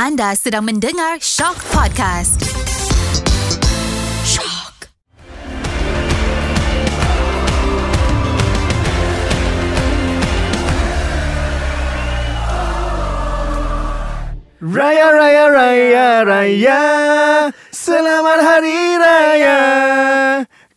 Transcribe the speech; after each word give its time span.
Anda 0.00 0.32
sedang 0.32 0.64
mendengar 0.64 1.20
Shock 1.20 1.60
Podcast. 1.76 2.40
Shock. 4.24 4.88
Raya 14.64 15.08
Raya 15.12 15.46
Raya 15.52 16.08
Raya 16.24 16.82
Selamat 17.68 18.40
Hari 18.40 18.80
Raya 18.96 19.58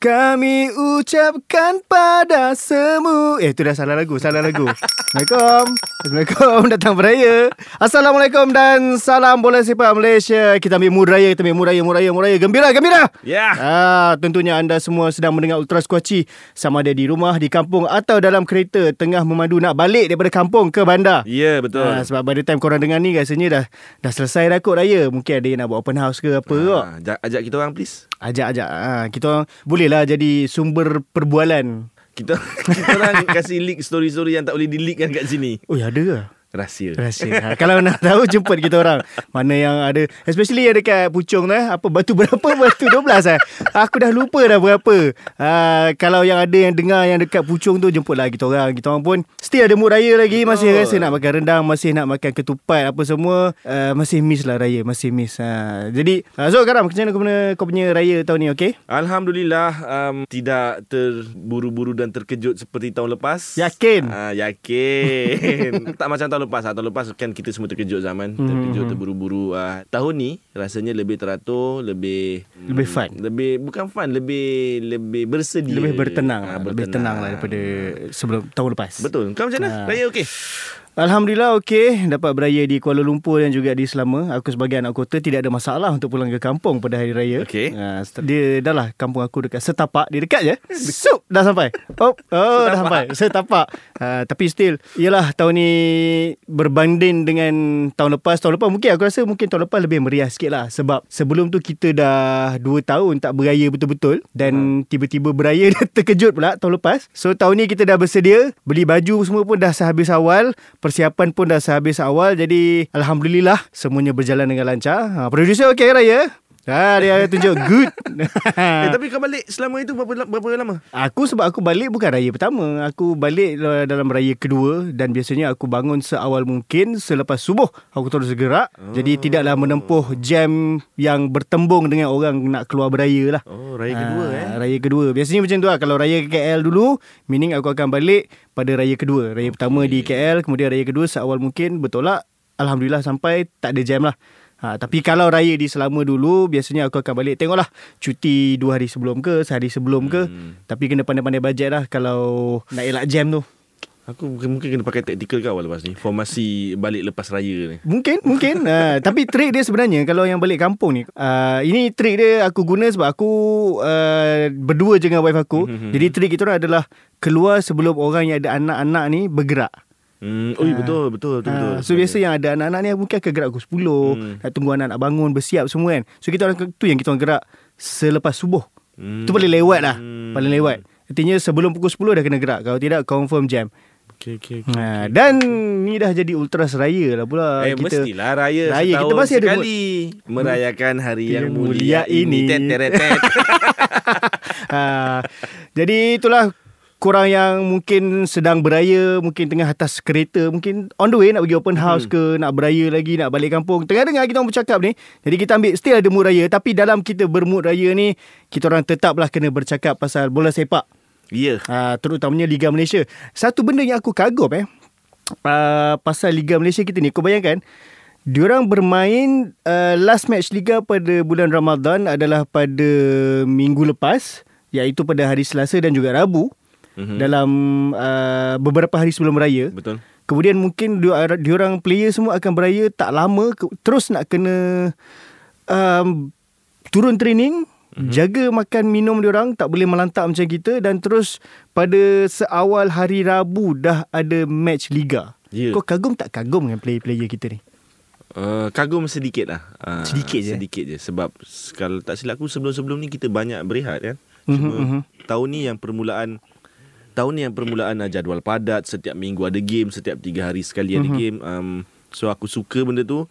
kami 0.03 0.67
ucapkan 0.67 1.79
pada 1.87 2.51
semua 2.59 3.39
Eh 3.39 3.55
tu 3.55 3.63
dah 3.63 3.71
salah 3.71 3.95
lagu 3.95 4.19
Salah 4.19 4.43
lagu. 4.43 4.67
Assalamualaikum. 4.67 5.63
Assalamualaikum. 6.03 6.59
Datang 6.75 6.93
beraya. 6.99 7.35
Assalamualaikum 7.79 8.51
dan 8.51 8.99
Salam 8.99 9.39
bola 9.39 9.63
sepak 9.63 9.95
Malaysia. 9.95 10.59
Kita 10.59 10.75
ambil 10.75 10.91
mood 10.91 11.07
raya 11.07 11.31
Kita 11.31 11.47
ambil 11.47 11.55
mood 11.55 11.67
raya 11.71 11.79
Mood 11.87 11.95
raya, 11.95 12.09
mood 12.11 12.27
raya 12.27 12.35
Gembira 12.35 12.75
Gembira. 12.75 13.07
Ya. 13.23 13.55
ah, 13.55 14.11
Tentunya 14.19 14.59
anda 14.59 14.75
semua 14.83 15.07
Sedang 15.15 15.39
mendengar 15.39 15.55
Ultra 15.63 15.79
Squatchy. 15.79 16.27
Sama 16.51 16.83
ada 16.83 16.91
di 16.91 17.07
rumah 17.07 17.39
Di 17.39 17.47
kampung 17.47 17.87
Atau 17.87 18.19
dalam 18.19 18.43
kereta 18.43 18.91
Tengah 18.91 19.23
memandu 19.23 19.55
Nak 19.63 19.71
balik 19.71 20.11
daripada 20.11 20.27
kampung 20.27 20.67
Ke 20.67 20.83
bandar. 20.83 21.23
Ya, 21.23 21.63
betul. 21.63 21.87
Ah, 21.87 22.03
sebab 22.03 22.27
by 22.27 22.35
the 22.35 22.43
time 22.43 22.59
korang 22.59 22.83
dengar 22.83 22.99
ni 22.99 23.15
Rasanya 23.15 23.47
dah 23.47 23.65
Dah 24.03 24.11
selesai 24.11 24.51
dah 24.51 24.59
kot 24.59 24.75
raya. 24.75 25.07
Mungkin 25.07 25.39
ada 25.39 25.47
yang 25.47 25.59
nak 25.63 25.71
buat 25.71 25.79
open 25.79 25.95
house 25.95 26.19
ke 26.19 26.35
apa 26.35 26.59
Ah, 26.75 26.99
ajak 27.23 27.47
kita 27.47 27.55
orang 27.55 27.71
please. 27.71 28.11
Ajak-ajak 28.23 28.69
ha, 28.71 29.11
Kita 29.11 29.25
orang 29.27 29.45
Boleh 29.67 29.87
lah 29.91 30.07
jadi 30.07 30.47
Sumber 30.47 31.03
perbualan 31.03 31.91
Kita 32.13 32.39
kita 32.69 32.95
orang 32.95 33.25
kasih 33.25 33.59
leak 33.59 33.81
story-story 33.83 34.37
yang 34.37 34.45
tak 34.45 34.53
boleh 34.53 34.69
di-leak 34.69 35.01
kan 35.01 35.09
kat 35.09 35.25
sini. 35.25 35.57
Oh 35.65 35.73
ada 35.73 35.97
ke? 35.97 36.19
Rahsia. 36.53 36.93
Rahsia 36.93 37.33
ha, 37.41 37.47
Kalau 37.57 37.81
nak 37.81 37.97
tahu 37.97 38.29
Jemput 38.29 38.61
kita 38.61 38.77
orang 38.77 39.01
Mana 39.33 39.57
yang 39.57 39.81
ada 39.81 40.05
Especially 40.29 40.69
yang 40.69 40.77
dekat 40.77 41.09
Puchong 41.09 41.49
tu 41.49 41.53
eh, 41.57 41.65
Apa 41.65 41.89
batu 41.89 42.13
berapa 42.13 42.37
Batu 42.61 42.85
12 42.85 43.33
eh 43.33 43.39
Aku 43.73 43.97
dah 43.97 44.13
lupa 44.13 44.45
dah 44.45 44.61
berapa 44.61 45.17
ha, 45.41 45.49
Kalau 45.97 46.21
yang 46.21 46.37
ada 46.37 46.53
yang 46.53 46.77
dengar 46.77 47.09
Yang 47.09 47.25
dekat 47.25 47.41
Puchong 47.41 47.81
tu 47.81 47.89
Jemputlah 47.89 48.29
kita 48.29 48.45
orang 48.45 48.77
Kita 48.77 48.93
orang 48.93 49.01
pun 49.01 49.17
Still 49.41 49.65
ada 49.65 49.73
mood 49.73 49.97
raya 49.97 50.13
lagi 50.13 50.45
Masih 50.45 50.77
Betul. 50.77 50.85
rasa 50.85 50.95
nak 51.01 51.11
makan 51.17 51.31
rendang 51.41 51.61
Masih 51.65 51.89
nak 51.97 52.05
makan 52.05 52.31
ketupat 52.37 52.93
Apa 52.93 53.01
semua 53.01 53.57
uh, 53.65 53.91
Masih 53.97 54.21
miss 54.21 54.45
lah 54.45 54.61
raya 54.61 54.85
Masih 54.85 55.09
miss 55.09 55.41
ha. 55.41 55.89
Jadi 55.89 56.21
uh, 56.37 56.53
Zul 56.53 56.69
Karam 56.69 56.85
Macam 56.85 57.01
mana 57.01 57.09
kau 57.09 57.21
punya, 57.25 57.37
kau 57.57 57.65
punya 57.65 57.85
raya 57.97 58.21
tahun 58.21 58.39
ni 58.45 58.47
okay? 58.53 58.77
Alhamdulillah 58.85 59.69
um, 59.89 60.29
tidak 60.29 60.85
terburu-buru 60.85 61.97
dan 61.97 62.13
terkejut 62.13 62.61
seperti 62.61 62.93
tahun 62.93 63.17
lepas. 63.17 63.57
Yakin? 63.57 64.01
Ah, 64.09 64.31
yakin. 64.33 65.93
tak 65.99 66.07
macam 66.09 66.27
tahun 66.29 66.42
lepas. 66.45 66.63
Ah, 66.63 66.73
Tahun 66.73 66.87
lepas 66.87 67.05
kan 67.13 67.31
kita 67.31 67.49
semua 67.49 67.67
terkejut 67.67 67.99
zaman. 67.99 68.35
Hmm. 68.35 68.45
Terkejut, 68.45 68.85
terburu-buru. 68.91 69.53
Ah, 69.53 69.83
tahun 69.87 70.13
ni 70.15 70.31
rasanya 70.51 70.91
lebih 70.91 71.15
teratur, 71.15 71.81
lebih 71.81 72.43
Lebih 72.63 72.87
fun. 72.87 73.09
Lebih 73.17 73.59
bukan 73.59 73.87
fun, 73.87 74.07
lebih 74.09 74.45
lebih 74.83 75.23
bersedia. 75.25 75.75
Lebih 75.75 75.93
bertenang 75.95 76.43
Ah, 76.45 76.59
Lebih 76.59 76.87
tenang 76.89 77.19
lah 77.19 77.35
Daripada 77.35 77.59
Sebelum 78.11 78.47
tahun 78.51 78.69
lepas 78.75 78.93
Betul. 79.01 79.31
Kau 79.33 79.47
macam 79.47 79.59
mana? 79.59 79.69
Ah. 79.73 79.85
Raya 79.87 80.07
okey. 80.11 80.25
Alhamdulillah 80.93 81.57
okey 81.57 82.05
dapat 82.05 82.37
beraya 82.37 82.69
di 82.69 82.77
Kuala 82.77 83.01
Lumpur 83.01 83.41
dan 83.41 83.49
juga 83.49 83.73
di 83.73 83.81
Selama. 83.81 84.29
Aku 84.37 84.53
sebagai 84.53 84.77
anak 84.77 84.93
kota 84.93 85.17
tidak 85.17 85.41
ada 85.41 85.49
masalah 85.49 85.89
untuk 85.89 86.13
pulang 86.13 86.29
ke 86.29 86.37
kampung 86.37 86.77
pada 86.77 87.01
hari 87.01 87.17
raya. 87.17 87.41
Okey. 87.41 87.73
Uh, 87.73 88.05
dia 88.21 88.61
dah 88.61 88.77
lah 88.77 88.87
kampung 88.93 89.25
aku 89.25 89.49
dekat 89.49 89.65
Setapak. 89.65 90.05
Dia 90.13 90.21
dekat 90.21 90.41
je. 90.45 90.55
Sup 91.01 91.25
dah 91.25 91.41
sampai. 91.41 91.73
Oh, 91.97 92.13
oh 92.13 92.63
dah 92.69 92.77
sampai. 92.77 93.09
Setapak. 93.09 93.73
Uh, 93.97 94.21
tapi 94.29 94.49
still 94.49 94.81
Yelah 94.97 95.31
tahun 95.37 95.53
ni 95.53 95.71
Berbanding 96.49 97.29
dengan 97.29 97.53
Tahun 97.93 98.17
lepas 98.17 98.41
Tahun 98.41 98.57
lepas 98.57 98.67
mungkin 98.67 98.89
aku 98.89 99.05
rasa 99.05 99.21
Mungkin 99.21 99.45
tahun 99.45 99.69
lepas 99.69 99.79
lebih 99.85 100.01
meriah 100.01 100.25
sikit 100.27 100.49
lah 100.49 100.65
Sebab 100.73 101.05
sebelum 101.07 101.53
tu 101.53 101.61
kita 101.61 101.93
dah 101.93 102.57
2 102.57 102.83
tahun 102.83 103.21
tak 103.21 103.37
beraya 103.37 103.69
betul-betul 103.69 104.25
Dan 104.33 104.83
tiba-tiba 104.89 105.29
beraya 105.29 105.69
dah 105.77 105.85
terkejut 105.93 106.33
pula 106.33 106.57
tahun 106.57 106.81
lepas 106.81 107.05
So 107.13 107.37
tahun 107.37 107.63
ni 107.63 107.65
kita 107.69 107.85
dah 107.85 108.01
bersedia 108.01 108.51
Beli 108.65 108.83
baju 108.83 109.21
semua 109.23 109.45
pun 109.45 109.61
dah 109.61 109.71
sehabis 109.71 110.09
awal 110.09 110.57
Persiapan 110.83 111.31
pun 111.31 111.47
dah 111.47 111.63
sehabis 111.63 112.03
awal 112.03 112.35
Jadi 112.35 112.91
Alhamdulillah 112.91 113.71
Semuanya 113.71 114.11
berjalan 114.11 114.51
dengan 114.51 114.67
lancar 114.67 115.07
ha, 115.15 115.31
Producer 115.31 115.71
okey 115.71 115.95
Raya? 115.95 116.27
Ha, 116.63 116.95
dia 117.03 117.27
tunjuk 117.27 117.59
good 117.67 117.91
Eh, 118.53 118.87
tapi 118.93 119.09
kau 119.09 119.17
balik 119.17 119.49
selama 119.49 119.81
itu 119.81 119.97
berapa 119.97 120.29
berapa 120.29 120.47
lama? 120.53 120.75
Aku 120.93 121.25
sebab 121.25 121.49
aku 121.49 121.59
balik 121.65 121.89
bukan 121.89 122.13
raya 122.13 122.29
pertama. 122.29 122.85
Aku 122.87 123.17
balik 123.17 123.57
dalam 123.89 124.05
raya 124.05 124.37
kedua 124.37 124.85
dan 124.93 125.11
biasanya 125.11 125.49
aku 125.49 125.65
bangun 125.65 125.99
seawal 125.99 126.45
mungkin 126.45 127.01
selepas 127.01 127.41
subuh. 127.41 127.67
Aku 127.91 128.07
terus 128.13 128.29
gerak. 128.37 128.69
Oh. 128.77 128.93
Jadi 128.93 129.17
tidaklah 129.17 129.57
menempuh 129.57 130.13
jam 130.21 130.77
yang 130.93 131.33
bertembung 131.33 131.89
dengan 131.89 132.13
orang 132.13 132.37
nak 132.45 132.69
keluar 132.69 132.93
beraya 132.93 133.39
lah. 133.39 133.43
Oh, 133.49 133.75
raya 133.75 133.97
kedua 133.97 134.25
eh. 134.29 134.45
Ah, 134.45 134.55
Raya 134.61 134.77
kedua. 134.77 135.05
Biasanya 135.11 135.41
macam 135.41 135.57
tu 135.57 135.67
lah. 135.67 135.77
Kalau 135.81 135.95
raya 135.97 136.17
KL 136.21 136.61
dulu, 136.61 137.01
meaning 137.25 137.57
aku 137.57 137.73
akan 137.73 137.89
balik 137.89 138.29
pada 138.53 138.77
raya 138.77 138.93
kedua. 138.93 139.33
Raya 139.33 139.49
okay. 139.49 139.57
pertama 139.57 139.89
di 139.89 139.99
KL, 140.05 140.45
kemudian 140.45 140.69
raya 140.69 140.85
kedua 140.85 141.09
seawal 141.09 141.41
mungkin. 141.41 141.81
Betul 141.81 142.07
lah. 142.07 142.21
Alhamdulillah 142.61 143.01
sampai 143.01 143.49
tak 143.57 143.73
ada 143.73 143.81
jam 143.81 144.05
lah. 144.05 144.13
Ha, 144.63 144.79
tapi 144.79 145.03
kalau 145.03 145.27
raya 145.27 145.59
di 145.59 145.67
selama 145.67 146.07
dulu 146.07 146.47
Biasanya 146.47 146.87
aku 146.87 147.03
akan 147.03 147.19
balik 147.19 147.35
Tengoklah 147.35 147.67
Cuti 147.99 148.55
dua 148.55 148.79
hari 148.79 148.87
sebelum 148.87 149.19
ke 149.19 149.43
Sehari 149.43 149.67
sebelum 149.67 150.07
ke 150.07 150.23
hmm. 150.23 150.63
Tapi 150.71 150.87
kena 150.87 151.03
pandai-pandai 151.03 151.43
bajet 151.43 151.67
lah 151.67 151.83
Kalau 151.91 152.63
nak 152.71 152.87
elak 152.87 153.03
jam 153.11 153.27
tu 153.27 153.43
Aku 154.03 154.27
mungkin, 154.27 154.55
mungkin 154.55 154.67
kena 154.75 154.83
pakai 154.83 155.03
taktikal 155.03 155.39
kau 155.39 155.59
lepas 155.63 155.79
ni. 155.87 155.95
Formasi 155.95 156.75
balik 156.75 157.07
lepas 157.07 157.23
raya 157.31 157.75
ni. 157.75 157.77
Mungkin 157.87 158.23
Mungkin 158.23 158.63
uh, 158.63 159.03
Tapi 159.03 159.27
trik 159.27 159.51
dia 159.51 159.63
sebenarnya 159.67 160.07
Kalau 160.07 160.23
yang 160.23 160.39
balik 160.39 160.63
kampung 160.63 160.95
ni 160.95 161.03
uh, 161.11 161.59
Ini 161.59 161.91
trik 161.91 162.19
dia 162.23 162.47
Aku 162.47 162.63
guna 162.63 162.87
sebab 162.87 163.07
aku 163.11 163.31
uh, 163.83 164.47
Berdua 164.47 164.95
je 164.95 165.11
dengan 165.11 165.27
wife 165.27 165.43
aku 165.43 165.67
Mhm. 165.67 165.91
Jadi 165.91 166.05
trik 166.07 166.39
orang 166.39 166.59
adalah 166.63 166.83
Keluar 167.19 167.59
sebelum 167.59 167.99
orang 167.99 168.31
yang 168.31 168.39
ada 168.39 168.55
anak-anak 168.55 169.03
ni 169.11 169.27
Bergerak 169.27 169.71
Hmm, 170.23 170.55
oh, 170.55 170.63
betul, 170.63 171.05
betul, 171.11 171.35
betul, 171.41 171.51
betul. 171.51 171.73
Ah, 171.73 171.83
So 171.83 171.93
biasa 171.93 172.15
yang 172.15 172.31
ada 172.33 172.55
anak-anak 172.55 172.79
ni 172.79 172.89
Mungkin 172.95 173.17
akan 173.19 173.31
gerak 173.33 173.49
pukul 173.51 173.63
10 174.15 174.15
Hmm. 174.15 174.33
Nak 174.39 174.49
tunggu 174.49 174.71
anak 174.71 174.87
nak 174.87 174.99
bangun 175.01 175.29
Bersiap 175.29 175.67
semua 175.67 175.99
kan 175.99 176.07
So 176.17 176.31
kita 176.31 176.47
orang 176.47 176.71
Tu 176.73 176.85
yang 176.85 176.95
kita 176.95 177.11
orang 177.11 177.19
gerak 177.19 177.43
Selepas 177.75 178.31
subuh 178.33 178.63
Hmm. 178.93 179.25
Tu 179.25 179.29
paling 179.29 179.51
lewat 179.51 179.79
lah 179.81 179.97
Hmm. 179.97 180.31
Paling 180.31 180.47
lewat 180.49 180.87
Artinya 181.05 181.35
sebelum 181.35 181.75
pukul 181.75 181.91
10 181.91 182.15
dah 182.15 182.23
kena 182.23 182.37
gerak 182.37 182.59
Kalau 182.61 182.77
tidak 182.77 183.03
confirm 183.03 183.45
jam 183.45 183.67
Okay, 184.13 184.37
okay, 184.37 184.61
okay. 184.61 184.71
ha, 184.71 185.09
Dan 185.09 185.43
Ni 185.83 185.97
dah 185.97 186.13
jadi 186.13 186.31
ultras 186.31 186.71
raya 186.73 187.17
lah 187.17 187.25
pula 187.25 187.65
Eh, 187.65 187.75
kita, 187.75 188.05
mestilah 188.05 188.31
raya, 188.37 188.63
raya. 188.71 188.95
Kita 189.01 189.13
masih 189.13 189.35
ada 189.35 189.47
sekali 189.51 189.79
merayakan 190.23 190.95
hari 190.97 191.35
yang, 191.35 191.51
mulia, 191.51 192.07
mulia 192.07 192.07
ini. 192.07 192.47
ini. 192.47 192.69
Tet, 192.69 192.95
tet. 192.95 193.19
ha, 194.69 195.19
Jadi 195.77 196.15
itulah 196.15 196.53
Korang 197.03 197.27
yang 197.27 197.67
mungkin 197.67 198.23
sedang 198.23 198.63
beraya 198.63 199.19
Mungkin 199.19 199.51
tengah 199.51 199.67
atas 199.67 199.99
kereta 199.99 200.47
Mungkin 200.47 200.87
on 200.95 201.11
the 201.11 201.19
way 201.19 201.35
nak 201.35 201.43
pergi 201.43 201.59
open 201.59 201.75
house 201.75 202.07
Hmm. 202.07 202.15
ke 202.15 202.21
Nak 202.39 202.55
beraya 202.55 202.87
lagi 202.87 203.19
Nak 203.19 203.27
balik 203.27 203.51
kampung 203.51 203.83
Tengah 203.83 204.07
dengar 204.07 204.23
kita 204.23 204.39
orang 204.39 204.47
bercakap 204.47 204.79
ni 204.79 204.95
Jadi 205.19 205.35
kita 205.35 205.51
ambil 205.59 205.75
Still 205.75 205.99
ada 205.99 206.07
mood 206.07 206.31
raya 206.31 206.47
Tapi 206.47 206.71
dalam 206.71 207.03
kita 207.03 207.27
bermood 207.27 207.67
raya 207.67 207.91
ni 207.91 208.15
Kita 208.47 208.71
orang 208.71 208.87
tetaplah 208.87 209.27
kena 209.27 209.51
bercakap 209.51 209.99
Pasal 209.99 210.31
bola 210.31 210.47
sepak 210.47 210.87
Ya. 211.27 211.59
uh, 211.59 211.99
Terutamanya 211.99 212.47
Liga 212.47 212.71
Malaysia 212.71 213.03
Satu 213.35 213.67
benda 213.67 213.83
yang 213.83 213.99
aku 213.99 214.15
kagum 214.15 214.47
eh 214.55 214.63
uh, 215.43 215.99
Pasal 215.99 216.39
Liga 216.39 216.55
Malaysia 216.55 216.87
kita 216.87 217.03
ni 217.03 217.11
Kau 217.11 217.19
bayangkan 217.19 217.59
Diorang 218.23 218.71
bermain 218.71 219.51
uh, 219.67 219.99
Last 219.99 220.31
match 220.31 220.55
Liga 220.55 220.79
pada 220.79 221.19
bulan 221.27 221.51
Ramadan 221.51 222.07
Adalah 222.07 222.47
pada 222.47 222.87
minggu 223.43 223.91
lepas 223.91 224.47
Iaitu 224.71 225.03
pada 225.03 225.27
hari 225.27 225.43
Selasa 225.43 225.83
dan 225.83 225.91
juga 225.91 226.15
Rabu 226.15 226.47
Mhm. 226.93 227.17
Dalam 227.17 227.49
uh, 227.97 228.55
beberapa 228.61 229.01
hari 229.01 229.09
sebelum 229.09 229.37
raya 229.37 229.73
Betul. 229.73 229.97
Kemudian 230.23 230.55
mungkin 230.55 231.03
diorang 231.43 231.83
player 231.83 232.07
semua 232.15 232.39
akan 232.39 232.51
beraya 232.55 232.87
tak 232.87 233.11
lama 233.11 233.51
terus 233.83 234.07
nak 234.07 234.31
kena 234.31 234.89
um, 235.67 236.31
turun 236.95 237.19
training 237.19 237.67
mm-hmm. 237.67 238.07
jaga 238.07 238.47
makan 238.47 238.87
minum 238.87 239.19
diorang 239.19 239.51
tak 239.51 239.67
boleh 239.67 239.83
melantak 239.83 240.23
macam 240.23 240.47
kita 240.47 240.79
dan 240.79 241.03
terus 241.03 241.43
pada 241.75 242.23
seawal 242.31 242.87
hari 242.87 243.27
Rabu 243.27 243.75
dah 243.75 244.07
ada 244.15 244.47
match 244.47 244.95
liga. 244.95 245.35
Ya. 245.51 245.75
Kau 245.75 245.83
kagum 245.83 246.15
tak 246.17 246.33
kagum 246.33 246.71
dengan 246.71 246.79
player-player 246.81 247.27
kita 247.29 247.53
ni? 247.53 247.59
Uh, 248.33 248.73
kagum 248.73 249.05
sedikit 249.05 249.45
lah 249.45 249.61
uh, 249.85 250.01
Sedikit 250.01 250.41
je? 250.41 250.57
Sedikit 250.57 250.89
je 250.89 250.97
Sebab 250.97 251.29
Kalau 251.77 252.01
tak 252.01 252.17
silap 252.17 252.41
aku 252.41 252.49
Sebelum-sebelum 252.49 252.97
ni 252.97 253.05
Kita 253.05 253.29
banyak 253.29 253.61
berehat 253.61 254.01
kan 254.01 254.17
Mhm, 254.49 254.57
Cuma 254.57 254.73
mhm. 254.73 254.99
Tahun 255.29 255.47
ni 255.53 255.69
yang 255.69 255.77
permulaan 255.77 256.41
Tahun 257.13 257.31
ni 257.31 257.41
yang 257.41 257.51
permulaan 257.51 257.97
uh, 257.97 258.07
Jadual 258.07 258.39
padat 258.39 258.83
Setiap 258.83 259.13
minggu 259.13 259.43
ada 259.43 259.57
game 259.57 259.87
Setiap 259.87 260.17
tiga 260.17 260.47
hari 260.47 260.59
sekali 260.59 260.93
ada 260.93 261.05
Mhm. 261.05 261.15
game 261.15 261.37
um, 261.39 261.69
So 262.09 262.27
aku 262.27 262.45
suka 262.45 262.81
benda 262.81 263.01
tu 263.01 263.29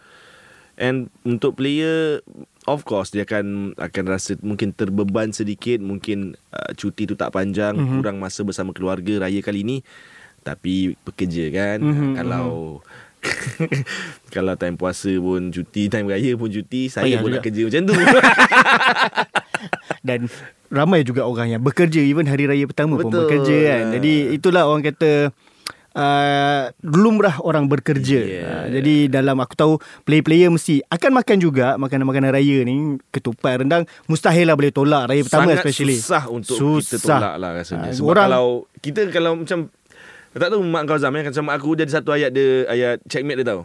And 0.74 1.06
Untuk 1.20 1.54
player 1.54 2.22
Of 2.62 2.82
course 2.82 3.10
Dia 3.10 3.22
akan 3.22 3.74
Akan 3.76 4.04
rasa 4.04 4.38
Mungkin 4.38 4.70
terbeban 4.70 5.30
sedikit 5.30 5.78
Mungkin 5.78 6.34
uh, 6.48 6.70
Cuti 6.72 7.04
tu 7.04 7.14
tak 7.14 7.30
panjang 7.30 7.74
Mhm. 7.74 7.98
Kurang 7.98 8.16
masa 8.16 8.40
bersama 8.40 8.70
keluarga 8.70 9.20
Raya 9.20 9.38
kali 9.38 9.62
ni 9.62 9.76
Tapi 10.40 10.94
Pekerja 10.98 11.50
kan 11.50 11.78
Mhm, 11.78 12.10
Kalau 12.16 12.80
Kalau 14.34 14.54
time 14.56 14.74
puasa 14.74 15.10
pun 15.16 15.48
cuti 15.48 15.86
Time 15.86 16.08
raya 16.08 16.34
pun 16.34 16.48
cuti 16.48 16.86
Saya 16.86 17.04
Payah 17.04 17.18
pun 17.18 17.28
juga. 17.28 17.36
nak 17.36 17.44
kerja 17.44 17.62
macam 17.64 17.82
tu 17.84 17.94
Dan 20.06 20.26
ramai 20.68 21.02
juga 21.02 21.22
orang 21.22 21.50
yang 21.50 21.62
bekerja 21.62 22.00
even 22.00 22.24
hari 22.24 22.44
raya 22.44 22.64
pertama 22.64 22.96
pun 22.96 23.08
Betul. 23.08 23.20
bekerja 23.24 23.56
kan. 23.64 23.84
Jadi 23.94 24.12
itulah 24.32 24.64
orang 24.64 24.82
kata 24.82 25.30
uh, 25.92 26.62
lumrah 26.82 27.36
orang 27.40 27.68
bekerja. 27.68 28.20
Yeah. 28.20 28.44
Uh, 28.44 28.66
jadi 28.72 28.94
dalam 29.12 29.36
aku 29.36 29.54
tahu 29.54 29.72
player-player 30.02 30.48
mesti 30.48 30.80
akan 30.86 31.10
makan 31.14 31.36
juga 31.38 31.76
makanan-makanan 31.76 32.30
raya 32.32 32.64
ni 32.64 32.76
ketupat 33.10 33.60
rendang 33.60 33.84
mustahil 34.08 34.48
lah 34.48 34.56
boleh 34.56 34.72
tolak 34.72 35.08
raya 35.08 35.22
pertama 35.22 35.52
Sangat 35.52 35.56
especially. 35.62 35.96
susah 35.96 36.24
untuk 36.28 36.56
kita 36.56 36.96
Susah. 36.96 37.18
tolak 37.20 37.34
lah 37.36 37.50
rasanya 37.54 37.88
Ah, 37.88 37.94
Sebab 37.94 38.08
orang- 38.08 38.26
kalau 38.28 38.46
Kita 38.80 39.00
kalau 39.08 39.32
macam 39.38 39.58
Tak 40.32 40.48
tahu 40.48 40.60
mak 40.64 40.82
kau 40.88 40.96
Zam 40.96 41.12
eh, 41.12 41.22
Macam 41.22 41.44
mak 41.44 41.54
aku 41.54 41.76
dia 41.76 41.84
ada 41.84 41.92
satu 41.92 42.10
ayat 42.10 42.32
dia 42.32 42.64
Ayat 42.66 42.98
checkmate 43.06 43.44
dia 43.44 43.52
tahu 43.52 43.62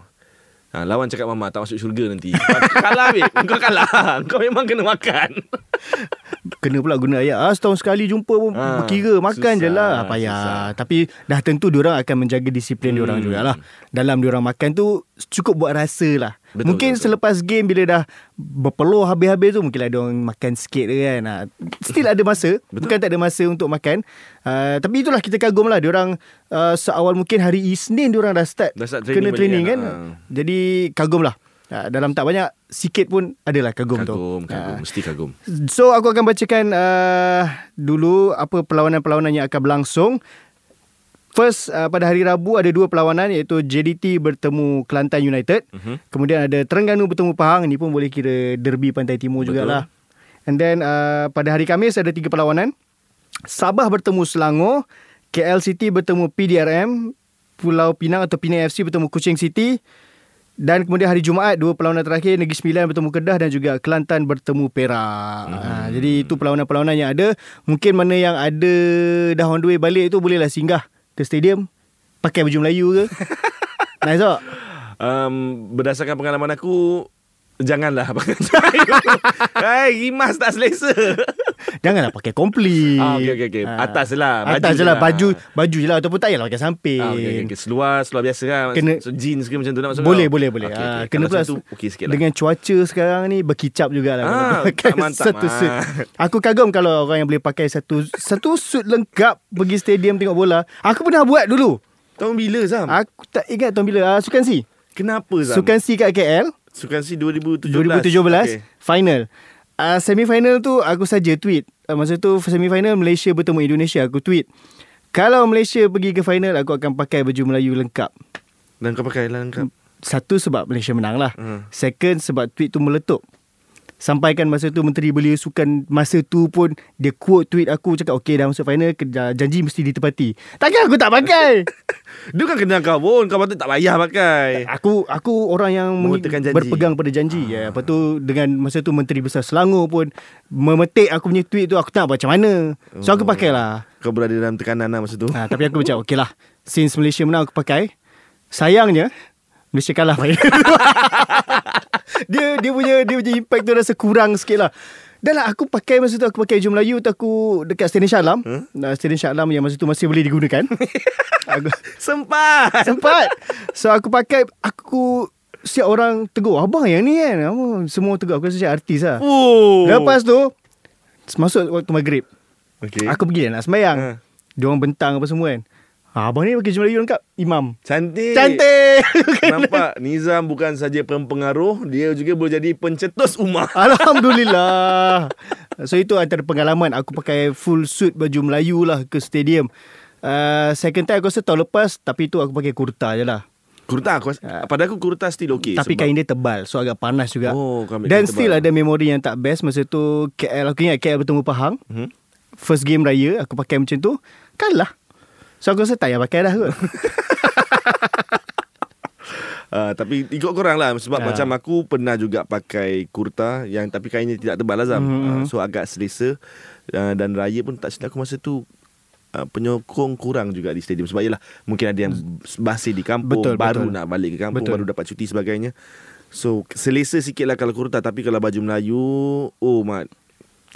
Ha, 0.75 0.83
lawan 0.83 1.07
cakap 1.07 1.31
mama 1.31 1.47
tak 1.47 1.63
masuk 1.63 1.79
syurga 1.79 2.11
nanti. 2.11 2.35
kalah 2.85 3.15
Bib. 3.15 3.31
Kau 3.47 3.55
kalah. 3.55 3.87
Kau 4.29 4.39
memang 4.43 4.67
kena 4.67 4.83
makan. 4.83 5.31
Kena 6.63 6.79
pula 6.79 6.95
guna 6.97 7.21
ayat 7.21 7.37
ah, 7.37 7.53
Setahun 7.53 7.83
sekali 7.83 8.07
jumpa 8.09 8.33
pun 8.33 8.55
Ah, 8.55 8.81
Berkira 8.81 9.19
Makan 9.19 9.55
susah, 9.59 9.61
je 9.61 9.69
lah 9.69 9.93
Payah 10.09 10.31
susah. 10.31 10.65
Tapi 10.73 10.97
dah 11.27 11.39
tentu 11.43 11.67
diorang 11.69 11.99
akan 11.99 12.15
menjaga 12.25 12.49
disiplin 12.49 12.95
hmm. 12.95 12.99
diorang 13.03 13.19
jugalah 13.21 13.55
Dalam 13.91 14.23
diorang 14.23 14.41
makan 14.41 14.73
tu 14.73 15.03
Cukup 15.29 15.53
buat 15.59 15.75
rasa 15.75 16.09
lah 16.17 16.33
Betul, 16.55 16.67
Mungkin 16.69 16.89
betul, 16.95 17.03
selepas 17.03 17.35
game 17.39 17.65
Bila 17.65 17.83
dah 17.83 18.03
Berpeluh 18.35 19.03
habis-habis 19.03 19.51
tu 19.51 19.61
Mungkin 19.61 19.81
ada 19.83 19.97
orang 19.99 20.15
makan 20.23 20.53
sikit 20.53 20.87
kan 20.87 21.21
ah, 21.23 21.41
Still 21.81 22.07
ada 22.07 22.21
masa 22.21 22.55
Betul. 22.71 22.87
Bukan 22.87 22.97
tak 22.97 23.09
ada 23.09 23.17
masa 23.17 23.43
untuk 23.45 23.67
makan 23.67 23.99
uh, 24.41 24.79
Tapi 24.79 24.95
itulah 24.99 25.19
kita 25.19 25.35
kagum 25.37 25.67
lah 25.67 25.77
Diorang 25.77 26.15
uh, 26.47 26.73
Seawal 26.73 27.13
mungkin 27.13 27.39
hari 27.39 27.59
Isnin 27.61 28.09
Diorang 28.09 28.31
dah 28.31 28.47
start 28.47 28.71
Dah 28.73 28.87
start 28.87 29.03
Kena 29.03 29.29
training 29.29 29.31
balik 29.31 29.39
training 29.39 29.63
kan? 29.65 29.79
kan, 29.79 29.95
Ah. 30.07 30.11
Jadi 30.29 30.59
kagum 30.91 31.19
lah 31.19 31.35
uh, 31.67 31.87
Dalam 31.87 32.11
tak 32.11 32.23
banyak 32.23 32.47
Sikit 32.67 33.07
pun 33.07 33.31
adalah 33.43 33.71
kagum, 33.71 34.03
tu 34.03 34.11
Kagum, 34.11 34.41
kagum. 34.43 34.75
Ah. 34.75 34.79
Mesti 34.79 34.99
kagum. 34.99 35.31
So 35.67 35.95
aku 35.95 36.11
akan 36.11 36.27
bacakan 36.27 36.75
uh, 36.75 37.43
dulu 37.75 38.35
apa 38.35 38.67
perlawanan-perlawanan 38.67 39.31
yang 39.31 39.47
akan 39.47 39.59
berlangsung. 39.63 40.19
First 41.37 41.69
uh, 41.69 41.85
pada 41.85 42.09
hari 42.09 42.25
Rabu 42.25 42.57
ada 42.57 42.65
dua 42.73 42.89
perlawanan 42.89 43.29
iaitu 43.29 43.61
JDT 43.61 44.17
bertemu 44.17 44.81
Kelantan 44.89 45.21
United. 45.21 45.69
Mhm. 45.69 46.09
Kemudian 46.09 46.49
ada 46.49 46.65
Terengganu 46.65 47.05
bertemu 47.05 47.37
Pahang. 47.37 47.69
Ini 47.69 47.77
pun 47.77 47.93
boleh 47.93 48.09
kira 48.09 48.57
derby 48.57 48.89
Pantai 48.89 49.21
Timur 49.21 49.45
Betul. 49.45 49.61
jugalah. 49.61 49.85
And 50.49 50.57
then 50.57 50.81
uh, 50.81 51.29
pada 51.29 51.53
hari 51.53 51.69
Khamis 51.69 52.01
ada 52.01 52.09
tiga 52.09 52.33
perlawanan. 52.33 52.73
Sabah 53.45 53.85
bertemu 53.85 54.25
Selangor, 54.25 54.89
KL 55.29 55.61
City 55.61 55.93
bertemu 55.93 56.25
PDRM, 56.33 57.13
Pulau 57.53 57.93
Pinang 57.93 58.25
atau 58.25 58.41
Penang 58.41 58.65
FC 58.65 58.81
bertemu 58.81 59.05
Kuching 59.05 59.37
City. 59.37 59.77
Dan 60.57 60.89
kemudian 60.89 61.05
hari 61.05 61.21
Jumaat 61.21 61.61
dua 61.61 61.77
perlawanan 61.77 62.01
terakhir 62.01 62.41
Negeri 62.41 62.57
Sembilan 62.57 62.89
bertemu 62.89 63.09
Kedah 63.13 63.37
dan 63.45 63.49
juga 63.53 63.77
Kelantan 63.77 64.25
bertemu 64.25 64.73
Perak. 64.73 65.45
Hmm. 65.53 65.61
Ha, 65.61 65.93
jadi 65.93 66.25
itu 66.25 66.33
perlawanan-perlawanan 66.33 66.97
yang 66.97 67.13
ada. 67.13 67.37
Mungkin 67.69 67.93
mana 67.93 68.17
yang 68.17 68.33
ada 68.33 68.73
dah 69.37 69.45
on 69.45 69.61
the 69.61 69.69
way 69.69 69.77
balik 69.77 70.09
tu 70.09 70.17
bolehlah 70.17 70.49
singgah 70.49 70.81
ke 71.17 71.25
stadium 71.25 71.65
pakai 72.21 72.45
baju 72.45 72.57
Melayu 72.61 72.87
ke. 72.93 73.03
nice 74.05 74.21
tak? 74.21 74.39
Um, 75.01 75.67
berdasarkan 75.73 76.17
pengalaman 76.17 76.53
aku 76.53 77.05
Janganlah 77.57 78.13
pakai 78.13 78.37
Hai, 79.65 79.89
rimas 79.97 80.37
tak 80.37 80.53
selesa 80.53 80.93
Janganlah 81.83 82.11
pakai 82.11 82.31
komplit. 82.31 82.97
Ah, 82.97 83.17
okey, 83.17 83.31
okey, 83.33 83.47
okey. 83.49 83.63
Atas 83.65 84.05
je 84.09 84.17
lah, 84.17 84.43
baju 84.43 84.57
Atas 84.57 84.71
je 84.73 84.83
lah. 84.83 84.93
lah. 84.93 84.95
Baju, 84.99 85.27
baju 85.53 85.77
je 85.77 85.87
lah. 85.87 85.97
Ataupun 85.97 86.17
tak 86.17 86.29
payahlah 86.29 86.45
pakai 86.47 86.61
samping. 86.61 87.01
ah, 87.01 87.11
okay, 87.11 87.27
okay, 87.27 87.43
okay. 87.45 87.57
Seluar 87.57 87.95
Seluar 88.01 88.21
biasa 88.21 88.43
kan 88.43 88.61
Kena- 88.73 88.99
so, 88.99 89.09
Jeans 89.09 89.45
ke 89.45 89.55
macam 89.55 89.71
tu 89.71 89.79
nak 89.79 89.89
masuk 89.91 90.03
Boleh, 90.03 90.25
kau? 90.25 90.33
boleh, 90.37 90.49
boleh. 90.49 90.67
okay, 90.69 90.77
Ah, 90.77 90.95
okay. 91.03 91.07
Kena 91.09 91.25
Kalau 91.25 91.29
pula 91.29 91.41
tu 91.43 91.55
Okey 91.71 91.89
sikit 91.89 92.05
lah 92.05 92.13
dengan 92.13 92.29
cuaca 92.31 92.77
sekarang 92.83 93.23
ni 93.27 93.37
berkicap 93.41 93.87
jugalah. 93.89 94.25
Ah, 94.25 94.59
pakai 94.63 94.93
mantap, 94.93 95.25
satu 95.29 95.45
ah. 95.45 95.53
suit. 95.53 95.71
Aku 96.15 96.37
kagum 96.37 96.69
kalau 96.69 97.05
orang 97.05 97.21
yang 97.21 97.27
boleh 97.27 97.39
pakai 97.39 97.67
satu 97.67 98.05
satu 98.09 98.55
suit 98.55 98.83
lengkap 98.83 99.39
pergi 99.47 99.77
stadium 99.77 100.15
tengok 100.15 100.33
bola. 100.33 100.63
Aku 100.81 101.01
pernah 101.01 101.23
buat 101.23 101.45
dulu. 101.45 101.81
Tahun 102.15 102.33
bila 102.33 102.65
Zam? 102.65 102.89
Aku 102.89 103.29
tak 103.29 103.45
ingat 103.45 103.69
tahun 103.71 103.85
bila. 103.85 103.99
Uh, 104.07 104.19
Sukan 104.19 104.41
Si. 104.41 104.65
Kenapa 104.91 105.37
Zam? 105.45 105.55
Sukan 105.55 105.77
Si 105.77 105.93
kat 105.93 106.09
KL. 106.09 106.49
Sukan 106.73 107.01
si 107.01 107.13
2017 107.13 107.73
2017 107.73 108.09
Okey. 108.13 108.61
final. 108.77 109.25
Uh, 109.77 110.01
semi-final 110.01 110.57
tu 110.57 110.81
aku 110.81 111.05
saja 111.05 111.37
tweet. 111.37 111.69
Uh, 111.85 111.93
masa 111.93 112.17
tu 112.17 112.41
semi-final 112.41 112.97
Malaysia 112.97 113.29
bertemu 113.29 113.61
Indonesia 113.61 114.01
aku 114.01 114.17
tweet. 114.17 114.49
Kalau 115.13 115.45
Malaysia 115.45 115.85
pergi 115.85 116.17
ke 116.17 116.25
final 116.25 116.57
aku 116.57 116.81
akan 116.81 116.97
pakai 116.97 117.21
baju 117.21 117.41
Melayu 117.53 117.77
lengkap. 117.77 118.09
Dan 118.81 118.97
kau 118.97 119.05
pakai 119.05 119.29
lah 119.29 119.41
lengkap 119.41 119.69
Satu 120.01 120.37
sebab 120.37 120.69
Malaysia 120.69 120.93
menang 120.97 121.17
lah. 121.21 121.33
Hmm. 121.37 121.65
Second 121.69 122.21
sebab 122.21 122.49
tweet 122.53 122.73
tu 122.73 122.81
meletup. 122.81 123.21
Sampaikan 123.97 124.45
masa 124.45 124.69
tu 124.69 124.79
Menteri 124.79 125.09
Belia 125.09 125.33
Sukan 125.33 125.83
masa 125.87 126.21
tu 126.21 126.45
pun 126.47 126.69
dia 126.95 127.09
quote 127.09 127.45
tweet 127.47 127.65
aku 127.65 127.93
cakap 127.93 128.13
okey 128.15 128.37
dah 128.37 128.45
masuk 128.45 128.61
final 128.63 128.93
janji 129.33 129.59
mesti 129.59 129.81
ditepati. 129.83 130.37
Takkan 130.55 130.85
aku 130.85 130.95
tak 130.95 131.09
pakai. 131.09 131.65
Dia 132.37 132.43
kan 132.45 132.55
kena 132.55 132.77
kau 132.79 132.97
pun 132.97 133.25
Kau 133.25 133.35
patut 133.35 133.55
tak 133.55 133.65
payah 133.65 133.97
pakai 133.97 134.63
aku 134.65 135.01
aku 135.03 135.49
orang 135.49 135.71
yang 135.71 135.89
janji. 136.21 136.53
berpegang 136.53 136.93
pada 136.93 137.09
janji. 137.09 137.41
Ah. 137.47 137.49
Ya, 137.49 137.61
lepas 137.69 137.83
tu 137.83 137.97
dengan 138.19 138.47
masa 138.55 138.79
tu 138.79 138.93
Menteri 138.93 139.19
Besar 139.19 139.41
Selangor 139.41 139.89
pun 139.89 140.13
memetik 140.47 141.09
aku 141.09 141.27
punya 141.27 141.41
tweet 141.41 141.65
tu 141.65 141.75
aku 141.75 141.89
tak 141.89 142.05
macam 142.05 142.29
mana. 142.29 142.77
So 143.01 143.11
aku 143.11 143.25
Oh. 143.25 143.29
pakailah. 143.29 143.89
Kau 143.97 144.13
berada 144.13 144.31
dalam 144.31 144.55
tekanan 144.55 144.87
lah 144.87 145.01
masa 145.01 145.17
tu 145.17 145.25
Ha, 145.27 145.49
tapi 145.49 145.65
aku 145.65 145.81
macam 145.81 146.05
okey 146.05 146.15
lah. 146.15 146.29
Since 146.61 146.95
Malaysia 146.95 147.25
menang 147.25 147.43
aku 147.43 147.53
pakai. 147.53 147.97
Sayangnya 148.47 149.09
Malaysia 149.73 149.91
kalah 149.91 150.15
final. 150.15 150.37
dia 152.31 152.59
dia 152.59 152.71
punya 152.71 152.95
dia 153.03 153.15
punya 153.19 153.33
impact 153.37 153.63
tu 153.63 153.71
rasa 153.75 153.93
kurang 153.93 154.35
sikit 154.39 154.67
lah. 154.67 154.71
Dah 155.17 155.33
lah 155.33 155.45
aku 155.49 155.65
pakai 155.65 155.97
masa 155.97 156.21
tu 156.21 156.29
aku 156.29 156.45
pakai 156.45 156.61
baju 156.61 156.77
Melayu 156.77 157.01
tu 157.01 157.09
aku 157.09 157.31
dekat 157.65 157.89
Stadium 157.89 158.09
Shah 158.09 158.21
Alam. 158.21 158.45
Huh? 158.45 158.93
Stadium 158.93 159.17
Shah 159.17 159.33
Alam 159.33 159.49
yang 159.49 159.65
masa 159.65 159.75
tu 159.75 159.89
masih 159.89 160.05
boleh 160.05 160.21
digunakan. 160.21 160.63
aku 161.51 161.73
Sempat 161.97 162.85
sempat. 162.85 163.33
So 163.73 163.89
aku 163.89 164.13
pakai 164.13 164.45
aku 164.61 165.25
siap 165.65 165.89
orang 165.89 166.29
tegur 166.29 166.61
abang 166.61 166.85
yang 166.85 167.01
ni 167.01 167.17
kan. 167.17 167.49
Abang, 167.49 167.89
semua 167.89 168.15
tegur 168.21 168.37
aku 168.37 168.47
rasa 168.47 168.61
macam 168.61 168.73
artis 168.77 169.01
lah. 169.01 169.17
Oh. 169.19 169.89
Lepas 169.89 170.21
tu 170.21 170.53
masuk 171.35 171.67
waktu 171.73 171.91
maghrib. 171.91 172.23
okay. 172.79 173.09
Aku 173.09 173.27
pergi 173.27 173.51
nak 173.51 173.65
sembahyang. 173.65 173.97
Ha. 173.99 174.09
Dia 174.55 174.65
orang 174.69 174.81
bentang 174.81 175.19
apa 175.19 175.25
semua 175.27 175.51
kan. 175.51 175.61
Ha, 176.17 176.33
abang 176.33 176.49
ni 176.49 176.57
pakai 176.57 176.73
Melayu 176.81 177.05
lengkap. 177.05 177.21
Imam. 177.37 177.77
Cantik 177.85 178.33
Cantik. 178.33 179.05
Nampak 179.53 180.01
Nizam 180.01 180.49
bukan 180.49 180.73
saja 180.73 181.05
pempengaruh 181.05 181.85
Dia 181.85 182.09
juga 182.17 182.33
boleh 182.33 182.57
jadi 182.57 182.73
pencetus 182.73 183.37
umat 183.37 183.69
Alhamdulillah. 183.77 185.29
So 185.85 185.93
itu 185.93 186.17
antara 186.17 186.41
pengalaman 186.41 186.97
aku 186.97 187.13
pakai 187.13 187.53
full 187.53 187.85
suit 187.85 188.17
baju 188.17 188.49
Melayu 188.49 188.81
lah 188.81 189.05
ke 189.05 189.21
stadium. 189.21 189.69
Uh, 190.17 190.73
second 190.73 191.05
time 191.05 191.21
aku 191.21 191.29
rasa 191.29 191.45
tahun 191.45 191.69
lepas 191.69 192.01
tapi 192.01 192.25
tu 192.25 192.41
aku 192.41 192.49
pakai 192.49 192.73
kurta 192.73 193.13
je 193.13 193.21
lah. 193.21 193.45
Kurta 193.85 194.17
aku 194.17 194.33
Pada 194.41 194.89
aku 194.89 194.97
kurta 194.97 195.29
still 195.29 195.53
okay 195.53 195.77
tapi 195.77 195.93
sebab- 195.93 196.01
kain 196.01 196.17
dia 196.17 196.25
tebal 196.25 196.65
so 196.65 196.81
agak 196.81 196.97
panas 196.97 197.29
juga. 197.29 197.53
Oh, 197.53 197.85
Dan 198.09 198.25
still 198.25 198.49
tebal. 198.49 198.65
ada 198.65 198.69
memori 198.73 199.13
yang 199.13 199.21
tak 199.21 199.37
best 199.37 199.61
masa 199.61 199.85
tu 199.85 200.33
KL 200.33 200.73
aku 200.73 200.81
ingat 200.81 200.97
KL 200.97 201.21
bertemu 201.21 201.45
Pahang. 201.45 201.77
hmm? 201.85 202.09
First 202.57 202.89
game 202.89 203.05
raya 203.05 203.45
aku 203.45 203.53
pakai 203.53 203.77
macam 203.77 204.01
tu 204.01 204.17
kalah. 204.57 204.96
So 205.57 205.69
aku 205.69 205.81
rasa 205.81 205.93
tak 205.93 206.07
payah 206.07 206.19
pakai 206.19 206.39
dah 206.41 206.53
kot. 206.53 206.73
Uh, 209.67 209.91
tapi 209.99 210.23
ikut 210.25 210.51
korang 210.51 210.75
lah 210.75 210.95
Sebab 210.95 211.19
Ah. 211.19 211.25
macam 211.27 211.47
aku 211.51 211.75
Pernah 211.83 212.15
juga 212.15 212.43
pakai 212.43 213.05
kurta 213.07 213.65
Yang 213.65 213.85
tapi 213.89 214.07
kainnya 214.07 214.35
tidak 214.35 214.55
tebal 214.55 214.75
lah 214.75 214.87
Zam 214.87 215.01
Mhm. 215.01 215.11
uh, 215.11 215.43
So 215.43 215.57
agak 215.57 215.83
selesa 215.85 216.39
uh, 216.89 217.13
Dan 217.13 217.33
raya 217.33 217.59
pun 217.61 217.75
tak 217.75 217.89
silap 217.89 218.09
aku 218.09 218.17
masa 218.17 218.37
tu 218.37 218.63
uh, 219.33 219.45
Penyokong 219.45 220.15
kurang 220.15 220.51
juga 220.51 220.71
di 220.71 220.79
stadium 220.79 221.03
Sebab 221.03 221.19
yelah 221.21 221.39
Mungkin 221.63 221.89
ada 221.89 221.99
yang 221.99 222.13
masih 222.57 222.91
di 222.91 223.01
kampung 223.01 223.43
Betul, 223.43 223.55
Baru 223.55 223.83
betul. 223.83 223.93
nak 223.93 224.05
balik 224.07 224.29
ke 224.33 224.39
kampung 224.39 224.61
Betul. 224.61 224.73
Baru 224.73 224.85
dapat 224.85 225.03
cuti 225.05 225.25
sebagainya 225.25 225.75
So 226.27 226.63
selesa 226.71 227.19
sikit 227.19 227.43
lah 227.43 227.55
kalau 227.55 227.71
kurta 227.71 227.99
Tapi 227.99 228.21
kalau 228.21 228.39
baju 228.39 228.59
Melayu 228.61 229.03
Oh 229.53 229.81
mat 229.83 230.07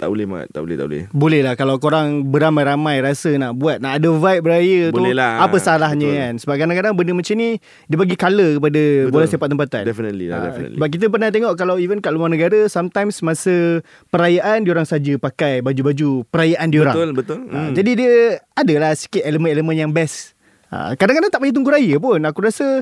Tak 0.02 0.10
boleh 0.10 0.26
mat 0.26 0.50
Tak 0.50 0.60
boleh 0.60 0.74
tak 0.74 0.86
boleh 0.88 1.02
Boleh 1.08 1.40
lah 1.40 1.54
kalau 1.54 1.78
korang 1.78 2.26
beramai-ramai 2.26 2.98
rasa 3.00 3.30
nak 3.34 3.54
buat 3.54 3.78
nak 3.78 3.96
ada 3.96 4.10
vibe 4.10 4.42
beraya 4.42 4.80
tu 4.88 4.98
Boleh 4.98 5.14
lah. 5.14 5.38
apa 5.40 5.56
salahnya 5.56 6.02
Betul. 6.04 6.18
kan 6.18 6.32
sebab 6.36 6.54
kadang-kadang 6.58 6.92
benda 6.92 7.12
macam 7.14 7.34
ni 7.36 7.48
dia 7.86 7.96
bagi 7.96 8.16
colour 8.16 8.50
kepada 8.58 8.82
Betul. 8.82 9.12
bola 9.12 9.24
sepak 9.24 9.48
tempatan 9.48 9.82
Definitely 9.84 10.26
lah, 10.26 10.36
Ah, 10.36 10.44
definitely. 10.44 10.76
sebab 10.76 10.88
kita 10.90 11.04
pernah 11.06 11.28
tengok 11.30 11.52
kalau 11.54 11.74
even 11.78 11.98
kat 11.98 12.10
luar 12.10 12.26
negara 12.26 12.66
sometimes 12.66 13.22
masa 13.22 13.78
perayaan 14.08 14.60
diorang 14.60 14.84
saja 14.84 15.14
pakai 15.16 15.62
baju-baju 15.62 16.26
perayaan 16.26 16.66
diorang 16.66 16.92
Betul 16.92 17.10
betul 17.14 17.38
Ah, 17.46 17.62
Hmm. 17.62 17.72
jadi 17.72 17.90
dia 17.94 18.12
adalah 18.52 18.92
sikit 18.92 19.22
elemen-elemen 19.22 19.76
yang 19.78 19.90
best 19.90 20.34
Ah, 20.66 20.92
kadang-kadang 20.92 21.28
tak 21.28 21.38
payah 21.38 21.52
tunggu 21.52 21.70
raya 21.70 21.94
pun 21.96 22.18
aku 22.18 22.42
rasa 22.42 22.80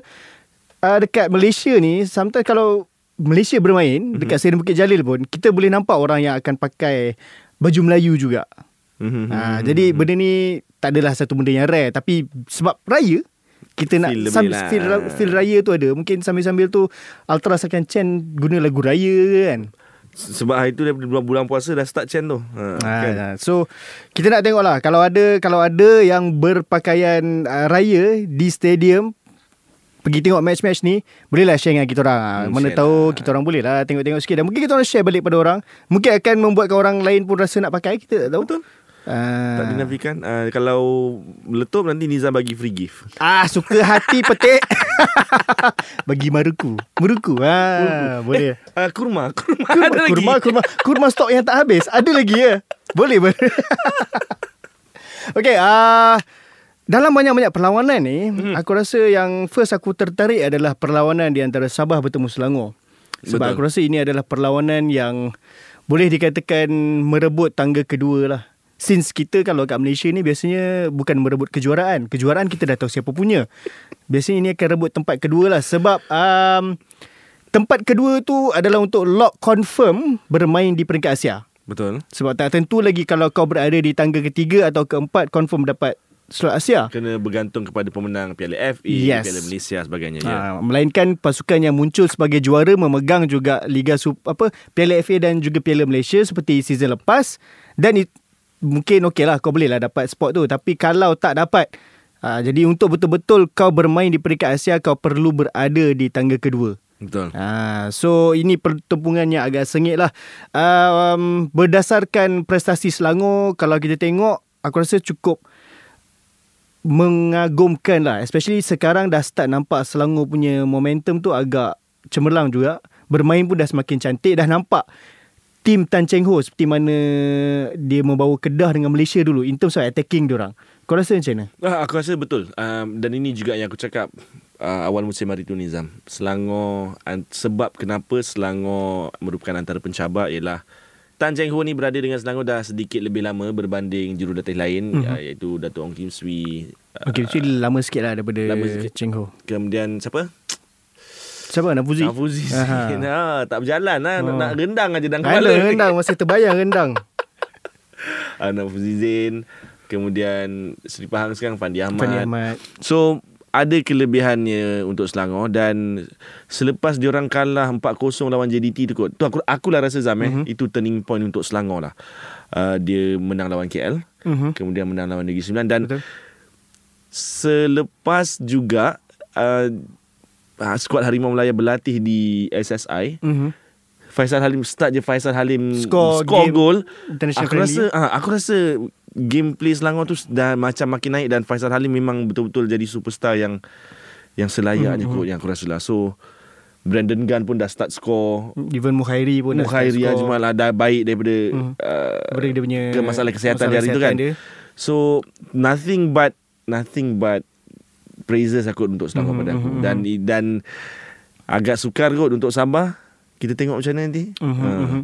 uh, 0.80 0.98
dekat 0.98 1.26
Malaysia 1.26 1.74
ni 1.76 2.02
sometimes 2.02 2.42
kalau 2.44 2.88
Malaysia 3.20 3.56
bermain 3.58 3.96
Mhm. 3.96 4.04
mm-hmm. 4.10 4.20
dekat 4.20 4.36
Stadium 4.38 4.60
Bukit 4.60 4.74
Jalil 4.74 5.00
pun 5.00 5.20
kita 5.22 5.50
boleh 5.50 5.68
nampak 5.68 5.94
orang 5.94 6.20
yang 6.20 6.34
akan 6.34 6.56
pakai 6.56 7.14
baju 7.56 7.80
Melayu 7.82 8.16
juga. 8.16 8.48
Mhm. 8.96 9.28
Ha, 9.28 9.60
jadi 9.60 9.92
benda 9.92 10.12
ni 10.12 10.32
tak 10.76 10.92
adalah 10.92 11.12
satu 11.12 11.32
benda 11.32 11.48
yang 11.48 11.64
rare 11.64 11.88
tapi 11.88 12.24
sebab 12.46 12.76
raya 12.84 13.20
kita 13.72 13.96
nak 13.96 14.12
Feel 14.12 14.20
lebih 14.22 14.34
sam, 14.34 14.44
lah. 14.46 14.68
feel, 14.68 14.84
feel 15.10 15.30
raya 15.30 15.56
tu 15.60 15.72
ada. 15.72 15.88
Mungkin 15.90 16.20
sambil-sambil 16.20 16.68
tu 16.68 16.84
Ultras 17.24 17.64
akan 17.64 17.84
chant 17.84 18.10
guna 18.34 18.56
lagu 18.58 18.80
raya 18.80 19.16
kan. 19.46 19.72
Sebab 20.10 20.52
hari 20.52 20.74
tu 20.74 20.82
daripada 20.82 21.06
bulan, 21.06 21.22
bulan 21.22 21.44
puasa 21.46 21.72
dah 21.72 21.86
start 21.86 22.10
chant 22.10 22.26
tu. 22.26 22.42
Ha, 22.52 22.76
Ha, 22.76 22.92
kan? 23.06 23.34
So 23.36 23.70
kita 24.12 24.28
nak 24.28 24.42
tengok 24.42 24.60
lah 24.60 24.76
kalau 24.78 25.00
ada 25.00 25.38
kalau 25.38 25.60
ada 25.60 26.02
yang 26.02 26.36
berpakaian 26.36 27.22
uh, 27.44 27.66
raya 27.66 28.20
di 28.20 28.48
stadium 28.48 29.16
pergi 30.00 30.20
tengok 30.20 30.40
match-match 30.40 30.80
ni 30.80 31.00
bolehlah 31.28 31.54
share 31.54 31.72
dengan 31.72 31.84
kita 31.84 32.00
orang. 32.00 32.48
Hmm, 32.48 32.52
Mana 32.52 32.68
tahu 32.70 32.94
lah. 33.06 33.16
kita 33.16 33.28
orang 33.30 33.44
boleh 33.44 33.60
lah 33.60 33.84
tengok-tengok 33.84 34.18
sikit 34.18 34.36
dan 34.36 34.44
mungkin 34.44 34.60
kita 34.60 34.72
orang 34.72 34.84
share 34.84 35.02
balik 35.02 35.20
pada 35.20 35.36
orang. 35.36 35.58
Mungkin 35.86 36.10
akan 36.14 36.34
membuatkan 36.40 36.76
orang 36.76 36.96
lain 37.00 37.22
pun 37.22 37.36
rasa 37.36 37.58
nak 37.58 37.70
pakai 37.70 37.96
kita 37.96 38.26
tak 38.26 38.30
tahu. 38.32 38.44
Betul. 38.44 38.62
Uh, 39.00 39.56
Tak 39.56 39.66
dinafikan. 39.72 40.16
Uh, 40.20 40.52
kalau 40.52 40.80
meletup 41.42 41.88
nanti 41.88 42.04
Nizam 42.04 42.30
bagi 42.30 42.52
free 42.52 42.68
gift. 42.70 43.08
Ah 43.16 43.48
suka 43.48 43.80
hati 43.80 44.20
petik. 44.28 44.60
Bagi 46.08 46.28
maruku. 46.28 46.76
Muruku. 47.00 47.40
Ah 47.40 48.20
boleh. 48.20 48.60
Uh, 48.76 48.88
kurma. 48.92 49.32
Kurma, 49.36 49.64
Kurma, 49.64 49.84
ada 49.86 49.98
lagi. 49.98 50.10
kurma, 50.12 50.32
kurma, 50.36 50.60
kurma 50.84 51.06
stok 51.08 51.32
yang 51.32 51.40
tak 51.40 51.64
habis. 51.64 51.88
Ada 51.88 52.12
lagi 52.12 52.36
ya? 52.36 52.60
Boleh, 52.92 53.16
boleh. 53.16 53.36
okay, 55.32 55.56
uh, 55.56 56.20
dalam 56.90 57.14
banyak-banyak 57.14 57.54
perlawanan 57.54 58.02
ni, 58.02 58.34
hmm. 58.34 58.58
aku 58.58 58.70
rasa 58.74 58.98
yang 59.06 59.46
first 59.46 59.70
aku 59.70 59.94
tertarik 59.94 60.42
adalah 60.42 60.74
perlawanan 60.74 61.30
di 61.30 61.38
antara 61.38 61.70
Sabah 61.70 62.02
bertemu 62.02 62.26
Selangor. 62.26 62.74
Sebab 63.22 63.46
Betul. 63.46 63.54
aku 63.54 63.60
rasa 63.62 63.78
ini 63.78 64.02
adalah 64.02 64.26
perlawanan 64.26 64.90
yang 64.90 65.30
boleh 65.86 66.10
dikatakan 66.10 66.66
merebut 67.06 67.54
tangga 67.54 67.86
kedua 67.86 68.20
lah. 68.26 68.42
Since 68.80 69.14
kita 69.14 69.46
kalau 69.46 69.68
kat 69.70 69.78
Malaysia 69.78 70.10
ni 70.10 70.24
biasanya 70.24 70.90
bukan 70.90 71.20
merebut 71.20 71.52
kejuaraan. 71.52 72.08
Kejuaraan 72.10 72.48
kita 72.48 72.64
dah 72.64 72.80
tahu 72.80 72.90
siapa 72.90 73.12
punya. 73.12 73.46
Biasanya 74.08 74.38
ini 74.40 74.48
akan 74.56 74.68
rebut 74.72 74.90
tempat 74.90 75.20
kedua 75.20 75.52
lah. 75.52 75.60
Sebab 75.60 76.00
um, 76.08 76.80
tempat 77.52 77.84
kedua 77.84 78.24
tu 78.24 78.50
adalah 78.56 78.80
untuk 78.80 79.04
lock 79.04 79.36
confirm 79.38 80.16
bermain 80.32 80.72
di 80.72 80.88
peringkat 80.88 81.12
Asia. 81.12 81.44
Betul. 81.68 82.00
Sebab 82.08 82.34
tak 82.34 82.56
tentu 82.56 82.80
lagi 82.80 83.04
kalau 83.04 83.28
kau 83.28 83.44
berada 83.44 83.76
di 83.76 83.92
tangga 83.92 84.24
ketiga 84.24 84.72
atau 84.72 84.88
keempat 84.88 85.28
confirm 85.28 85.68
dapat 85.68 86.00
slot 86.30 86.54
Asia. 86.56 86.86
Kena 86.88 87.18
bergantung 87.18 87.66
kepada 87.66 87.90
pemenang 87.90 88.38
Piala 88.38 88.56
FA, 88.78 88.86
Yes. 88.86 89.26
Piala 89.26 89.40
Malaysia 89.44 89.78
sebagainya. 89.82 90.18
Ya. 90.22 90.30
Ha, 90.30 90.62
melainkan 90.62 91.18
pasukan 91.18 91.58
yang 91.58 91.74
muncul 91.74 92.06
sebagai 92.06 92.38
juara 92.38 92.72
memegang 92.78 93.26
juga 93.26 93.60
Liga 93.66 93.98
Sup, 93.98 94.16
apa 94.24 94.54
Piala 94.72 94.96
FA 95.02 95.18
dan 95.18 95.42
juga 95.42 95.58
Piala 95.58 95.84
Malaysia 95.84 96.22
seperti 96.22 96.62
season 96.62 96.94
lepas 96.94 97.36
dan 97.74 97.98
it, 97.98 98.10
mungkin 98.62 99.10
okey 99.10 99.26
lah 99.26 99.42
kau 99.42 99.50
boleh 99.50 99.66
lah 99.66 99.82
dapat 99.82 100.06
spot 100.06 100.36
tu 100.36 100.46
tapi 100.46 100.78
kalau 100.78 101.18
tak 101.18 101.36
dapat 101.36 101.66
ha, 102.22 102.38
jadi 102.40 102.64
untuk 102.64 102.94
betul-betul 102.96 103.50
kau 103.50 103.74
bermain 103.74 104.08
di 104.08 104.22
peringkat 104.22 104.56
Asia 104.56 104.78
kau 104.78 104.94
perlu 104.94 105.34
berada 105.34 105.84
di 105.92 106.06
tangga 106.08 106.38
kedua. 106.38 106.78
Betul. 107.00 107.32
Ha, 107.32 107.88
so 107.88 108.36
ini 108.36 108.60
pertempuran 108.60 109.32
yang 109.32 109.48
agak 109.48 109.64
sengit 109.64 109.96
lah. 109.96 110.12
Uh, 110.52 111.16
um, 111.16 111.24
berdasarkan 111.48 112.44
prestasi 112.44 112.92
Selangor, 112.92 113.56
kalau 113.56 113.80
kita 113.80 113.96
tengok, 113.96 114.44
aku 114.60 114.84
rasa 114.84 115.00
cukup 115.00 115.40
mengagumkan 116.80 118.00
lah. 118.04 118.18
Especially 118.24 118.64
sekarang 118.64 119.12
dah 119.12 119.20
start 119.20 119.52
nampak 119.52 119.84
Selangor 119.84 120.24
punya 120.28 120.64
momentum 120.64 121.20
tu 121.20 121.32
agak 121.32 121.76
cemerlang 122.08 122.48
juga. 122.48 122.80
Bermain 123.10 123.44
pun 123.44 123.58
dah 123.58 123.68
semakin 123.68 123.98
cantik. 124.00 124.38
Dah 124.38 124.46
nampak 124.46 124.86
tim 125.60 125.84
Tan 125.84 126.08
Cheng 126.08 126.24
Ho 126.24 126.40
seperti 126.40 126.64
mana 126.64 126.96
dia 127.76 128.00
membawa 128.00 128.32
Kedah 128.40 128.72
dengan 128.72 128.88
Malaysia 128.94 129.20
dulu. 129.20 129.44
In 129.44 129.60
terms 129.60 129.76
of 129.76 129.84
attacking 129.84 130.30
diorang. 130.30 130.56
Kau 130.88 130.98
rasa 130.98 131.14
macam 131.14 131.34
mana? 131.38 131.46
Ah, 131.62 131.86
aku 131.86 132.02
rasa 132.02 132.18
betul. 132.18 132.50
Um, 132.58 132.98
dan 132.98 133.14
ini 133.14 133.30
juga 133.30 133.54
yang 133.54 133.70
aku 133.70 133.78
cakap 133.78 134.10
uh, 134.58 134.82
awal 134.88 135.06
musim 135.06 135.30
hari 135.30 135.46
tu 135.46 135.54
Nizam. 135.54 135.90
Selangor 136.08 136.98
an, 137.06 137.22
sebab 137.30 137.76
kenapa 137.78 138.18
Selangor 138.26 139.14
merupakan 139.22 139.54
antara 139.54 139.78
pencabar 139.78 140.26
ialah 140.26 140.66
Tan 141.20 141.36
Cheng 141.36 141.52
Ho 141.52 141.60
ni 141.60 141.76
berada 141.76 142.00
dengan 142.00 142.16
Selangor 142.16 142.48
dah 142.48 142.64
sedikit 142.64 142.96
lebih 142.96 143.20
lama 143.20 143.52
berbanding 143.52 144.16
jurulatih 144.16 144.56
lain 144.56 144.88
mm-hmm. 144.88 145.04
uh, 145.04 145.20
iaitu 145.20 145.60
Datuk 145.60 145.84
Ong 145.84 145.92
Kim 145.92 146.08
Swee. 146.08 146.72
Uh, 146.96 147.12
Okay, 147.12 147.28
so 147.28 147.36
lama 147.38 147.76
sikit 147.84 148.00
lah 148.00 148.16
daripada 148.16 148.40
lama 148.40 148.64
sikit. 148.64 148.96
Cheng 148.96 149.12
Ho. 149.12 149.28
kemudian 149.44 150.00
siapa? 150.00 150.32
Siapa? 151.50 151.76
Nafuzi? 151.76 152.08
Nafuzi. 152.08 152.48
Aha. 152.56 152.88
Ha, 153.10 153.44
tak 153.44 153.60
berjalan 153.60 153.84
lah. 153.84 153.96
Nak, 154.00 154.16
Oh. 154.24 154.38
nak 154.38 154.50
rendang 154.56 154.90
aja 154.96 155.08
dan 155.10 155.20
Ada 155.20 155.28
kepala. 155.28 155.48
rendang 155.60 155.92
Masih 155.92 156.14
terbayang 156.16 156.56
rendang 156.56 156.90
Uh, 158.40 158.50
Nafuzi 158.56 158.96
Zain. 158.96 159.34
Kemudian 159.92 160.72
Seri 160.88 161.04
Pahang 161.04 161.36
sekarang 161.36 161.60
Fandi 161.60 161.84
Ahmad. 161.84 162.00
Fandi 162.00 162.16
Ahmad 162.16 162.56
So 162.80 163.20
ada 163.50 163.76
kelebihannya 163.82 164.86
untuk 164.86 165.10
Selangor 165.10 165.50
dan 165.50 166.06
selepas 166.46 166.96
diorang 166.96 167.26
kalah 167.26 167.66
4-0 167.66 167.82
lawan 168.26 168.46
JDT 168.46 168.86
tu 168.86 168.94
kot. 168.94 169.10
Tu 169.10 169.22
aku 169.22 169.42
akulah 169.42 169.82
rasa 169.82 169.98
Zam 169.98 170.22
eh 170.22 170.30
Mhm. 170.30 170.44
itu 170.46 170.70
turning 170.70 171.02
point 171.02 171.18
untuk 171.20 171.42
Selangor 171.42 171.82
lah. 171.82 171.94
Uh, 172.50 172.78
dia 172.78 173.18
menang 173.18 173.50
lawan 173.50 173.66
KL, 173.66 174.02
Mhm. 174.22 174.54
kemudian 174.54 174.86
menang 174.86 175.10
lawan 175.10 175.26
Negeri 175.26 175.42
Sembilan 175.42 175.66
dan 175.66 175.82
Betul. 175.84 176.00
selepas 177.10 178.38
juga 178.38 179.02
uh, 179.34 179.66
uh, 180.56 180.76
skuad 180.78 181.02
Harimau 181.02 181.34
Melaya 181.34 181.50
berlatih 181.50 181.98
di 181.98 182.46
SSI. 182.50 183.18
Mhm. 183.18 183.50
Faisal 184.10 184.42
Halim 184.42 184.60
start 184.60 184.90
je 184.90 184.98
Faisal 184.98 185.32
Halim 185.32 185.70
Score 185.72 186.20
score 186.20 186.44
game 186.44 186.82
international 187.08 187.40
Aku 187.40 187.52
friendly. 187.52 187.76
rasa 187.78 187.94
ah 187.94 188.08
aku 188.12 188.28
rasa 188.28 188.56
gameplay 189.12 189.70
Selangor 189.70 190.04
tu 190.04 190.18
dah 190.26 190.54
macam 190.54 190.90
makin 190.90 191.10
naik 191.12 191.28
dan 191.28 191.42
Faisal 191.42 191.70
Halim 191.70 191.88
memang 191.88 192.26
betul-betul 192.26 192.66
jadi 192.66 192.82
superstar 192.84 193.34
yang 193.34 193.62
yang 194.34 194.46
selayaknya 194.46 195.04
Hmm, 195.04 195.12
kot 195.12 195.24
yang 195.24 195.38
aku 195.38 195.46
rasa 195.46 195.64
lah. 195.64 195.78
So 195.78 196.18
Brandon 196.80 197.22
Gunn 197.22 197.44
pun 197.44 197.54
dah 197.54 197.66
start 197.66 197.90
score. 197.90 198.56
Even 198.70 198.96
Mukhairi 198.96 199.38
pun 199.40 199.52
dah 199.54 199.62
Mukhairi 199.62 199.94
start 199.96 200.16
score. 200.16 200.26
Ajmal 200.26 200.38
lah 200.40 200.52
dah 200.52 200.70
baik 200.70 201.02
daripada 201.04 201.36
Hmm. 201.50 201.72
uh, 201.76 202.18
Daripada 202.30 202.50
dia 202.50 202.62
punya 202.62 202.80
ke 202.90 203.00
masalah 203.00 203.30
kesihatan 203.30 203.58
masalah 203.60 203.72
dia 203.72 203.80
hari 203.80 203.88
tu 203.90 204.00
kan. 204.00 204.14
dia. 204.16 204.32
So 204.74 204.94
nothing 205.52 206.10
but 206.10 206.32
nothing 206.64 207.16
but 207.16 207.44
praises 208.22 208.64
aku 208.64 208.86
untuk 208.86 209.06
Selangor 209.06 209.34
Mhm, 209.34 209.40
pada 209.40 209.50
aku 209.52 209.68
mhm, 209.68 209.80
dan 209.80 209.96
dan 210.20 210.44
agak 211.44 211.76
sukar 211.76 212.10
kot 212.10 212.30
untuk 212.32 212.50
Sabah. 212.50 212.96
Kita 213.40 213.56
tengok 213.56 213.80
macam 213.80 213.92
mana 213.96 214.02
nanti. 214.04 214.24
Mhm, 214.36 214.54
Ha. 214.54 214.68
mhm. 214.68 215.02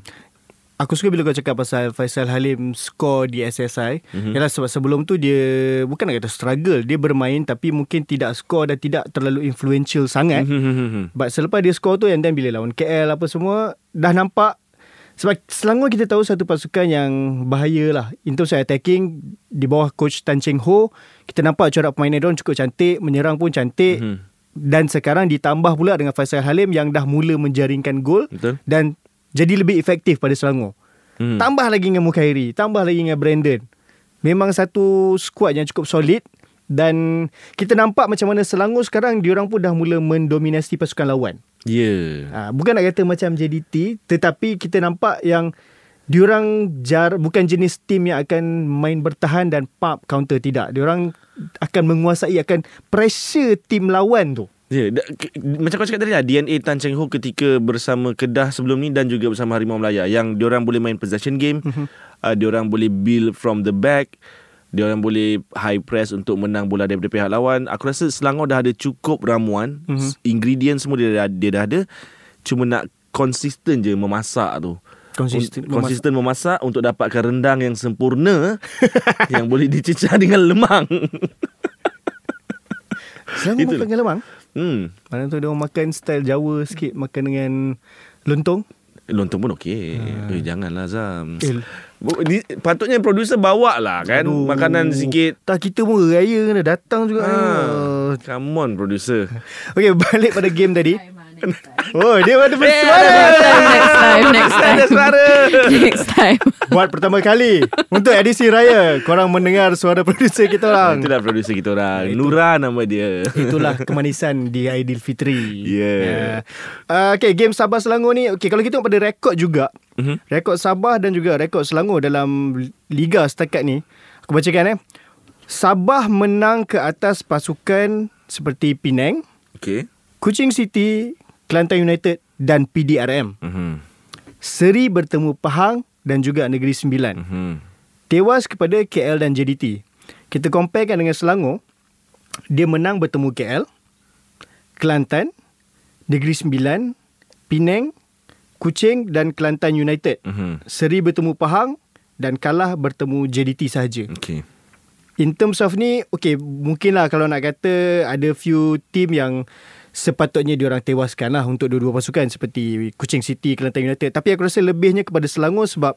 Aku 0.76 0.92
suka 0.92 1.08
bila 1.08 1.24
kau 1.24 1.32
cakap 1.32 1.56
pasal 1.56 1.96
Faisal 1.96 2.28
Halim 2.28 2.76
score 2.76 3.32
di 3.32 3.40
SSI. 3.40 4.04
Mhm. 4.12 4.36
Yalah 4.36 4.52
sebab 4.52 4.68
sebelum 4.68 5.08
tu 5.08 5.16
dia 5.16 5.40
bukan 5.88 6.04
nak 6.04 6.20
kata 6.20 6.28
struggle, 6.28 6.84
dia 6.84 7.00
bermain 7.00 7.48
tapi 7.48 7.72
mungkin 7.72 8.04
tidak 8.04 8.36
score 8.36 8.68
dan 8.68 8.76
tidak 8.76 9.08
terlalu 9.08 9.48
influential 9.48 10.04
sangat. 10.04 10.44
Mhm. 10.44 11.16
But 11.16 11.32
selepas 11.32 11.64
dia 11.64 11.72
score 11.72 11.96
tu 11.96 12.12
and 12.12 12.20
then 12.20 12.36
bila 12.36 12.52
lawan 12.52 12.76
KL 12.76 13.08
apa 13.08 13.24
semua 13.24 13.72
dah 13.96 14.12
nampak 14.12 14.60
sebab 15.16 15.32
Selangor 15.48 15.88
kita 15.88 16.04
tahu 16.04 16.20
satu 16.20 16.44
pasukan 16.44 16.84
yang 16.84 17.10
bahaya 17.48 17.88
lah. 17.96 18.06
In 18.28 18.36
terms 18.36 18.52
of 18.52 18.60
attacking 18.60 19.24
di 19.48 19.64
bawah 19.64 19.88
coach 19.88 20.20
Tan 20.28 20.44
Cheng 20.44 20.60
Ho, 20.60 20.92
kita 21.24 21.40
nampak 21.40 21.72
corak 21.72 21.96
permainan 21.96 22.20
dia 22.20 22.36
cukup 22.44 22.52
cantik, 22.52 23.00
menyerang 23.00 23.40
pun 23.40 23.48
cantik. 23.48 23.96
Mhm. 23.96 24.35
Dan 24.56 24.88
sekarang 24.88 25.28
ditambah 25.28 25.76
pula 25.76 26.00
dengan 26.00 26.16
Faisal 26.16 26.40
Halim 26.40 26.72
yang 26.72 26.90
dah 26.90 27.04
mula 27.04 27.36
menjaringkan 27.36 28.00
gol 28.00 28.24
Betul. 28.32 28.56
dan 28.64 28.96
jadi 29.36 29.60
lebih 29.60 29.76
efektif 29.76 30.16
pada 30.16 30.32
Selangor. 30.32 30.72
Hmm. 31.20 31.36
Tambah 31.36 31.68
lagi 31.68 31.92
dengan 31.92 32.04
Mukhairi, 32.04 32.56
tambah 32.56 32.80
lagi 32.80 33.04
dengan 33.04 33.20
Brandon. 33.20 33.60
Memang 34.24 34.50
satu 34.52 35.16
skuad 35.20 35.56
yang 35.56 35.68
cukup 35.68 35.84
solid 35.84 36.24
dan 36.66 37.28
kita 37.54 37.76
nampak 37.76 38.08
macam 38.10 38.32
mana 38.32 38.42
Selangor 38.42 38.82
sekarang 38.82 39.22
diorang 39.22 39.46
pun 39.46 39.60
dah 39.60 39.76
mula 39.76 40.00
mendominasi 40.00 40.80
pasukan 40.80 41.12
lawan. 41.12 41.36
Ya. 41.68 41.84
Yeah. 41.84 42.14
Ha, 42.32 42.38
bukan 42.50 42.78
nak 42.78 42.84
kata 42.90 43.02
macam 43.04 43.36
JDT 43.36 44.00
tetapi 44.08 44.56
kita 44.56 44.80
nampak 44.80 45.20
yang 45.22 45.52
diorang 46.06 46.70
jar 46.82 47.18
bukan 47.18 47.46
jenis 47.46 47.82
tim 47.84 48.06
yang 48.06 48.22
akan 48.22 48.66
main 48.66 49.02
bertahan 49.02 49.50
dan 49.50 49.66
pump 49.78 50.06
counter 50.06 50.38
tidak. 50.38 50.70
Diorang 50.70 51.10
akan 51.60 51.82
menguasai 51.84 52.38
akan 52.40 52.62
pressure 52.88 53.58
tim 53.66 53.90
lawan 53.90 54.34
tu. 54.34 54.46
Ya, 54.66 54.90
yeah, 54.90 54.98
macam 55.62 55.78
kau 55.78 55.86
cakap 55.86 56.02
tadi 56.02 56.10
lah 56.10 56.26
DNA 56.26 56.58
Tan 56.58 56.82
Cheng 56.82 56.98
Ho 56.98 57.06
ketika 57.06 57.62
bersama 57.62 58.18
Kedah 58.18 58.50
sebelum 58.50 58.82
ni 58.82 58.90
dan 58.90 59.06
juga 59.06 59.30
bersama 59.30 59.54
Harimau 59.54 59.78
Melaya 59.78 60.10
yang 60.10 60.34
diorang 60.34 60.66
boleh 60.66 60.82
main 60.82 60.98
possession 60.98 61.38
game, 61.38 61.62
Mhm. 61.62 61.86
uh, 62.26 62.34
diorang 62.34 62.66
boleh 62.66 62.90
build 62.90 63.38
from 63.38 63.62
the 63.62 63.70
back, 63.70 64.18
diorang 64.74 64.98
boleh 64.98 65.38
high 65.54 65.78
press 65.78 66.10
untuk 66.10 66.34
menang 66.34 66.66
bola 66.66 66.90
daripada 66.90 67.06
pihak 67.06 67.30
lawan. 67.30 67.70
Aku 67.70 67.86
rasa 67.86 68.10
Selangor 68.10 68.50
dah 68.50 68.58
ada 68.58 68.74
cukup 68.74 69.22
ramuan, 69.22 69.86
Mhm. 69.86 70.02
mm-hmm. 70.02 70.12
ingredient 70.26 70.78
semua 70.82 70.98
dia 70.98 71.14
dah, 71.14 71.30
dia 71.30 71.50
dah 71.54 71.62
ada. 71.62 71.80
Cuma 72.42 72.66
nak 72.66 72.90
konsisten 73.14 73.86
je 73.86 73.94
memasak 73.94 74.50
tu. 74.58 74.74
Konsisten 75.16 75.64
Un- 75.64 75.72
konsisten 75.72 76.12
memasak 76.12 76.60
untuk 76.60 76.84
dapatkan 76.84 77.24
rendang 77.24 77.58
yang 77.58 77.72
sempurna 77.72 78.60
yang 79.32 79.48
boleh 79.48 79.64
dicecah 79.64 80.12
dengan 80.14 80.44
lemang. 80.44 80.84
Selangor 83.36 83.58
Itulah. 83.58 83.72
makan 83.74 83.86
dengan 83.86 84.00
lemang. 84.00 84.18
hmm. 84.54 84.80
Mana 85.08 85.22
tu 85.26 85.36
dia 85.36 85.48
orang 85.48 85.62
makan 85.62 85.86
style 85.90 86.22
Jawa 86.22 86.62
sikit 86.62 86.92
makan 86.94 87.22
dengan 87.26 87.52
lontong. 88.24 88.60
Lontong 89.06 89.38
pun 89.38 89.50
okey. 89.54 89.96
Hmm. 89.96 90.30
Eh, 90.30 90.42
janganlah 90.42 90.86
Zam. 90.86 91.38
Eh, 91.38 91.62
ni, 92.26 92.36
patutnya 92.58 92.98
producer 92.98 93.38
bawa 93.38 93.78
lah 93.78 94.02
kan 94.02 94.26
Aduh. 94.26 94.46
makanan 94.46 94.90
sikit. 94.90 95.38
Tak 95.42 95.62
kita 95.62 95.82
pun 95.82 96.06
raya 96.06 96.50
kena 96.50 96.62
datang 96.62 97.06
juga. 97.06 97.22
Ha. 97.22 97.30
Ha. 97.30 98.18
Come 98.18 98.50
on 98.56 98.70
producer. 98.74 99.30
Okay 99.74 99.92
balik 99.92 100.32
pada 100.32 100.48
game 100.48 100.72
tadi 100.72 100.94
Oh 101.96 102.16
dia 102.18 102.34
ada 102.34 102.50
Next 102.50 102.60
bersuara 102.60 103.06
time, 103.06 103.64
next 103.66 103.92
time, 103.92 104.24
next 104.32 104.56
time. 104.56 104.74
Ada 104.76 104.84
suara. 104.88 105.24
Next 105.86 106.06
time. 106.08 106.40
Buat 106.66 106.88
pertama 106.90 107.18
kali 107.20 107.62
Untuk 107.88 108.10
edisi 108.10 108.48
raya 108.48 108.98
Korang 109.02 109.30
mendengar 109.30 109.72
suara 109.74 110.02
producer 110.02 110.48
kita 110.48 110.66
orang 110.66 111.00
Itulah 111.00 111.20
producer 111.20 111.54
kita 111.54 111.68
orang. 111.72 112.10
Nura 112.12 112.56
nama 112.56 112.82
dia. 112.82 113.26
Itulah 113.28 113.78
kemanisan 113.78 114.48
di 114.48 114.66
Aidilfitri. 114.66 115.62
Yeah. 115.62 116.42
Uh, 116.86 117.14
okay, 117.14 117.32
game 117.32 117.52
Sabah 117.52 117.78
Selangor 117.78 118.16
ni, 118.16 118.28
okay, 118.28 118.48
kalau 118.48 118.62
kita 118.62 118.78
tengok 118.78 118.88
pada 118.88 119.00
rekod 119.02 119.34
juga, 119.36 119.66
Mhm. 119.96 120.28
rekod 120.28 120.56
Sabah 120.56 121.00
dan 121.00 121.16
juga 121.16 121.36
rekod 121.36 121.64
Selangor 121.64 122.04
dalam 122.04 122.52
Liga 122.88 123.24
setakat 123.24 123.64
ni, 123.64 123.80
aku 124.22 124.36
bacakan 124.36 124.76
eh. 124.76 124.78
Sabah 125.46 126.10
menang 126.10 126.66
ke 126.66 126.76
atas 126.76 127.22
pasukan 127.22 128.10
seperti 128.26 128.74
Penang, 128.74 129.22
Okay. 129.56 129.88
Kuching 130.20 130.52
City, 130.52 131.16
Kelantan 131.46 131.82
United 131.82 132.18
dan 132.36 132.66
PDRM. 132.66 133.38
Mhm. 133.40 133.82
Seri 134.42 134.86
bertemu 134.92 135.34
Pahang 135.38 135.82
dan 136.06 136.22
juga 136.22 136.46
Negeri 136.46 136.74
Sembilan. 136.74 137.14
Mhm. 137.22 137.52
Tewas 138.06 138.46
kepada 138.46 138.82
KL 138.86 139.18
dan 139.18 139.34
JDT. 139.34 139.82
Kita 140.30 140.46
comparekan 140.50 140.98
dengan 141.02 141.14
Selangor, 141.14 141.58
dia 142.46 142.66
menang 142.66 143.02
bertemu 143.02 143.34
KL, 143.34 143.62
Kelantan, 144.78 145.34
Negeri 146.06 146.34
Sembilan, 146.34 146.94
Penang, 147.50 147.90
Kuching 148.62 149.10
dan 149.10 149.34
Kelantan 149.34 149.74
United. 149.74 150.22
Mhm. 150.22 150.66
Seri 150.66 151.02
bertemu 151.02 151.34
Pahang 151.34 151.78
dan 152.16 152.38
kalah 152.40 152.78
bertemu 152.78 153.26
JDT 153.26 153.68
sahaja. 153.68 154.06
Okay. 154.16 154.46
In 155.16 155.32
terms 155.32 155.64
of 155.64 155.80
ni, 155.80 156.04
okay, 156.12 156.36
mungkinlah 156.36 157.08
kalau 157.08 157.24
nak 157.24 157.40
kata 157.40 158.04
ada 158.04 158.36
few 158.36 158.76
team 158.92 159.16
yang 159.16 159.48
sepatutnya 159.96 160.60
diorang 160.60 160.84
tewaskan 160.84 161.32
lah 161.32 161.48
untuk 161.48 161.72
dua-dua 161.72 161.96
pasukan 161.96 162.28
seperti 162.28 162.92
Kuching 163.00 163.24
City, 163.24 163.56
Kelantan 163.56 163.88
United. 163.88 164.12
Tapi 164.12 164.36
aku 164.36 164.44
rasa 164.44 164.60
lebihnya 164.60 165.08
kepada 165.08 165.24
Selangor 165.24 165.64
sebab 165.64 165.96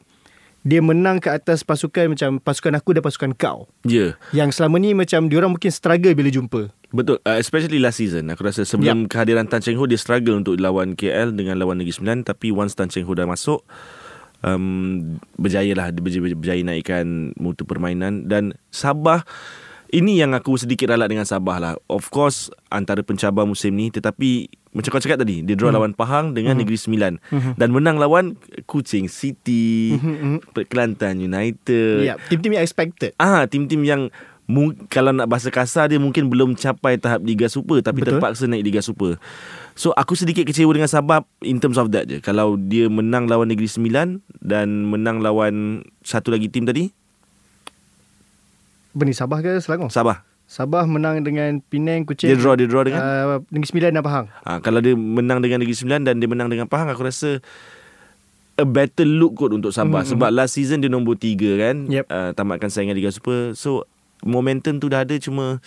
dia 0.64 0.80
menang 0.80 1.20
ke 1.20 1.28
atas 1.28 1.64
pasukan 1.64 2.16
macam 2.16 2.40
pasukan 2.40 2.80
aku 2.80 2.96
dan 2.96 3.02
pasukan 3.04 3.32
kau. 3.36 3.68
Ya. 3.84 4.16
Yeah. 4.32 4.44
Yang 4.44 4.60
selama 4.60 4.80
ni 4.80 4.96
macam 4.96 5.28
diorang 5.28 5.52
mungkin 5.52 5.68
struggle 5.68 6.16
bila 6.16 6.32
jumpa. 6.32 6.72
Betul. 6.90 7.20
Uh, 7.28 7.36
especially 7.36 7.76
last 7.76 8.00
season. 8.00 8.32
Aku 8.32 8.44
rasa 8.44 8.64
sebelum 8.64 9.04
yep. 9.04 9.12
kehadiran 9.12 9.44
Tan 9.48 9.60
Cheng 9.60 9.76
Ho, 9.76 9.84
dia 9.84 10.00
struggle 10.00 10.40
untuk 10.40 10.56
lawan 10.56 10.96
KL 10.96 11.36
dengan 11.36 11.60
lawan 11.60 11.80
Negeri 11.80 11.96
Sembilan. 11.96 12.24
Tapi 12.24 12.52
once 12.52 12.72
Tan 12.72 12.88
Cheng 12.88 13.04
Ho 13.06 13.12
dah 13.14 13.28
masuk, 13.28 13.62
um, 14.42 15.16
berjaya 15.40 15.72
lah. 15.72 15.92
Berjaya, 15.94 16.34
berjaya 16.34 16.60
naikkan 16.60 17.36
mutu 17.40 17.64
permainan. 17.64 18.28
Dan 18.28 18.56
Sabah, 18.68 19.24
ini 19.90 20.22
yang 20.22 20.32
aku 20.32 20.54
sedikit 20.54 20.90
ralat 20.90 21.10
dengan 21.10 21.26
Sabah 21.26 21.58
lah. 21.58 21.74
Of 21.90 22.14
course, 22.14 22.48
antara 22.70 23.02
pencabar 23.02 23.42
musim 23.44 23.74
ni. 23.74 23.90
Tetapi, 23.90 24.46
macam 24.70 24.88
kau 24.94 25.02
cakap 25.02 25.18
tadi, 25.20 25.42
dia 25.42 25.58
draw 25.58 25.74
hmm. 25.74 25.76
lawan 25.76 25.92
Pahang 25.98 26.32
dengan 26.32 26.54
hmm. 26.54 26.60
Negeri 26.62 26.78
Sembilan. 26.78 27.12
Hmm. 27.30 27.52
Dan 27.58 27.68
menang 27.74 27.98
lawan 27.98 28.38
Kuching 28.70 29.10
City, 29.10 29.98
hmm. 29.98 30.46
Kelantan 30.70 31.18
United. 31.18 32.06
Ya, 32.06 32.14
yeah, 32.14 32.16
tim-tim 32.30 32.54
yang 32.54 32.64
expected. 32.64 33.12
Ah, 33.18 33.50
tim-tim 33.50 33.82
yang 33.82 34.14
mung- 34.50 34.74
kalau 34.90 35.14
nak 35.14 35.30
bahasa 35.30 35.46
kasar 35.54 35.86
dia 35.86 36.02
mungkin 36.02 36.26
belum 36.26 36.58
capai 36.58 36.98
tahap 36.98 37.22
Liga 37.22 37.46
Super 37.46 37.78
tapi 37.86 38.02
Betul. 38.02 38.18
terpaksa 38.18 38.50
naik 38.50 38.66
Liga 38.66 38.82
Super. 38.82 39.22
So 39.78 39.94
aku 39.94 40.18
sedikit 40.18 40.42
kecewa 40.42 40.74
dengan 40.74 40.90
Sabah 40.90 41.22
in 41.46 41.62
terms 41.62 41.78
of 41.78 41.94
that 41.94 42.10
je. 42.10 42.18
Kalau 42.18 42.58
dia 42.58 42.90
menang 42.90 43.30
lawan 43.30 43.46
Negeri 43.46 43.70
Sembilan 43.70 44.18
dan 44.42 44.90
menang 44.90 45.22
lawan 45.22 45.86
satu 46.02 46.34
lagi 46.34 46.50
tim 46.50 46.66
tadi, 46.66 46.90
Ni, 48.94 49.14
Sabah 49.14 49.38
ke 49.40 49.58
Selangor? 49.62 49.90
Sabah. 49.90 50.26
Sabah 50.50 50.82
menang 50.82 51.22
dengan 51.22 51.62
Penang, 51.62 52.02
Kuching. 52.02 52.26
Dia 52.26 52.34
draw 52.34 52.58
dia 52.58 52.66
draw 52.66 52.82
dengan 52.82 52.98
Uh, 52.98 53.38
Negeri 53.54 53.68
Sembilan 53.70 53.90
dan 53.94 54.02
Pahang. 54.02 54.26
Ah, 54.42 54.58
kalau 54.58 54.82
dia 54.82 54.98
menang 54.98 55.38
dengan 55.38 55.62
Negeri 55.62 55.78
Sembilan 55.78 56.02
dan 56.02 56.18
dia 56.18 56.26
menang 56.26 56.50
dengan 56.50 56.66
Pahang 56.66 56.90
aku 56.90 57.06
rasa 57.06 57.38
a 58.58 58.66
better 58.66 59.06
look 59.08 59.38
kot 59.38 59.54
untuk 59.54 59.72
Sabah 59.72 60.02
mm-hmm. 60.02 60.20
sebab 60.20 60.28
last 60.34 60.58
season 60.58 60.84
dia 60.84 60.92
nombor 60.92 61.16
3 61.16 61.38
kan 61.56 61.76
Yep. 61.88 62.06
uh, 62.12 62.30
tamatkan 62.36 62.68
saingan 62.68 62.92
Liga 62.92 63.08
Super 63.08 63.56
so 63.56 63.88
momentum 64.20 64.76
tu 64.76 64.92
dah 64.92 65.00
ada 65.00 65.16
cuma 65.16 65.64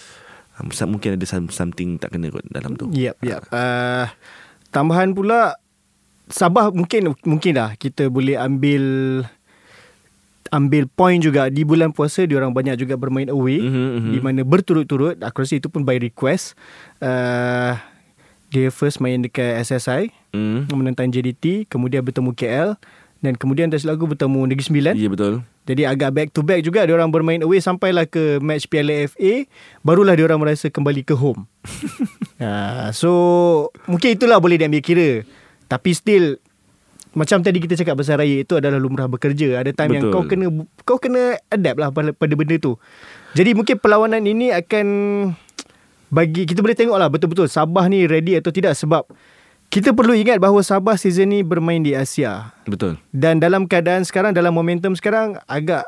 uh, 0.62 0.86
mungkin 0.86 1.17
ada 1.17 1.26
some- 1.26 1.50
something 1.50 1.97
tak 1.97 2.13
kena 2.13 2.30
kot 2.30 2.45
dalam 2.54 2.78
tu 2.78 2.93
Yep, 2.93 3.17
yep. 3.26 3.41
Uh, 3.50 4.06
tambahan 4.69 5.17
pula 5.17 5.58
Sabah 6.30 6.71
mungkin 6.71 7.17
mungkin 7.28 7.52
dah 7.58 7.76
kita 7.76 8.08
boleh 8.08 8.39
ambil 8.39 8.84
ambil 10.54 10.86
point 10.86 11.18
juga 11.18 11.50
di 11.50 11.66
bulan 11.66 11.89
puasa 11.89 12.30
dia 12.30 12.38
orang 12.38 12.54
banyak 12.54 12.78
juga 12.78 12.94
bermain 12.94 13.26
away 13.34 13.58
Mhm, 13.58 13.74
mhm. 13.98 14.12
di 14.13 14.20
mana 14.22 14.42
berturut-turut 14.46 15.18
aku 15.18 15.42
rasa 15.42 15.58
itu 15.58 15.66
pun 15.74 15.82
by 15.82 15.98
request 15.98 16.54
uh, 17.02 17.74
dia 18.54 18.70
first 18.70 19.02
main 19.02 19.18
dekat 19.18 19.66
SSI 19.66 20.13
mm. 20.30 20.70
menentang 20.70 21.10
JDT 21.10 21.66
kemudian 21.66 22.06
bertemu 22.06 22.38
KL 22.38 22.78
dan 23.26 23.34
kemudian 23.34 23.74
tak 23.74 23.82
silap 23.82 23.98
aku 23.98 24.13
bertemu 24.13 24.46
Negeri 24.46 24.66
Sembilan 24.70 24.94
Ya 24.94 25.10
betul 25.10 25.42
jadi 25.63 25.88
agak 25.88 26.12
back 26.12 26.30
to 26.36 26.44
back 26.44 26.60
juga 26.60 26.84
dia 26.84 26.92
orang 26.92 27.08
bermain 27.08 27.39
away 27.39 27.63
sampailah 27.63 28.04
ke 28.04 28.38
match 28.44 28.68
Piala 28.68 29.08
FA 29.08 29.48
barulah 29.80 30.12
dia 30.12 30.28
orang 30.28 30.44
merasa 30.44 30.68
kembali 30.68 31.08
ke 31.08 31.16
home. 31.16 31.48
uh, 32.44 32.92
so 33.00 33.10
mungkin 33.88 34.12
itulah 34.12 34.44
boleh 34.44 34.60
diambil 34.60 34.84
kira. 34.84 35.10
Tapi 35.72 35.96
still 35.96 36.42
macam 37.13 37.45
tadi 37.45 37.62
kita 37.62 37.78
cakap 37.78 38.02
pasal 38.02 38.17
raya 38.17 38.41
itu 38.41 38.58
adalah 38.58 38.82
lumrah 38.82 39.06
bekerja. 39.06 39.62
Ada 39.62 39.71
time 39.73 40.02
yang 40.02 40.06
Betul. 40.10 40.13
kau 40.17 40.23
kena 40.26 40.45
kau 40.82 40.97
kena 40.97 41.38
adapt 41.54 41.78
lah 41.78 41.89
pada, 41.93 42.10
pada 42.10 42.34
benda 42.34 42.58
tu. 42.58 42.73
Jadi 43.38 43.54
mungkin 43.54 43.78
perlawanan 43.78 44.26
ini 44.26 44.49
akan 44.49 44.88
bagi 46.13 46.45
kita 46.45 46.62
boleh 46.62 46.78
tengok 46.78 46.97
lah 46.97 47.10
betul-betul 47.10 47.49
Sabah 47.49 47.89
ni 47.89 48.06
ready 48.06 48.38
atau 48.38 48.54
tidak 48.54 48.78
sebab 48.78 49.10
kita 49.73 49.89
perlu 49.97 50.13
ingat 50.13 50.38
bahawa 50.38 50.62
Sabah 50.62 50.93
season 50.93 51.34
ni 51.34 51.41
bermain 51.41 51.82
di 51.82 51.97
Asia. 51.97 52.54
Betul 52.69 53.02
Dan 53.10 53.41
dalam 53.41 53.65
keadaan 53.65 54.06
sekarang 54.06 54.30
Dalam 54.38 54.54
momentum 54.54 54.93
sekarang 54.93 55.41
Agak 55.49 55.82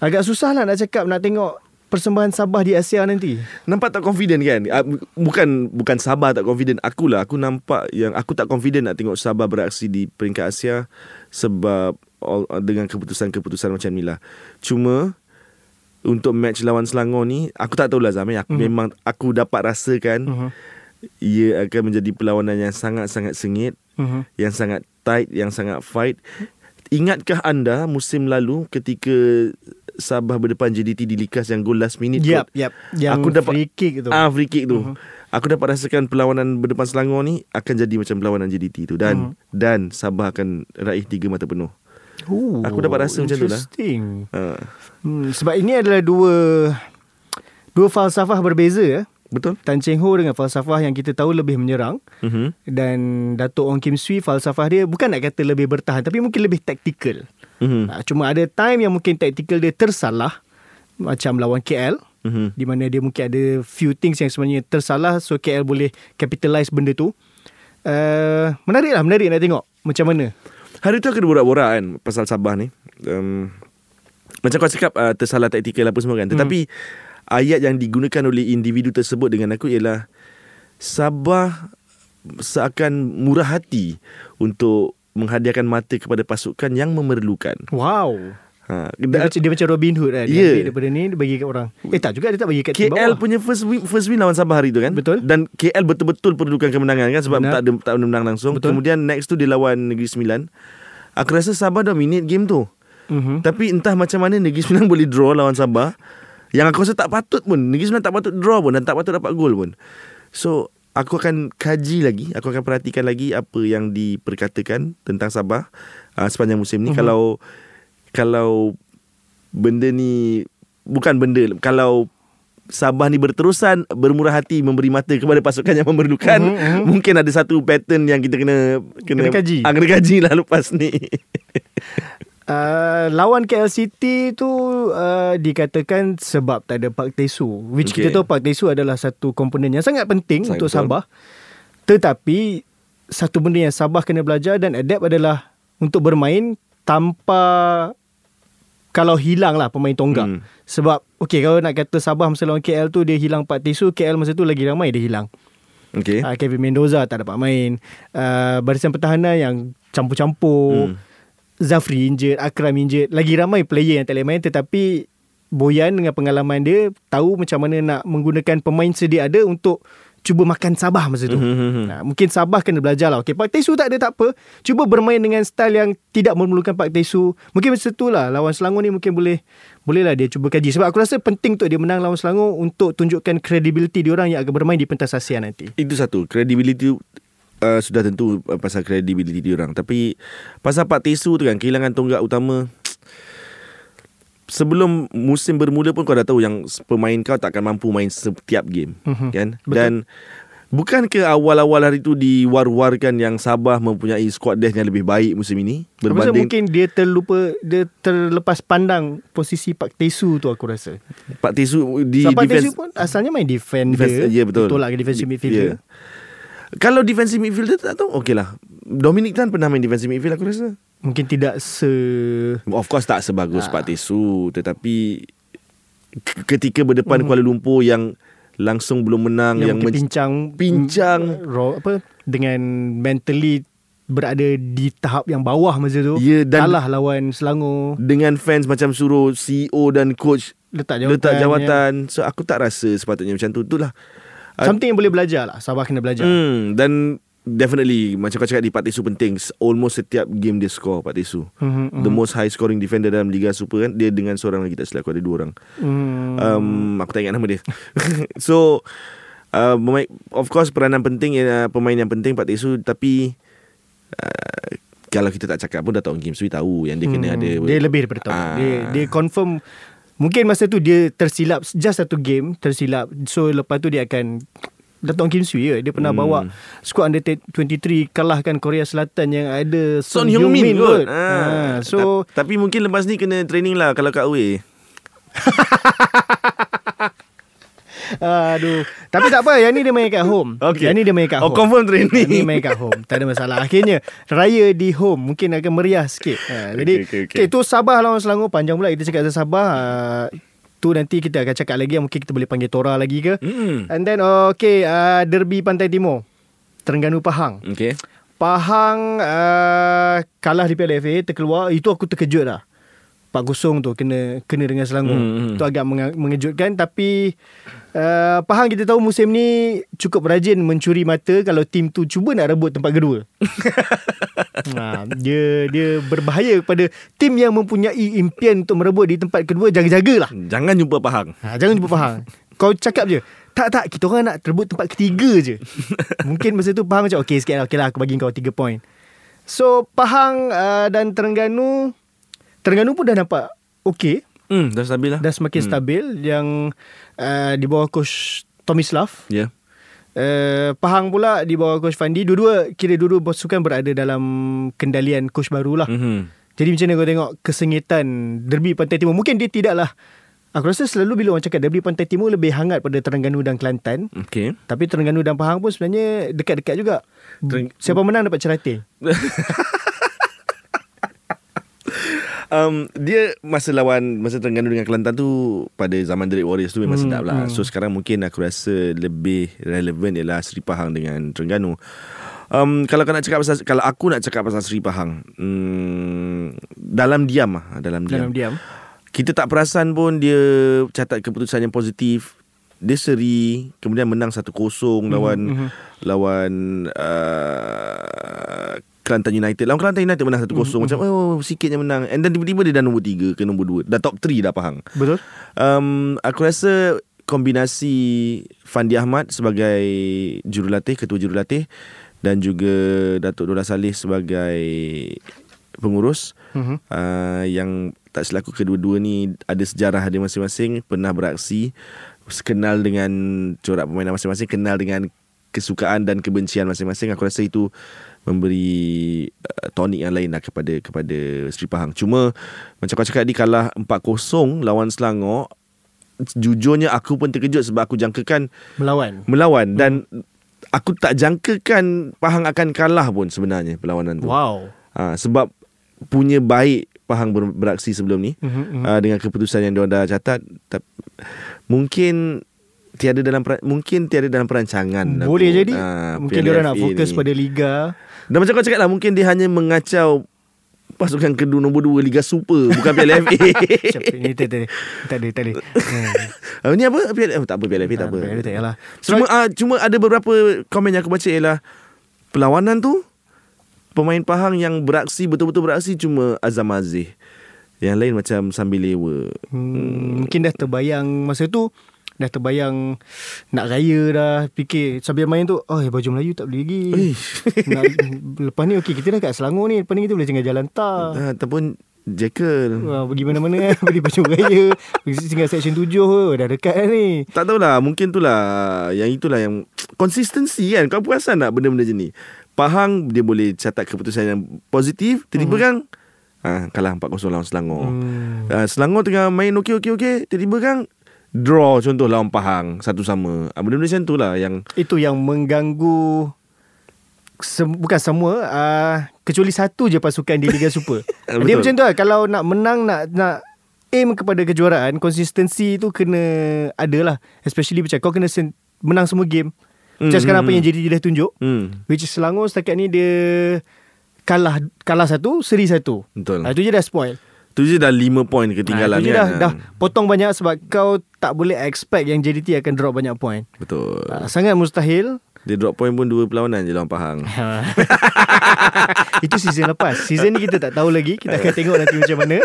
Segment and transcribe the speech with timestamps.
[0.00, 1.60] Agak susah lah nak cakap Nak tengok
[1.92, 6.42] Persembahan Sabah di Asia nanti Nampak tak confident kan Ah, bu- Bukan Bukan Sabah tak
[6.42, 10.88] confident Akulah Aku nampak yang Aku tak confident nak tengok Sabah beraksi Di peringkat Asia
[11.28, 14.16] Sebab all, Dengan keputusan-keputusan macam ni lah
[14.58, 15.12] Cuma
[16.00, 18.62] Untuk match lawan Selangor ni Aku tak tahulah Zami Aku Mhm.
[18.62, 20.50] memang Aku dapat rasakan uh-huh.
[21.18, 24.24] Ia akan menjadi perlawanan yang sangat-sangat sengit Uh-huh.
[24.34, 26.16] Yang sangat tight Yang sangat fight
[26.88, 29.12] Ingatkah anda Musim lalu Ketika
[29.94, 32.58] Sabah berdepan JDT di Likas Yang gol last minute Yap, tu?
[32.58, 32.72] yap.
[32.94, 34.08] Yang Aku dapat- free kick tu.
[34.08, 34.80] Ah free kick tu.
[34.80, 34.96] Uh-huh.
[35.28, 39.32] Aku dapat rasakan perlawanan berdepan Selangor ni akan jadi macam perlawanan JDT tu dan uh-huh.
[39.50, 41.72] dan Sabah akan raih tiga mata penuh.
[42.24, 43.58] Ooh, Aku dapat rasa macam tu lah.
[43.58, 44.28] Interesting.
[44.30, 44.56] Uh,
[45.02, 46.34] Hmm, sebab ini adalah dua
[47.70, 49.02] dua falsafah berbeza ya.
[49.32, 49.56] Betul?
[49.64, 52.52] Tan Cheng Ho dengan falsafah yang kita tahu lebih menyerang Mhm.
[52.68, 52.98] dan
[53.34, 57.24] Datuk Ong Kim Swee falsafah dia bukan nak kata lebih bertahan tapi mungkin lebih taktikal.
[57.58, 57.88] Mhm.
[57.88, 60.44] Ha, cuma ada time yang mungkin taktikal dia tersalah
[60.94, 62.54] macam lawan KL Mhm.
[62.54, 66.92] di mana dia mungkin ada few things yang sebenarnya tersalah so KL boleh capitalize benda
[66.92, 67.10] tu.
[67.82, 70.30] Uh, menarik lah, menarik nak tengok macam mana.
[70.82, 72.70] Hari tu aku ada borak-borak kan pasal Sabah ni.
[73.02, 73.50] Um,
[74.38, 76.30] macam kau cakap uh, tersalah taktikal apa semua kan.
[76.30, 76.70] Tetapi
[77.26, 80.06] ayat yang digunakan oleh individu tersebut dengan aku ialah
[80.76, 81.70] Sabah
[82.36, 83.98] seakan murah hati
[84.36, 87.54] untuk menghadiahkan mata kepada pasukan yang memerlukan.
[87.68, 88.34] Wow.
[88.62, 90.24] Ha, Dia, macam, dia macam Robin Hood kan.
[90.24, 90.46] Dia Ya.
[90.48, 91.66] ambil daripada ni dia bagi kat orang.
[91.84, 93.18] Eh tak juga dia tak bagi kat KL bawah.
[93.18, 95.18] punya first win, first win lawan Sabah hari tu kan Betul.
[95.20, 97.52] Dan KL betul-betul perlukan kemenangan kan Sebab Benar.
[97.52, 98.72] tak ada, tak ada menang langsung Betul.
[98.72, 100.46] Kemudian next tu dia lawan Negeri Sembilan
[101.12, 102.64] Aku rasa Sabah dominate game tu
[103.04, 103.42] Mhm.
[103.42, 105.92] Tapi entah macam mana Negeri Sembilan boleh draw lawan Sabah
[106.52, 109.12] Yang aku rasa tak patut pun Negeri Sembilan tak patut draw pun Dan tak patut
[109.16, 109.70] dapat gol pun
[110.30, 115.72] So Aku akan kaji lagi Aku akan perhatikan lagi Apa yang diperkatakan Tentang Sabah
[116.20, 117.00] uh, Sepanjang musim ni uh-huh.
[117.00, 117.22] Kalau
[118.12, 118.50] Kalau
[119.56, 120.44] Benda ni
[120.84, 122.12] Bukan benda Kalau
[122.72, 126.40] Sabah ni berterusan bermurah hati memberi mata kepada pasukan yang memerlukan.
[126.40, 126.82] Uh-huh, uh-huh.
[126.88, 129.58] Mungkin ada satu pattern yang kita kena kena, kena kaji.
[129.66, 130.88] Ah, kena kaji lah lepas ni.
[132.42, 134.50] Uh, lawan KL City tu
[134.90, 138.10] uh, dikatakan sebab tak ada Park Tae-su which okay.
[138.10, 140.78] kita tahu Park Tae-su adalah satu komponen yang sangat penting sangat untuk betul.
[140.82, 141.02] Sabah
[141.86, 142.66] tetapi
[143.06, 147.42] satu benda yang Sabah kena belajar dan adapt adalah untuk bermain tanpa
[148.90, 150.42] kalau hilang lah pemain tonggak hmm.
[150.66, 154.18] sebab okay kalau nak kata Sabah masa lawan KL tu dia hilang Park Tae-su KL
[154.18, 155.30] masa tu lagi ramai dia hilang
[155.94, 156.26] okay.
[156.26, 157.78] uh, Kevin Mendoza tak dapat main
[158.18, 159.54] uh, barisan pertahanan yang
[159.94, 161.11] campur-campur hmm.
[161.62, 163.14] Zafri injured, Akram injured.
[163.14, 165.06] Lagi ramai player yang tak boleh main tetapi
[165.52, 169.84] Boyan dengan pengalaman dia tahu macam mana nak menggunakan pemain sedia ada untuk
[170.24, 171.36] cuba makan Sabah masa tu.
[171.36, 171.84] Mm-hmm.
[171.92, 173.20] Nah, mungkin Sabah kena belajar lah.
[173.20, 174.32] Okay, Pak Tesu tak ada tak apa.
[174.64, 177.36] Cuba bermain dengan style yang tidak memerlukan Pak Tesu.
[177.52, 179.44] Mungkin masa tu lah lawan Selangor ni mungkin boleh
[179.84, 180.72] boleh lah dia cuba kaji.
[180.72, 184.40] Sebab aku rasa penting untuk dia menang lawan Selangor untuk tunjukkan credibility dia orang yang
[184.40, 185.68] akan bermain di pentas Asia nanti.
[185.76, 186.24] Itu satu.
[186.24, 186.96] Credibility
[187.62, 189.72] uh, sudah tentu uh, pasal credibility dia orang.
[189.72, 190.18] Tapi
[190.60, 192.66] pasal Pak Tesu tu kan kehilangan tonggak utama
[194.50, 198.66] sebelum musim bermula pun kau dah tahu yang pemain kau tak akan mampu main setiap
[198.68, 199.30] game mm-hmm.
[199.32, 199.48] kan?
[199.64, 199.72] Betul.
[199.72, 199.92] dan
[200.72, 205.56] bukan ke awal-awal hari tu diwar-warkan yang Sabah mempunyai squad depth yang lebih baik musim
[205.60, 205.88] ini?
[206.04, 211.00] Berbanding mungkin dia terlupa dia terlepas pandang posisi Pak Tesu tu aku rasa.
[211.40, 214.04] Pak Tesu di Pak Tesu pun asalnya main defender.
[214.04, 214.68] Defense, ya betul.
[214.68, 215.76] Tolak ke defensive midfielder.
[215.76, 215.91] yeah.
[216.80, 220.72] Kalau defensive midfielder tak tahu Okey lah Dominic Tan pernah main defensive midfield aku rasa
[221.04, 221.90] Mungkin tidak se
[222.64, 223.72] Of course tak sebagus ha.
[223.74, 225.26] Pak Tesu Tetapi
[226.48, 227.26] Ketika berdepan hmm.
[227.28, 228.16] Kuala Lumpur Yang
[228.56, 232.60] Langsung belum menang Yang, yang pincang Pincang ro, Apa Dengan
[233.00, 233.64] mentally
[234.12, 238.92] Berada di tahap yang bawah masa tu ya, dan Kalah lawan Selangor Dengan fans macam
[238.92, 241.92] suruh CEO dan coach Letak jawatan, letak jawatan.
[242.08, 242.08] Ya.
[242.08, 243.92] So aku tak rasa sepatutnya macam tu Itulah
[244.60, 245.58] Something yang boleh belajar lah.
[245.62, 246.24] Sabah kena belajar.
[246.26, 251.02] Hmm, Dan Definitely Macam kau cakap di Pak Tisu penting Almost setiap game dia score
[251.02, 254.62] Pak Tisu mm-hmm, The most high scoring defender Dalam Liga Super kan Dia dengan seorang
[254.62, 255.52] lagi Tak silap aku ada dua orang.
[255.82, 256.38] Mm.
[256.38, 256.66] um,
[257.02, 257.58] Aku tak ingat nama dia.
[258.46, 258.86] So
[259.50, 259.74] uh,
[260.30, 263.34] Of course peranan penting uh, Pemain yang penting Pak Tisu Tapi
[264.22, 264.70] uh,
[265.10, 267.50] Kalau kita tak cakap pun Dah tahu game Sui tahu Yang dia kena hmm, ada.
[267.66, 269.58] Dia lebih daripada tahu uh, dia, dia confirm
[270.22, 273.10] Mungkin masa tu dia tersilap just satu game tersilap.
[273.26, 274.38] So lepas tu dia akan
[275.02, 275.82] Datuk Kim Sui ya.
[275.82, 276.22] Dia pernah hmm.
[276.22, 276.46] bawa
[276.86, 281.10] squad under 23 kalahkan Korea Selatan yang ada Son, Son Hyung Min kot.
[281.10, 281.26] Ha.
[281.26, 281.82] ha.
[281.82, 284.62] So tapi mungkin lepas ni kena training lah kalau kat away.
[288.20, 288.82] Aduh.
[289.08, 290.60] Tapi tak apa, yang ni dia main kat home.
[290.60, 290.90] Okay.
[290.90, 291.54] Yang ni dia main kat oh, home.
[291.54, 292.28] Oh, confirm training.
[292.28, 293.00] Yang ni main kat home.
[293.06, 293.56] Tak ada masalah.
[293.62, 296.38] Akhirnya, raya di home mungkin akan meriah sikit.
[296.50, 297.38] Ha, jadi, okay, okay, okay.
[297.44, 298.52] okay, tu Sabah lawan Selangor.
[298.52, 299.68] Panjang pula kita cakap tentang Sabah.
[299.72, 300.24] Uh,
[300.82, 301.94] tu nanti kita akan cakap lagi.
[302.02, 303.38] Mungkin kita boleh panggil Tora lagi ke.
[303.38, 303.88] Mm.
[303.88, 304.18] And then,
[304.52, 306.26] okay, uh, Derby Pantai Timur.
[306.82, 307.62] Terengganu Pahang.
[307.62, 307.94] Okay.
[308.42, 311.70] Pahang uh, kalah di Piala FA, terkeluar.
[311.70, 312.66] Itu aku terkejut lah.
[313.32, 315.16] 4-0 tu kena kena dengan Selangor.
[315.16, 315.56] Hmm.
[315.56, 317.32] Itu agak mengejutkan tapi
[317.96, 322.52] uh, Pahang kita tahu musim ni cukup rajin mencuri mata kalau tim tu cuba nak
[322.52, 323.24] rebut tempat kedua.
[324.76, 330.30] ha, dia dia berbahaya kepada tim yang mempunyai impian untuk merebut di tempat kedua jaga-jagalah.
[330.32, 331.36] Jangan jumpa Pahang.
[331.44, 332.14] Ha, jangan jumpa Pahang.
[332.56, 333.20] Kau cakap je.
[333.52, 335.60] Tak tak kita orang nak terbut tempat ketiga je.
[336.28, 337.64] Mungkin masa tu Pahang macam okey sikit lah.
[337.68, 338.80] Okey lah aku bagi kau 3 point.
[339.44, 341.92] So Pahang uh, dan Terengganu
[342.62, 343.52] Terengganu pun dah nampak
[343.84, 344.24] okey.
[344.52, 345.20] Hmm, dah stabil lah.
[345.24, 345.70] Dah semakin hmm.
[345.72, 346.46] stabil yang
[347.16, 349.08] uh, di bawah coach Tomislav.
[349.32, 349.48] Ya.
[349.48, 349.50] Yeah.
[350.12, 352.28] Uh, Pahang pula di bawah coach Fandi.
[352.28, 354.22] Dua-dua kira dua-dua pasukan berada dalam
[354.76, 355.88] kendalian coach barulah.
[355.88, 356.18] Mm-hmm.
[356.52, 358.04] Jadi macam mana kau tengok kesengitan
[358.44, 359.16] derby Pantai Timur?
[359.16, 359.96] Mungkin dia tidaklah
[360.52, 364.12] Aku rasa selalu bila orang cakap derby Pantai Timur lebih hangat pada Terengganu dan Kelantan.
[364.12, 364.52] Okay.
[364.68, 367.00] Tapi Terengganu dan Pahang pun sebenarnya dekat-dekat juga.
[367.40, 368.84] Tereng- Siapa menang dapat ceratin.
[372.52, 375.28] um, dia masa lawan masa Terengganu dengan Kelantan tu
[375.74, 377.48] pada zaman Derek Warriors tu memang hmm, sedap lah.
[377.48, 377.50] Hmm.
[377.50, 381.80] So sekarang mungkin aku rasa lebih relevan ialah Sri Pahang dengan Terengganu.
[382.52, 387.24] Um, kalau kau nak cakap pasal kalau aku nak cakap pasal Sri Pahang, um, dalam
[387.24, 388.28] diam ah, dalam diam.
[388.28, 388.54] Dalam diam.
[389.12, 390.40] Kita tak perasan pun dia
[390.92, 392.36] catat keputusan yang positif.
[392.82, 394.50] Dia seri kemudian menang 1-0
[395.06, 395.68] lawan mm-hmm.
[396.02, 396.52] lawan
[396.98, 399.66] uh, Kelantan United.
[399.66, 402.06] Lawan Kelantan United menang 1-0 macam oh sikitnya menang.
[402.06, 403.90] And then tiba-tiba dia dah nombor 3 ke nombor 2.
[403.90, 404.80] Dah top 3 dah Pahang.
[404.94, 405.18] Betul?
[405.58, 407.94] Um, aku rasa kombinasi
[408.62, 409.82] Fandi Ahmad sebagai
[410.46, 411.66] jurulatih, ketua jurulatih
[412.22, 412.74] dan juga
[413.18, 414.58] Datuk Dola Saleh sebagai
[415.72, 416.76] pengurus Mhm.
[416.92, 421.72] uh, yang tak selaku kedua-dua ni ada sejarah dia masing-masing, pernah beraksi,
[422.44, 423.10] kenal dengan
[423.64, 425.08] corak permainan masing-masing, kenal dengan
[425.52, 427.12] kesukaan dan kebencian masing-masing.
[427.12, 427.72] Aku rasa itu
[428.22, 428.70] memberi
[429.26, 431.90] uh, tonik yang lain lah kepada kepada Sri Pahang.
[431.90, 432.30] Cuma
[432.76, 433.86] macam kau cakap ni kalah 4-0
[434.60, 435.50] lawan Selangor
[436.32, 439.26] jujurnya aku pun terkejut sebab aku jangkakan Melawan.
[439.26, 440.06] melawan dan
[440.70, 444.30] aku tak jangkakan Pahang akan kalah pun sebenarnya perlawanan tu.
[444.30, 444.70] Wow.
[444.92, 445.50] Ha, sebab
[446.06, 448.82] punya baik Pahang ber, beraksi sebelum ni Mhm, mhm.
[448.84, 450.86] uh, dengan keputusan yang diorang dah catat tapi
[451.66, 452.40] mungkin
[452.92, 455.58] tiada dalam mungkin tiada dalam perancangan lah Boleh kot.
[455.58, 455.72] jadi.
[455.74, 457.16] Ah, Mungkin dia nak fokus ni.
[457.16, 457.72] pada liga.
[458.30, 460.26] Dan macam kau cakap lah mungkin dia hanya mengacau
[461.00, 463.38] pasukan kedua nombor dua Liga Super bukan PLFA
[463.96, 464.58] Siapa ni tak ada.
[465.08, 465.52] Tak ada, tak ada.
[465.74, 466.14] Hmm.
[466.68, 468.76] uh, ni apa PLFA oh, tak apa PLFA tak apa Tak ada, tak.
[469.02, 470.32] Cuma uh, cuma ada beberapa
[470.68, 471.56] komen yang aku baca ialah
[472.30, 473.02] perlawanan tu
[473.92, 477.12] pemain Pahang yang beraksi betul-betul beraksi cuma Azam Aziz.
[477.82, 479.26] Yang lain macam sambil lewa.
[479.50, 481.74] Hmm, mungkin dah terbayang masa tu
[482.20, 482.96] dah terbayang
[483.54, 485.00] nak raya dah fikir.
[485.00, 486.82] Sambil main tu oh baju Melayu tak boleh lagi
[487.72, 487.84] nak,
[488.52, 489.84] lepas ni okey kita dah kat Selangor ni.
[489.84, 491.16] Lepas ni kita boleh tinggal jalan tar.
[491.16, 492.82] Uh, ataupun Jekyll.
[492.82, 494.74] Wah, pergi mana-mana Beli baju raya.
[495.06, 496.22] Pergi tinggal section 7 ke.
[496.34, 497.22] Dah dekat kan ni.
[497.30, 499.62] Tak tahulah Mungkin tu lah Yang itulah yang
[499.94, 500.90] Konsistensi kan.
[500.90, 502.10] Kau perasan tak Benda-benda ni
[502.58, 505.74] Pahang Dia boleh catat keputusan yang Positif Tiba-tiba kan
[506.42, 507.86] ah, Kalah 4-0 lawan Selangor.
[507.86, 508.50] Hmm.
[508.50, 510.76] Ah, Selangor tengah main okey-okey-okey Tiba-tiba kan
[511.32, 513.48] Draw contoh lawan Pahang Satu sama.
[513.50, 516.28] Ah, Benda-benda macam tu lah Yang Itu yang mengganggu
[517.38, 521.00] sem- Bukan semua uh, Kecuali satu je pasukan di Liga Super.
[521.26, 521.56] Dia Betul.
[521.58, 523.40] macam tu lah Kalau nak menang Nak nak
[523.88, 526.20] aim kepada kejuaraan Konsistensi tu kena
[526.72, 529.56] Ada lah Especially macam Kau kena sen- menang semua game.
[529.94, 532.86] Macam Hmm, sekarang apa hmm, yang JDT dah tunjuk hmm, Which is Selangor setakat ni
[532.86, 533.10] dia
[534.22, 536.02] Kalah kalah satu Seri satu.
[536.12, 536.42] Betul.
[536.42, 537.16] Ah, Itu je dah spoil
[537.52, 539.18] Tu je dah 5 point ketinggalan Ah, itu je kan?
[539.18, 543.44] dah, dah potong banyak Sebab kau tak boleh expect Yang JDT akan drop banyak point.
[543.56, 544.02] Betul.
[544.08, 545.20] Ah, Sangat mustahil.
[545.42, 547.18] Dia drop point pun Dua perlawanan je lawan Pahang.
[549.24, 549.98] Itu season lepas.
[550.00, 551.16] Season ni kita tak tahu lagi.
[551.16, 552.38] Kita akan tengok nanti macam mana.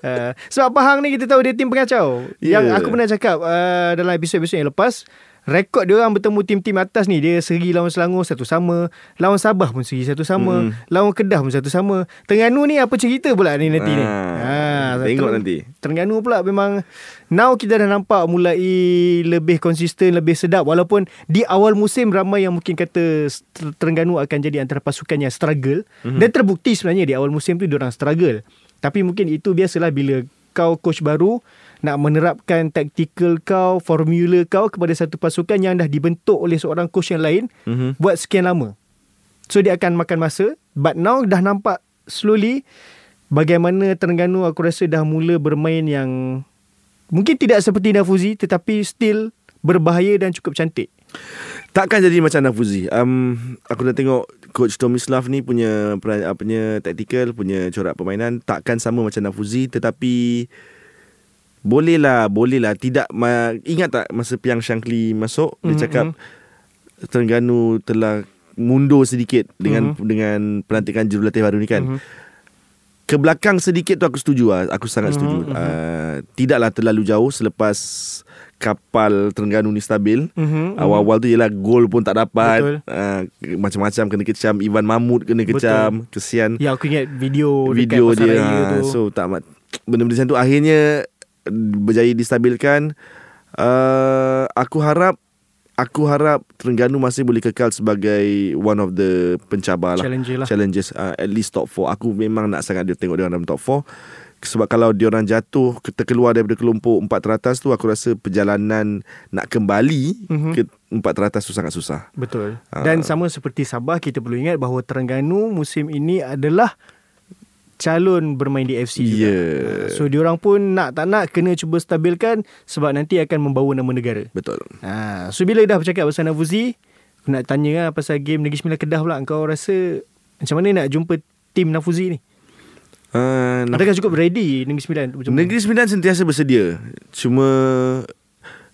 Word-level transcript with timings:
Uh, 0.00 0.30
Sebab 0.48 0.70
Pahang 0.72 0.98
ni 1.00 1.12
kita 1.12 1.24
tahu 1.24 1.40
dia 1.40 1.52
tim 1.52 1.68
pengacau. 1.68 2.24
Ya. 2.38 2.58
Yang 2.58 2.64
aku 2.74 2.86
pernah 2.88 3.06
cakap 3.06 3.36
uh, 3.38 3.92
Dalam 3.94 4.12
episod-episod 4.12 4.56
yang 4.56 4.68
lepas 4.68 5.04
Rekod 5.50 5.82
dia 5.90 5.98
orang 5.98 6.14
bertemu 6.14 6.46
tim-tim 6.46 6.78
atas 6.78 7.10
ni. 7.10 7.18
Dia 7.18 7.42
seri 7.42 7.74
lawan 7.74 7.90
Selangor 7.90 8.22
satu 8.22 8.46
sama. 8.46 8.86
Lawan 9.18 9.34
Sabah 9.34 9.74
pun 9.74 9.82
seri 9.82 10.06
satu 10.06 10.22
sama. 10.22 10.70
Mm. 10.70 10.86
Lawan 10.94 11.10
Kedah 11.10 11.42
pun 11.42 11.50
satu 11.50 11.66
sama. 11.66 12.06
Terengganu 12.30 12.70
ni 12.70 12.78
apa 12.78 12.94
cerita 12.94 13.34
pula 13.34 13.58
ni 13.58 13.66
nanti 13.66 13.90
ni? 13.90 14.04
Ah, 14.06 14.94
tengok 15.02 15.34
nanti. 15.34 15.66
Terengganu 15.82 16.22
pula 16.22 16.46
memang 16.46 16.86
Now 17.34 17.58
kita 17.58 17.82
dah 17.82 17.90
nampak 17.90 18.30
mulai 18.30 18.58
lebih 19.26 19.58
konsisten, 19.58 20.14
lebih 20.14 20.38
sedap. 20.38 20.62
Walaupun 20.70 21.10
di 21.26 21.42
awal 21.50 21.74
musim 21.74 22.14
ramai 22.14 22.46
yang 22.46 22.54
mungkin 22.54 22.78
kata 22.78 23.26
Ter- 23.26 23.74
Terengganu 23.74 24.22
akan 24.22 24.38
jadi 24.38 24.62
antara 24.62 24.78
pasukan 24.78 25.18
yang 25.18 25.34
struggle. 25.34 25.82
Mm-hmm. 26.06 26.18
Dan 26.22 26.28
terbukti 26.30 26.78
sebenarnya 26.78 27.10
di 27.10 27.14
awal 27.18 27.34
musim 27.34 27.58
tu 27.58 27.66
diorang 27.66 27.90
struggle. 27.90 28.46
Tapi 28.78 29.02
mungkin 29.02 29.26
itu 29.26 29.50
biasalah 29.50 29.90
bila 29.90 30.22
kau 30.50 30.74
coach 30.78 31.02
baru 31.02 31.38
Nak 31.80 31.96
menerapkan 31.96 32.68
tactical 32.68 33.40
kau, 33.40 33.80
formula 33.80 34.44
kau 34.44 34.68
kepada 34.68 34.92
satu 34.92 35.16
pasukan 35.16 35.56
yang 35.56 35.80
dah 35.80 35.88
dibentuk 35.88 36.36
oleh 36.36 36.60
seorang 36.60 36.86
coach 36.88 37.12
yang 37.12 37.24
lain 37.24 37.48
Mhm. 37.64 37.96
Buat 37.96 38.20
sekian 38.20 38.44
lama 38.44 38.76
So 39.48 39.64
dia 39.64 39.74
akan 39.74 39.96
makan 39.96 40.18
masa 40.20 40.54
But 40.76 40.94
now 40.94 41.24
dah 41.24 41.40
nampak 41.40 41.80
slowly 42.06 42.62
Bagaimana 43.30 43.94
Terengganu 43.94 44.44
aku 44.44 44.66
rasa 44.66 44.84
dah 44.90 45.02
mula 45.02 45.40
bermain 45.40 45.86
yang 45.86 46.42
Mungkin 47.10 47.34
tidak 47.40 47.64
seperti 47.64 47.96
Nafuzi 47.96 48.36
Tetapi 48.38 48.84
still 48.86 49.34
berbahaya 49.60 50.16
dan 50.16 50.32
cukup 50.32 50.56
cantik 50.56 50.88
Takkan 51.70 52.02
jadi 52.02 52.18
macam 52.18 52.42
Nafuzi. 52.42 52.90
Um, 52.90 53.38
aku 53.70 53.86
dah 53.86 53.94
tengok 53.94 54.26
coach 54.50 54.74
Tomislav 54.74 55.30
ni 55.30 55.38
punya 55.38 55.94
peran, 56.02 56.26
apanya 56.26 56.82
tactical, 56.82 57.30
punya 57.30 57.70
corak 57.70 57.94
permainan 57.94 58.42
takkan 58.42 58.82
sama 58.82 59.06
macam 59.06 59.22
Nafuzi 59.22 59.70
tetapi 59.70 60.46
bolehlah, 61.60 62.28
bolehlah 62.28 62.72
tidak 62.74 63.06
ma, 63.12 63.52
ingat 63.64 63.92
tak 63.92 64.06
masa 64.10 64.40
Piang 64.40 64.64
Shankly 64.64 65.12
masuk 65.12 65.56
dia 65.60 65.76
Mhm, 65.76 65.80
cakap 65.80 66.04
Terengganu 67.00 67.80
telah 67.80 68.28
mundur 68.60 69.08
sedikit 69.08 69.48
dengan 69.56 69.96
dengan 69.96 70.60
pelantikan 70.60 71.08
jurulatih 71.08 71.40
baru 71.40 71.56
ni 71.56 71.64
kan. 71.64 71.82
Mhm. 71.96 71.98
Ke 73.08 73.16
belakang 73.18 73.56
sedikit 73.58 73.98
tu 73.98 74.06
aku 74.06 74.20
setuju 74.20 74.44
lah. 74.52 74.60
Aku 74.70 74.86
sangat 74.86 75.16
setuju. 75.16 75.42
Mhm, 75.42 75.50
mhm. 75.50 75.56
Uh, 75.56 76.14
tidaklah 76.36 76.70
terlalu 76.70 77.02
jauh 77.02 77.32
selepas 77.32 77.74
kapal 78.60 79.32
Terengganu 79.32 79.72
ni 79.72 79.80
stabil. 79.80 80.28
Mhm, 80.36 80.76
Awal-awal 80.76 81.16
tu 81.18 81.26
ialah 81.26 81.48
gol 81.48 81.88
pun 81.88 82.04
tak 82.04 82.20
dapat. 82.20 82.60
Betul. 82.60 82.76
Uh, 82.84 83.20
macam-macam 83.56 84.04
kena 84.12 84.22
kecam. 84.28 84.54
Ivan 84.60 84.84
Mahmud 84.84 85.24
kena 85.24 85.42
kecam. 85.48 86.04
Kesian 86.12 86.60
Ya 86.60 86.76
aku 86.76 86.86
ingat 86.92 87.08
video 87.08 87.72
video 87.72 88.12
dekat 88.12 88.36
dia. 88.36 88.44
Ha, 88.44 88.78
tu. 88.78 88.86
so 88.86 89.00
tak 89.08 89.26
mat, 89.26 89.42
benda-benda 89.88 90.20
macam 90.20 90.28
tu 90.30 90.36
akhirnya 90.36 91.08
berjaya 91.48 92.12
distabilkan. 92.12 92.92
Uh, 93.56 94.46
aku 94.54 94.78
harap 94.78 95.18
aku 95.74 96.04
harap 96.06 96.44
Terengganu 96.60 97.00
masih 97.00 97.24
boleh 97.24 97.40
kekal 97.40 97.72
sebagai 97.72 98.52
one 98.54 98.78
of 98.78 98.92
the 98.94 99.40
pencabar 99.48 99.96
lah. 99.96 100.04
Challenger 100.04 100.36
lah. 100.44 100.46
Challenges 100.46 100.92
uh, 100.92 101.16
at 101.16 101.30
least 101.32 101.56
top 101.56 101.66
4. 101.66 101.96
Aku 101.96 102.12
memang 102.12 102.52
nak 102.52 102.60
sangat 102.60 102.84
dia 102.84 102.94
tengok 102.94 103.16
dia 103.16 103.26
dalam 103.26 103.48
top 103.48 103.58
4. 103.58 103.82
Sebab 104.40 104.72
kalau 104.72 104.96
dia 104.96 105.04
orang 105.04 105.28
jatuh 105.28 105.76
kita 105.84 106.08
keluar 106.08 106.32
daripada 106.32 106.56
kelompok 106.56 106.96
empat 107.04 107.20
teratas 107.20 107.60
tu 107.60 107.76
aku 107.76 107.84
rasa 107.92 108.16
perjalanan 108.16 109.04
nak 109.28 109.52
kembali 109.52 110.32
Mhm. 110.32 110.52
ke 110.56 110.64
empat 110.88 111.12
teratas 111.12 111.44
tu 111.44 111.52
sangat 111.52 111.76
susah. 111.76 112.08
Betul. 112.16 112.56
Ah. 112.72 112.80
Dan 112.80 113.04
sama 113.04 113.28
seperti 113.28 113.68
Sabah 113.68 114.00
kita 114.00 114.24
perlu 114.24 114.40
ingat 114.40 114.56
bahawa 114.56 114.80
Terengganu 114.80 115.52
musim 115.52 115.92
ini 115.92 116.24
adalah 116.24 116.72
calon 117.80 118.36
bermain 118.36 118.68
di 118.68 118.76
FC 118.76 119.08
juga. 119.08 119.24
Ya. 119.24 119.40
Ah, 119.64 119.88
So 119.88 120.04
diorang 120.06 120.36
pun 120.36 120.76
nak 120.76 120.92
tak 121.00 121.08
nak 121.08 121.32
kena 121.32 121.56
cuba 121.56 121.80
stabilkan 121.80 122.44
sebab 122.68 122.92
nanti 122.92 123.16
akan 123.16 123.40
membawa 123.40 123.72
nama 123.72 123.88
negara. 123.90 124.28
Betul. 124.36 124.60
Ha, 124.84 125.32
so 125.32 125.48
bila 125.48 125.64
dah 125.64 125.80
bercakap 125.80 126.04
pasal 126.04 126.28
Nafuzi, 126.28 126.76
aku 127.24 127.32
nak 127.32 127.48
tanya 127.48 127.88
lah 127.88 127.92
pasal 127.96 128.20
game 128.20 128.44
Negeri 128.44 128.60
Sembilan 128.60 128.78
Kedah 128.78 129.00
pula. 129.00 129.16
Kau 129.24 129.48
rasa 129.48 130.04
macam 130.36 130.60
mana 130.60 130.84
nak 130.84 130.92
jumpa 130.92 131.16
tim 131.56 131.72
Nafuzi 131.72 132.12
ni? 132.14 132.18
Uh, 133.10 133.66
Adakah 133.66 133.96
cukup 133.96 134.14
ready 134.14 134.68
Negeri 134.68 134.84
Sembilan? 134.84 135.06
Macam? 135.16 135.32
Negeri 135.32 135.58
Sembilan 135.58 135.86
sentiasa 135.88 136.22
bersedia. 136.22 136.76
Cuma 137.10 137.48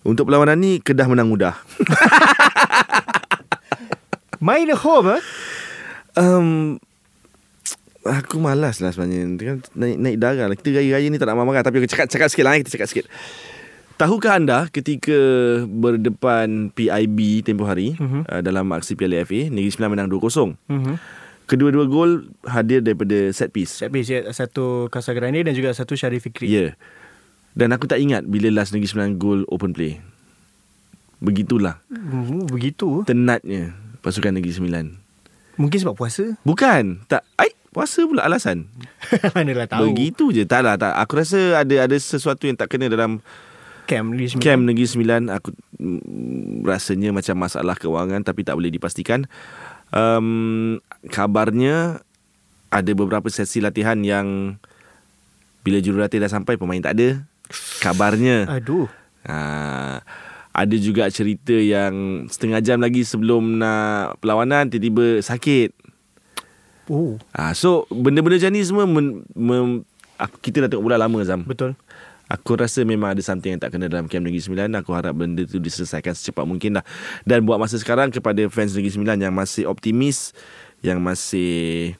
untuk 0.03 0.27
perlawanan 0.27 0.59
ni 0.59 0.83
Kedah 0.83 1.07
menang 1.07 1.31
mudah. 1.31 1.55
Main 4.43 4.69
home 4.77 5.17
ah. 5.17 5.21
Um, 6.17 6.77
Aku 8.07 8.39
malas 8.39 8.79
lah 8.79 8.95
sebenarnya 8.95 9.35
Kan 9.35 9.57
naik, 9.75 9.97
naik 9.99 10.17
darah 10.17 10.47
lah 10.47 10.55
Kita 10.55 10.71
raya-raya 10.71 11.07
ni 11.11 11.19
tak 11.19 11.27
nak 11.27 11.43
marah 11.43 11.61
Tapi 11.61 11.83
aku 11.83 11.87
cakap, 11.91 12.07
cakap 12.07 12.27
sikit 12.31 12.45
lah 12.47 12.55
eh. 12.55 12.63
Kita 12.63 12.79
cakap 12.79 12.87
sikit 12.87 13.05
Tahukah 13.97 14.37
anda 14.37 14.69
ketika 14.69 15.17
berdepan 15.65 16.69
PIB 16.69 17.41
tempoh 17.41 17.65
hari 17.65 17.97
uh-huh. 17.97 18.29
uh, 18.29 18.41
dalam 18.45 18.69
aksi 18.69 18.93
Piala 18.93 19.25
FA 19.25 19.49
Negeri 19.49 19.73
Sembilan 19.73 19.89
menang 19.97 20.09
2-0. 20.13 20.53
Mhm. 20.69 20.93
Kedua-dua 21.49 21.89
gol 21.89 22.29
hadir 22.45 22.85
daripada 22.85 23.33
set 23.33 23.49
piece. 23.49 23.73
Set 23.73 23.89
piece 23.89 24.13
ya, 24.13 24.21
satu 24.29 24.85
Casagrande 24.93 25.41
dan 25.41 25.57
juga 25.57 25.73
satu 25.73 25.97
Syarif 25.97 26.29
Fikri. 26.29 26.45
Ya. 26.45 26.53
Yeah. 26.53 26.71
Dan 27.57 27.73
aku 27.73 27.89
tak 27.89 27.97
ingat 27.97 28.29
bila 28.29 28.53
last 28.53 28.69
Negeri 28.69 28.85
Sembilan 28.85 29.17
gol 29.17 29.41
open 29.49 29.73
play. 29.73 29.97
Begitulah 31.17 31.81
Hmm, 31.89 32.45
begitu. 32.45 33.01
tenatnya 33.01 33.73
pasukan 34.05 34.29
Negeri 34.29 34.53
Sembilan. 34.53 34.85
Mungkin 35.57 35.77
sebab 35.81 35.97
puasa. 35.97 36.37
Bukan, 36.45 37.09
tak 37.09 37.25
ai 37.41 37.49
puasa 37.77 38.01
pula 38.09 38.25
alasan. 38.25 38.65
Manalah 39.37 39.69
tahu. 39.69 39.93
Begitu 39.93 40.33
je. 40.33 40.49
Tak 40.49 40.65
lah, 40.65 40.81
tak. 40.81 40.97
Aku 40.97 41.21
rasa 41.21 41.61
ada 41.61 41.85
ada 41.85 41.93
sesuatu 41.93 42.49
yang 42.49 42.57
tak 42.57 42.73
kena 42.73 42.89
dalam 42.89 43.21
Camp 43.85 44.09
Negeri 44.09 44.33
Sembilan. 44.33 44.45
Camp 44.49 44.61
Negeri 44.65 44.87
Sembilan 44.89 45.21
aku 45.29 45.49
mm, 45.77 46.65
rasanya 46.65 47.09
macam 47.13 47.35
masalah 47.37 47.77
kewangan 47.77 48.25
tapi 48.25 48.41
tak 48.41 48.57
boleh 48.57 48.73
dipastikan. 48.73 49.29
Um, 49.93 50.81
kabarnya 51.13 52.01
ada 52.73 52.91
beberapa 52.97 53.29
sesi 53.29 53.61
latihan 53.61 54.01
yang 54.01 54.57
bila 55.61 55.77
jurulatih 55.77 56.17
dah 56.17 56.33
sampai 56.33 56.57
pemain 56.57 56.81
tak 56.81 56.97
ada. 56.97 57.21
Kabarnya. 57.79 58.49
Aduh. 58.57 58.89
Ha, 59.29 60.01
ada 60.57 60.75
juga 60.81 61.05
cerita 61.13 61.53
yang 61.53 62.25
setengah 62.25 62.65
jam 62.65 62.81
lagi 62.81 63.05
sebelum 63.05 63.61
nak 63.61 64.17
perlawanan 64.17 64.73
tiba-tiba 64.73 65.21
sakit. 65.21 65.76
Oh, 66.87 67.19
Ha, 67.31 67.51
so 67.51 67.83
benda-benda 67.89 68.37
macam 68.37 68.51
ni 68.51 68.61
semua 68.61 68.83
men, 68.83 69.07
mem, 69.31 69.67
aku, 70.15 70.35
kita 70.39 70.63
dah 70.63 70.69
tengok 70.69 70.83
bola 70.83 70.97
lama 70.97 71.19
Zam. 71.21 71.43
betul. 71.43 71.75
Aku 72.27 72.55
rasa 72.55 72.83
memang 72.83 73.11
ada 73.11 73.19
something 73.19 73.55
yang 73.55 73.61
tak 73.61 73.71
kena 73.71 73.87
dalam 73.87 74.03
Camp 74.05 74.19
Negeri 74.19 74.39
Sembilan. 74.39 74.67
Aku 74.77 74.91
harap 74.91 75.15
benda 75.15 75.43
tu 75.43 75.57
diselesaikan 75.57 76.11
secepat 76.11 76.43
mungkin 76.43 76.75
lah. 76.75 76.83
Dan 77.23 77.43
buat 77.43 77.55
masa 77.55 77.75
sekarang 77.75 78.07
kepada 78.09 78.43
fans 78.47 78.75
Negeri 78.75 78.91
Sembilan 78.91 79.15
yang 79.17 79.31
masih 79.31 79.63
optimis, 79.63 80.35
yang 80.79 80.99
masih 80.99 81.95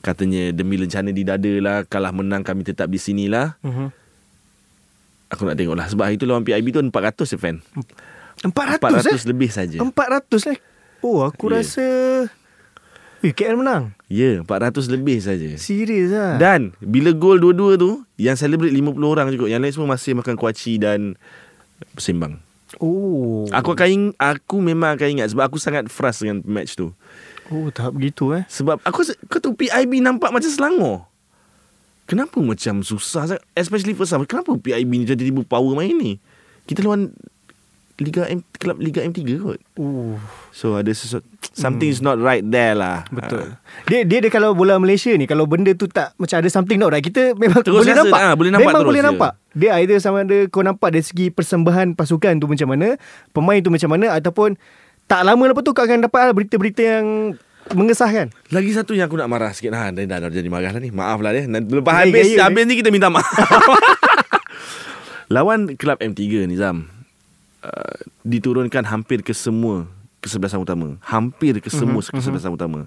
katanya 0.00 0.48
demi 0.50 0.80
lencana 0.80 1.12
di 1.12 1.20
dada 1.22 1.52
lah, 1.60 1.84
kalah 1.84 2.08
menang 2.08 2.40
kami 2.40 2.64
tetap 2.64 2.88
di 2.88 2.96
sini 2.96 3.28
lah. 3.28 3.60
Mhm. 3.60 3.92
Aku 5.28 5.44
nak 5.44 5.56
tengok 5.56 5.76
lah. 5.76 5.86
Sebab 5.86 6.04
hari 6.04 6.16
tu 6.16 6.24
lawan 6.24 6.40
PIB 6.40 6.70
tu 6.70 6.80
400 6.80 6.92
je 7.26 7.36
fan. 7.36 7.56
400, 8.40 8.80
400 8.80 9.12
eh? 9.12 9.28
lebih 9.28 9.50
saja. 9.50 9.76
400 9.76 10.56
eh. 10.56 10.58
Oh, 11.02 11.20
aku 11.20 11.52
Ya. 11.52 11.60
rasa 11.60 11.84
Eh, 13.26 13.34
KL 13.34 13.58
menang. 13.58 13.90
Ya, 14.06 14.38
400 14.46 14.86
lebih 14.86 15.18
saja. 15.18 15.50
Serius 15.58 16.14
lah. 16.14 16.38
Dan 16.38 16.70
bila 16.78 17.10
gol 17.10 17.42
dua-dua 17.42 17.74
tu, 17.74 18.06
yang 18.14 18.38
celebrate 18.38 18.70
50 18.70 19.02
orang 19.02 19.34
juga. 19.34 19.50
Yang 19.50 19.60
lain 19.66 19.72
semua 19.74 19.88
masih 19.98 20.14
makan 20.14 20.38
kuaci 20.38 20.78
dan 20.78 21.18
sembang. 21.98 22.38
Oh. 22.78 23.50
Aku 23.50 23.74
akan 23.74 23.88
ing- 23.90 24.16
aku 24.18 24.62
memang 24.62 24.94
akan 24.94 25.18
ingat 25.18 25.34
sebab 25.34 25.50
aku 25.50 25.58
sangat 25.58 25.90
frust 25.90 26.22
dengan 26.22 26.42
match 26.46 26.78
tu. 26.78 26.94
Oh, 27.50 27.70
tahap 27.70 27.94
begitu 27.94 28.30
eh. 28.34 28.42
Sebab 28.46 28.82
aku 28.82 29.06
kau 29.26 29.38
tahu 29.38 29.54
PIB 29.54 30.02
nampak 30.02 30.30
macam 30.30 30.50
Selangor. 30.50 31.06
Kenapa 32.06 32.38
macam 32.38 32.86
susah 32.86 33.26
sangat 33.26 33.42
especially 33.58 33.94
first 33.94 34.14
half. 34.14 34.22
Kenapa 34.26 34.54
PIB 34.54 34.86
ni 34.86 35.04
tiba-tiba 35.06 35.42
power 35.42 35.74
main 35.74 35.94
ni? 35.94 36.22
Kita 36.66 36.82
lawan 36.82 37.10
Liga 37.96 38.26
M 38.26 38.44
Kelab 38.52 38.76
Liga 38.76 39.00
M3 39.00 39.18
kot. 39.36 39.56
Oh, 39.74 40.20
So 40.50 40.74
ada 40.74 40.88
sesuatu 40.88 41.24
something 41.50 41.86
is 41.86 41.98
not 41.98 42.16
right 42.16 42.42
there 42.42 42.72
lah. 42.72 43.08
betul. 43.08 43.40
Ah. 43.46 43.56
Dia 43.84 44.02
dia 44.02 44.20
dia 44.20 44.28
kalau 44.28 44.52
bola 44.52 44.76
Malaysia 44.76 45.08
ni 45.10 45.24
kalau 45.24 45.44
benda 45.44 45.72
tu 45.72 45.86
tak 45.86 46.12
macam 46.16 46.36
ada 46.36 46.46
something 46.46 46.76
not 46.76 46.90
right, 46.90 47.00
kita 47.00 47.32
memang 47.34 47.60
Terus 47.60 47.80
boleh 47.80 47.90
rasa, 47.90 48.04
nampak. 48.04 48.20
ah, 48.20 48.34
boleh 48.34 48.50
nampak 48.50 48.62
memang 48.62 48.76
terus 48.78 48.90
boleh 48.90 49.00
je. 49.00 49.08
nampak. 49.08 49.32
Dia 49.50 49.70
either 49.78 49.96
sama 49.98 50.18
ada 50.20 50.38
kau 50.46 50.60
nampak 50.60 50.88
dari 50.90 51.00
segi 51.02 51.26
persembahan 51.28 51.92
pasukan 51.92 52.36
tu 52.36 52.46
macam 52.46 52.68
mana, 52.68 53.00
pemain 53.30 53.58
tu 53.58 53.70
macam 53.70 53.88
mana 53.88 54.12
ataupun 54.12 54.60
tak 55.06 55.20
lama 55.22 55.42
lepas 55.46 55.62
tu 55.62 55.72
kau 55.72 55.80
akan 55.80 56.04
dapat 56.04 56.20
lah 56.22 56.34
berita-berita 56.34 56.82
yang 56.82 57.06
mengesahkan. 57.68 58.28
Lagi 58.48 58.70
satu 58.70 58.92
yang 58.92 59.06
aku 59.06 59.16
nak 59.16 59.26
marah 59.26 59.50
sikit 59.50 59.72
ha, 59.72 59.88
dah, 59.88 60.04
dah, 60.04 60.18
dah 60.20 60.30
jadi 60.30 60.46
marah 60.46 60.68
lah 60.68 60.78
ni. 60.78 60.90
Maaf 60.90 61.18
lah 61.18 61.32
dia. 61.32 61.48
Lepas 61.48 61.64
Gaya- 61.94 62.04
habis 62.04 62.24
gaya 62.28 62.44
habis 62.44 62.62
ni 62.62 62.74
kita 62.76 62.90
minta 62.90 63.08
maaf. 63.08 63.24
Lawan 65.28 65.74
kelab 65.74 65.98
M3 65.98 66.20
ni 66.44 66.54
Zam. 66.54 66.86
Uh, 67.66 67.98
diturunkan 68.22 68.86
hampir 68.86 69.26
ke 69.26 69.34
semua 69.34 69.90
kesebelasan 70.22 70.62
utama. 70.62 70.94
Hampir 71.02 71.58
ke 71.58 71.66
semua 71.66 71.98
Mhm, 71.98 72.14
kesebelasan 72.14 72.54
utama. 72.54 72.86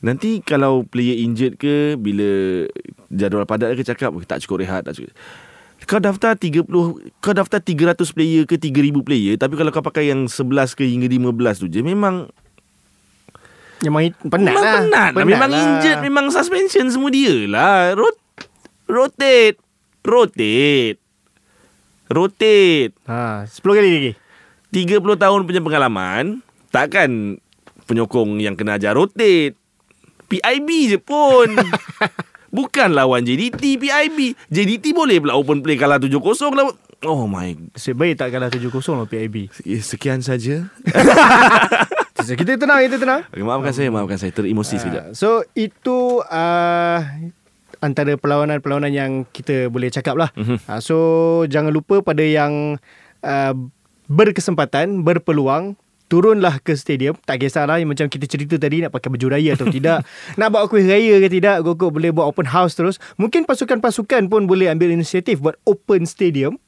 Nanti 0.00 0.44
kalau 0.44 0.84
player 0.84 1.16
injured 1.16 1.56
ke 1.56 1.96
bila 1.96 2.68
jadual 3.08 3.48
padat 3.48 3.72
ke 3.72 3.80
cakap 3.80 4.12
"Oh, 4.12 4.20
tak 4.20 4.44
cukup 4.44 4.60
rehat 4.60 4.84
tak 4.84 5.00
cukup. 5.00 5.16
Kau 5.84 6.00
daftar 6.00 6.36
30 6.36 6.64
kau 7.20 7.32
daftar 7.32 7.60
300 7.60 8.12
player 8.12 8.44
ke 8.44 8.56
3000 8.56 9.00
player 9.00 9.36
tapi 9.36 9.56
kalau 9.56 9.68
kau 9.68 9.80
pakai 9.80 10.08
yang 10.08 10.28
11 10.28 10.72
ke 10.72 10.84
hingga 10.84 11.08
15 11.08 11.60
tu 11.60 11.68
je 11.68 11.80
memang 11.80 12.28
main 13.84 14.16
penat 14.16 14.48
memang 14.48 14.64
lah. 14.64 14.74
penat, 14.80 15.10
lah. 15.12 15.24
Memang 15.28 15.50
lah. 15.52 15.60
injured 15.60 16.00
Memang 16.00 16.24
suspension 16.32 16.88
semua 16.88 17.12
dia 17.12 17.36
lah 17.44 17.92
Rot 17.92 18.16
Rotate 18.88 19.60
Rotate 20.00 21.03
Rotate. 22.08 22.92
Ha, 23.08 23.48
10 23.48 23.60
kali 23.64 23.88
lagi. 23.88 24.12
30 24.74 25.00
tahun 25.00 25.40
punya 25.46 25.62
pengalaman 25.62 26.42
Takkan 26.74 27.38
Penyokong 27.84 28.40
yang 28.40 28.56
kena 28.56 28.80
ajar 28.80 28.96
rotate. 28.96 29.54
PIB 30.26 30.68
je 30.88 30.98
pun. 30.98 31.52
Bukan 32.54 32.94
lawan 32.94 33.26
JDT 33.26 33.82
PIB 33.82 34.38
JDT 34.46 34.94
boleh 34.94 35.18
pula 35.18 35.34
open 35.34 35.58
play 35.60 35.74
Kalah 35.74 35.98
7-0 35.98 36.22
lawan 36.54 36.74
Oh 37.04 37.28
my 37.28 37.52
Nasib 37.76 38.00
baik 38.00 38.16
tak 38.16 38.32
kalah 38.32 38.48
7-0 38.48 38.72
lah 38.72 39.06
PIB. 39.06 39.52
Sekian 39.84 40.24
saja. 40.24 40.64
Kita 42.24 42.56
tenang, 42.56 42.80
kita 42.80 42.96
tenang. 42.96 43.20
okay, 43.28 43.44
Maafkan 43.44 43.74
saya 43.76 43.92
Maafkan 43.92 44.16
saya. 44.16 44.32
Teremosi 44.32 44.80
sekejap. 44.80 45.12
Ah, 45.12 45.12
So 45.12 45.44
itu 45.52 46.24
uh, 46.24 46.98
antara 47.84 48.16
perlawanan-perlawanan 48.16 48.90
yang 48.90 49.10
kita 49.28 49.68
boleh 49.68 49.92
cakap 49.92 50.16
lah. 50.16 50.32
Mhm. 50.32 50.64
Uh, 50.64 50.80
so 50.80 50.96
jangan 51.52 51.68
lupa 51.70 52.00
pada 52.00 52.24
yang 52.24 52.80
uh, 53.20 53.54
berkesempatan, 54.08 55.04
berpeluang 55.04 55.76
turunlah 56.04 56.60
ke 56.60 56.76
stadium 56.76 57.16
tak 57.24 57.40
kisahlah 57.40 57.80
yang 57.80 57.88
macam 57.88 58.06
kita 58.06 58.28
cerita 58.28 58.60
tadi 58.60 58.84
nak 58.84 58.92
pakai 58.92 59.08
baju 59.08 59.34
raya 59.34 59.56
atau 59.56 59.66
tidak 59.72 60.04
nak 60.38 60.52
buat 60.52 60.68
kuih 60.68 60.84
raya 60.84 61.16
ke 61.16 61.32
tidak 61.32 61.64
Gokok 61.64 61.96
boleh 61.96 62.12
buat 62.12 62.28
open 62.28 62.44
house 62.44 62.76
terus 62.76 63.00
mungkin 63.16 63.48
pasukan-pasukan 63.48 64.28
pun 64.28 64.44
boleh 64.44 64.68
ambil 64.68 64.92
inisiatif 64.92 65.40
buat 65.40 65.56
open 65.64 66.04
stadium 66.04 66.60